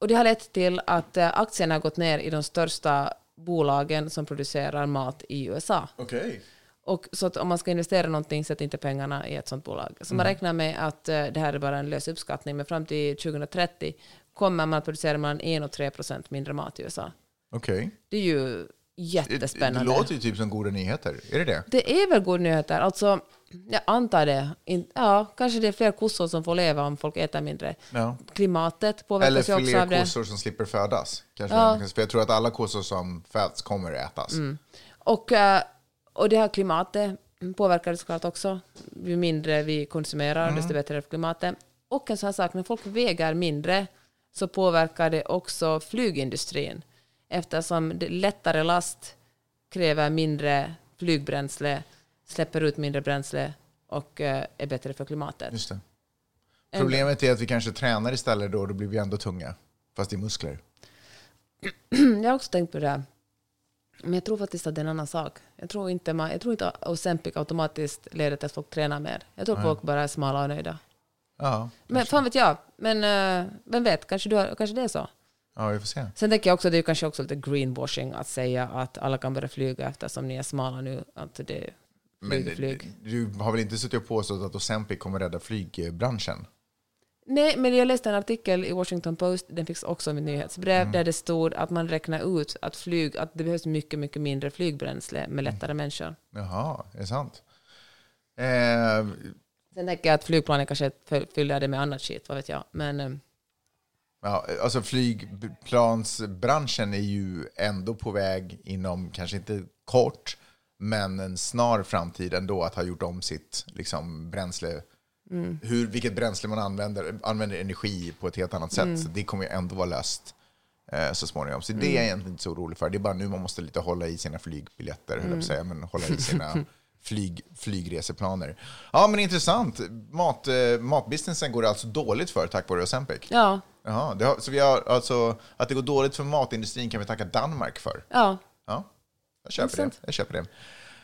och 0.00 0.08
det 0.08 0.14
har 0.14 0.24
lett 0.24 0.52
till 0.52 0.80
att 0.86 1.16
eh, 1.16 1.38
aktierna 1.40 1.74
har 1.74 1.80
gått 1.80 1.96
ner 1.96 2.18
i 2.18 2.30
de 2.30 2.42
största 2.42 3.12
bolagen 3.36 4.10
som 4.10 4.26
producerar 4.26 4.86
mat 4.86 5.22
i 5.28 5.46
USA. 5.46 5.88
Okej. 5.96 6.42
Och 6.86 7.08
så 7.12 7.26
att 7.26 7.36
om 7.36 7.48
man 7.48 7.58
ska 7.58 7.70
investera 7.70 8.06
någonting, 8.08 8.44
sätt 8.44 8.60
inte 8.60 8.76
pengarna 8.76 9.28
i 9.28 9.36
ett 9.36 9.48
sånt 9.48 9.64
bolag. 9.64 9.96
Så 10.00 10.14
Mm. 10.14 10.16
man 10.16 10.26
räknar 10.26 10.52
med 10.52 10.86
att 10.86 11.08
eh, 11.08 11.24
det 11.26 11.40
här 11.40 11.52
är 11.52 11.58
bara 11.58 11.78
en 11.78 11.90
lös 11.90 12.08
uppskattning, 12.08 12.56
men 12.56 12.66
fram 12.66 12.86
till 12.86 13.16
2030 13.16 13.94
kommer 14.34 14.66
man 14.66 14.74
att 14.78 14.84
producera 14.84 15.18
mellan 15.18 15.40
1 15.40 15.62
och 15.64 15.72
3 15.72 15.90
procent 15.90 16.30
mindre 16.30 16.52
mat 16.52 16.80
i 16.80 16.82
USA. 16.82 17.12
Okej. 17.52 17.90
Det 18.08 18.16
är 18.16 18.20
ju 18.20 18.38
Det, 18.46 18.62
det 18.96 19.02
jättespännande. 19.02 19.84
låter 19.92 20.14
ju 20.14 20.20
typ 20.20 20.36
som 20.36 20.50
goda 20.50 20.70
nyheter. 20.70 21.20
Är 21.32 21.38
det 21.38 21.44
det? 21.44 21.62
Det 21.66 21.92
är 22.02 22.10
väl 22.10 22.20
goda 22.22 22.42
nyheter. 22.42 22.80
Alltså, 22.80 23.20
jag 23.70 23.80
antar 23.86 24.26
det. 24.26 24.50
Ja, 24.94 25.24
kanske 25.36 25.60
det 25.60 25.68
är 25.68 25.72
fler 25.72 25.92
kossor 25.92 26.26
som 26.28 26.44
får 26.44 26.54
leva 26.54 26.82
om 26.86 26.96
folk 26.96 27.16
äter 27.16 27.40
mindre. 27.40 27.74
Ja. 27.90 28.16
Klimatet 28.32 28.96
Eller 28.96 29.04
påverkas 29.08 29.48
ju 29.48 29.54
också 29.54 29.66
fler 29.66 29.80
av 29.82 29.88
det. 29.88 30.00
kossor 30.00 30.24
som 30.24 30.38
slipper 30.38 30.64
födas. 30.64 31.24
Kanske 31.34 31.56
Ja. 31.56 31.80
För 31.94 32.02
jag 32.02 32.10
tror 32.10 32.22
att 32.22 32.30
alla 32.30 32.50
kossor 32.50 32.82
som 32.82 33.24
föds 33.30 33.62
kommer 33.62 33.92
att 33.92 34.12
ätas. 34.12 34.34
Och, 34.98 35.32
eh, 35.32 35.62
och 36.14 36.28
det 36.28 36.38
här 36.38 36.48
klimatet 36.48 37.16
påverkar 37.56 37.90
det 37.90 37.96
såklart 37.96 38.24
också. 38.24 38.60
Ju 39.04 39.16
mindre 39.16 39.62
vi 39.62 39.86
konsumerar, 39.86 40.56
desto 40.56 40.72
bättre 40.72 40.96
är 40.96 41.00
klimatet. 41.00 41.56
Och 41.88 42.10
en 42.10 42.16
sån 42.16 42.26
här 42.26 42.32
sak, 42.32 42.54
när 42.54 42.62
folk 42.62 42.86
väger 42.86 43.34
mindre 43.34 43.86
så 44.32 44.48
påverkar 44.48 45.10
det 45.10 45.24
också 45.24 45.80
flygindustrin. 45.80 46.82
Eftersom 47.28 47.92
det 47.98 48.08
lättare 48.08 48.62
last 48.62 49.16
kräver 49.70 50.10
mindre 50.10 50.74
flygbränsle, 50.98 51.82
släpper 52.26 52.60
ut 52.60 52.76
mindre 52.76 53.00
bränsle 53.00 53.54
och 53.86 54.20
eh, 54.20 54.44
är 54.58 54.66
bättre 54.66 54.92
för 54.92 55.04
klimatet. 55.04 55.52
Just 55.52 55.68
det. 55.68 55.80
Problemet 56.78 57.22
är 57.22 57.32
att 57.32 57.40
vi 57.40 57.46
kanske 57.46 57.72
tränar 57.72 58.12
istället 58.12 58.52
då, 58.52 58.66
då 58.66 58.74
blir 58.74 58.88
vi 58.88 58.98
ändå 58.98 59.16
tunga. 59.16 59.54
Fast 59.96 60.12
i 60.12 60.16
muskler. 60.16 60.58
Jag 62.22 62.30
har 62.30 62.34
också 62.34 62.50
tänkt 62.50 62.72
på 62.72 62.78
det. 62.78 62.88
här. 62.88 63.02
Men 64.02 64.14
jag 64.14 64.24
tror 64.24 64.36
faktiskt 64.36 64.66
att 64.66 64.74
det 64.74 64.80
är 64.80 64.84
en 64.84 64.88
annan 64.90 65.06
sak. 65.06 65.38
Jag 65.56 65.68
tror 65.70 65.90
inte, 65.90 66.12
man, 66.12 66.30
jag 66.30 66.40
tror 66.40 66.52
inte 66.52 66.68
att 66.68 66.86
Ozempic 66.88 67.36
automatiskt 67.36 68.08
leder 68.14 68.36
till 68.36 68.46
att 68.46 68.52
folk 68.52 68.70
tränar 68.70 69.00
mer. 69.00 69.22
Jag 69.34 69.46
tror 69.46 69.56
att 69.56 69.62
folk 69.62 69.82
bara 69.82 70.02
är 70.02 70.06
smala 70.06 70.42
och 70.42 70.48
nöjda. 70.48 70.78
Ja, 71.38 71.70
Men 71.86 72.06
fan 72.06 72.24
vet 72.24 72.34
jag. 72.34 72.56
Men 72.76 72.96
eh, 73.04 73.52
vem 73.64 73.84
vet, 73.84 74.06
kanske, 74.06 74.28
du 74.28 74.36
har, 74.36 74.54
kanske 74.54 74.76
det 74.76 74.82
är 74.82 74.88
så. 74.88 75.08
ja 75.56 75.68
vi 75.68 75.78
får 75.78 75.86
se. 75.86 76.06
Sen 76.14 76.30
tänker 76.30 76.50
jag 76.50 76.54
också 76.54 76.68
att 76.68 76.72
det 76.72 76.78
är 76.78 76.82
kanske 76.82 77.06
också 77.06 77.22
lite 77.22 77.36
greenwashing 77.36 78.12
att 78.12 78.28
säga 78.28 78.68
att 78.68 78.98
alla 78.98 79.18
kan 79.18 79.34
börja 79.34 79.48
flyga 79.48 79.88
eftersom 79.88 80.28
ni 80.28 80.36
är 80.36 80.42
smala 80.42 80.80
nu. 80.80 81.04
Att 81.14 81.34
det 81.46 81.70
Men 82.20 82.42
flyg, 82.42 82.56
flyg. 82.56 82.92
du 83.02 83.26
har 83.42 83.52
väl 83.52 83.60
inte 83.60 83.78
suttit 83.78 84.00
och 84.00 84.08
påstått 84.08 84.42
att 84.42 84.54
Ozempic 84.54 84.98
kommer 84.98 85.18
rädda 85.18 85.40
flygbranschen? 85.40 86.46
Nej, 87.26 87.56
men 87.56 87.76
jag 87.76 87.88
läste 87.88 88.08
en 88.08 88.14
artikel 88.14 88.64
i 88.64 88.72
Washington 88.72 89.16
Post, 89.16 89.46
den 89.48 89.66
fick 89.66 89.84
också 89.84 90.12
mitt 90.12 90.24
nyhetsbrev, 90.24 90.92
där 90.92 91.04
det 91.04 91.12
stod 91.12 91.54
att 91.54 91.70
man 91.70 91.88
räknar 91.88 92.40
ut 92.40 92.56
att, 92.62 92.76
flyg, 92.76 93.16
att 93.16 93.30
det 93.34 93.44
behövs 93.44 93.66
mycket, 93.66 93.98
mycket 93.98 94.22
mindre 94.22 94.50
flygbränsle 94.50 95.28
med 95.28 95.44
lättare 95.44 95.74
människor. 95.74 96.16
Jaha, 96.30 96.84
är 96.94 96.98
det 96.98 97.06
sant? 97.06 97.42
Eh, 98.38 99.06
Sen 99.74 99.86
tänker 99.86 100.08
jag 100.08 100.14
att 100.14 100.24
flygplanen 100.24 100.66
kanske 100.66 100.90
fyller 101.34 101.60
det 101.60 101.68
med 101.68 101.80
annat 101.80 102.02
skit, 102.02 102.28
vad 102.28 102.36
vet 102.36 102.48
jag. 102.48 102.64
Men 102.72 103.00
eh, 103.00 103.10
Ja, 104.22 104.46
alltså 104.62 104.82
flygplansbranschen 104.82 106.94
är 106.94 106.98
ju 106.98 107.48
ändå 107.56 107.94
på 107.94 108.10
väg 108.10 108.60
inom, 108.64 109.10
kanske 109.10 109.36
inte 109.36 109.62
kort, 109.84 110.36
men 110.78 111.20
en 111.20 111.36
snar 111.36 111.82
framtid 111.82 112.34
ändå 112.34 112.62
att 112.62 112.74
ha 112.74 112.82
gjort 112.82 113.02
om 113.02 113.22
sitt 113.22 113.64
liksom, 113.66 114.30
bränsle. 114.30 114.82
Hur, 115.62 115.86
vilket 115.86 116.16
bränsle 116.16 116.48
man 116.48 116.58
använder, 116.58 117.18
använder 117.22 117.56
energi 117.60 118.12
på 118.20 118.28
ett 118.28 118.36
helt 118.36 118.54
annat 118.54 118.72
sätt. 118.72 119.00
Så 119.00 119.08
det 119.08 119.24
kommer 119.24 119.44
ju 119.44 119.50
ändå 119.50 119.74
vara 119.74 119.86
löst 119.86 120.34
eh, 120.92 121.12
så 121.12 121.26
småningom. 121.26 121.62
Så 121.62 121.72
det 121.72 121.86
är 121.86 121.94
jag 121.94 122.04
egentligen 122.04 122.32
inte 122.32 122.42
så 122.42 122.50
orolig 122.50 122.78
för. 122.78 122.90
Det 122.90 122.96
är 122.96 123.00
bara 123.00 123.14
nu 123.14 123.28
man 123.28 123.40
måste 123.40 123.62
lite 123.62 123.80
hålla 123.80 124.06
i 124.06 124.18
sina 124.18 124.38
flygbiljetter, 124.38 125.18
höll 125.18 125.30
jag 125.30 125.38
att 125.38 125.44
säga, 125.44 125.64
men 125.64 125.82
hålla 125.82 126.06
i 126.06 126.16
sina 126.16 126.54
flyg, 127.02 127.40
flygreseplaner. 127.56 128.56
Ja, 128.92 129.06
men 129.06 129.20
intressant. 129.20 129.80
Mat, 130.10 130.48
eh, 130.48 130.54
matbusinessen 130.80 131.52
går 131.52 131.64
alltså 131.64 131.86
dåligt 131.86 132.30
för 132.30 132.46
tack 132.46 132.68
vare 132.68 132.82
Ozempic. 132.82 133.20
ja, 133.28 133.60
Jaha, 133.86 134.14
det 134.14 134.24
har, 134.24 134.36
så 134.38 134.50
vi 134.50 134.58
har 134.58 134.82
alltså, 134.88 135.36
att 135.56 135.68
det 135.68 135.74
går 135.74 135.82
dåligt 135.82 136.16
för 136.16 136.24
matindustrin 136.24 136.90
kan 136.90 137.00
vi 137.00 137.06
tacka 137.06 137.24
Danmark 137.24 137.78
för. 137.78 138.04
ja. 138.08 138.38
Ja, 138.66 138.84
jag 139.42 139.52
köper 139.52 139.76
det. 139.76 139.90
Jag 140.04 140.14
köper 140.14 140.32
det. 140.34 140.46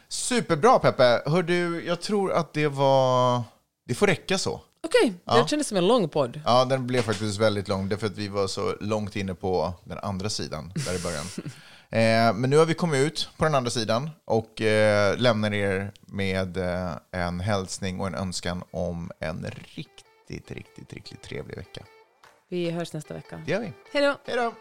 Superbra 0.09 0.79
Peppe! 0.79 1.23
Hör 1.27 1.43
du, 1.43 1.85
jag 1.87 2.01
tror 2.01 2.33
att 2.33 2.53
det 2.53 2.69
var... 2.69 3.43
Det 3.91 3.95
får 3.95 4.07
räcka 4.07 4.39
så. 4.39 4.61
Okej, 4.83 5.15
Ja. 5.25 5.37
det 5.43 5.49
kändes 5.49 5.69
som 5.69 5.77
en 5.77 5.87
lång 5.87 6.09
podd. 6.09 6.41
Ja, 6.45 6.65
den 6.65 6.87
blev 6.87 7.03
faktiskt 7.03 7.39
väldigt 7.39 7.69
lång, 7.69 7.89
därför 7.89 8.07
att 8.07 8.19
vi 8.19 8.29
var 8.29 8.47
så 8.47 8.75
långt 8.81 9.17
inne 9.17 9.35
på 9.35 9.73
den 9.85 9.99
andra 9.99 10.29
sidan 10.31 10.73
där 10.87 10.95
i 10.95 10.99
början. 10.99 11.25
eh, 11.91 12.35
men 12.41 12.51
nu 12.51 12.57
har 12.57 12.67
vi 12.67 12.75
kommit 12.75 13.01
ut 13.07 13.29
på 13.37 13.45
den 13.45 13.55
andra 13.55 13.71
sidan 13.71 14.11
och 14.25 14.61
eh, 14.61 15.19
lämnar 15.19 15.55
er 15.55 15.93
med 16.01 16.57
eh, 16.57 16.93
en 17.11 17.41
hälsning 17.41 18.01
och 18.01 18.07
en 18.07 18.15
önskan 18.15 18.63
om 18.71 19.11
en 19.19 19.47
riktigt, 19.75 20.51
riktigt, 20.51 20.93
riktigt 20.93 21.23
trevlig 21.23 21.57
vecka. 21.57 21.85
Vi 22.49 22.71
hörs 22.71 22.93
nästa 22.93 23.15
vecka. 23.15 23.43
Det 23.47 23.53
gör 23.53 23.61
vi. 23.61 23.73
Hej 23.93 24.03
då! 24.03 24.17
Hej 24.27 24.37
då! 24.37 24.53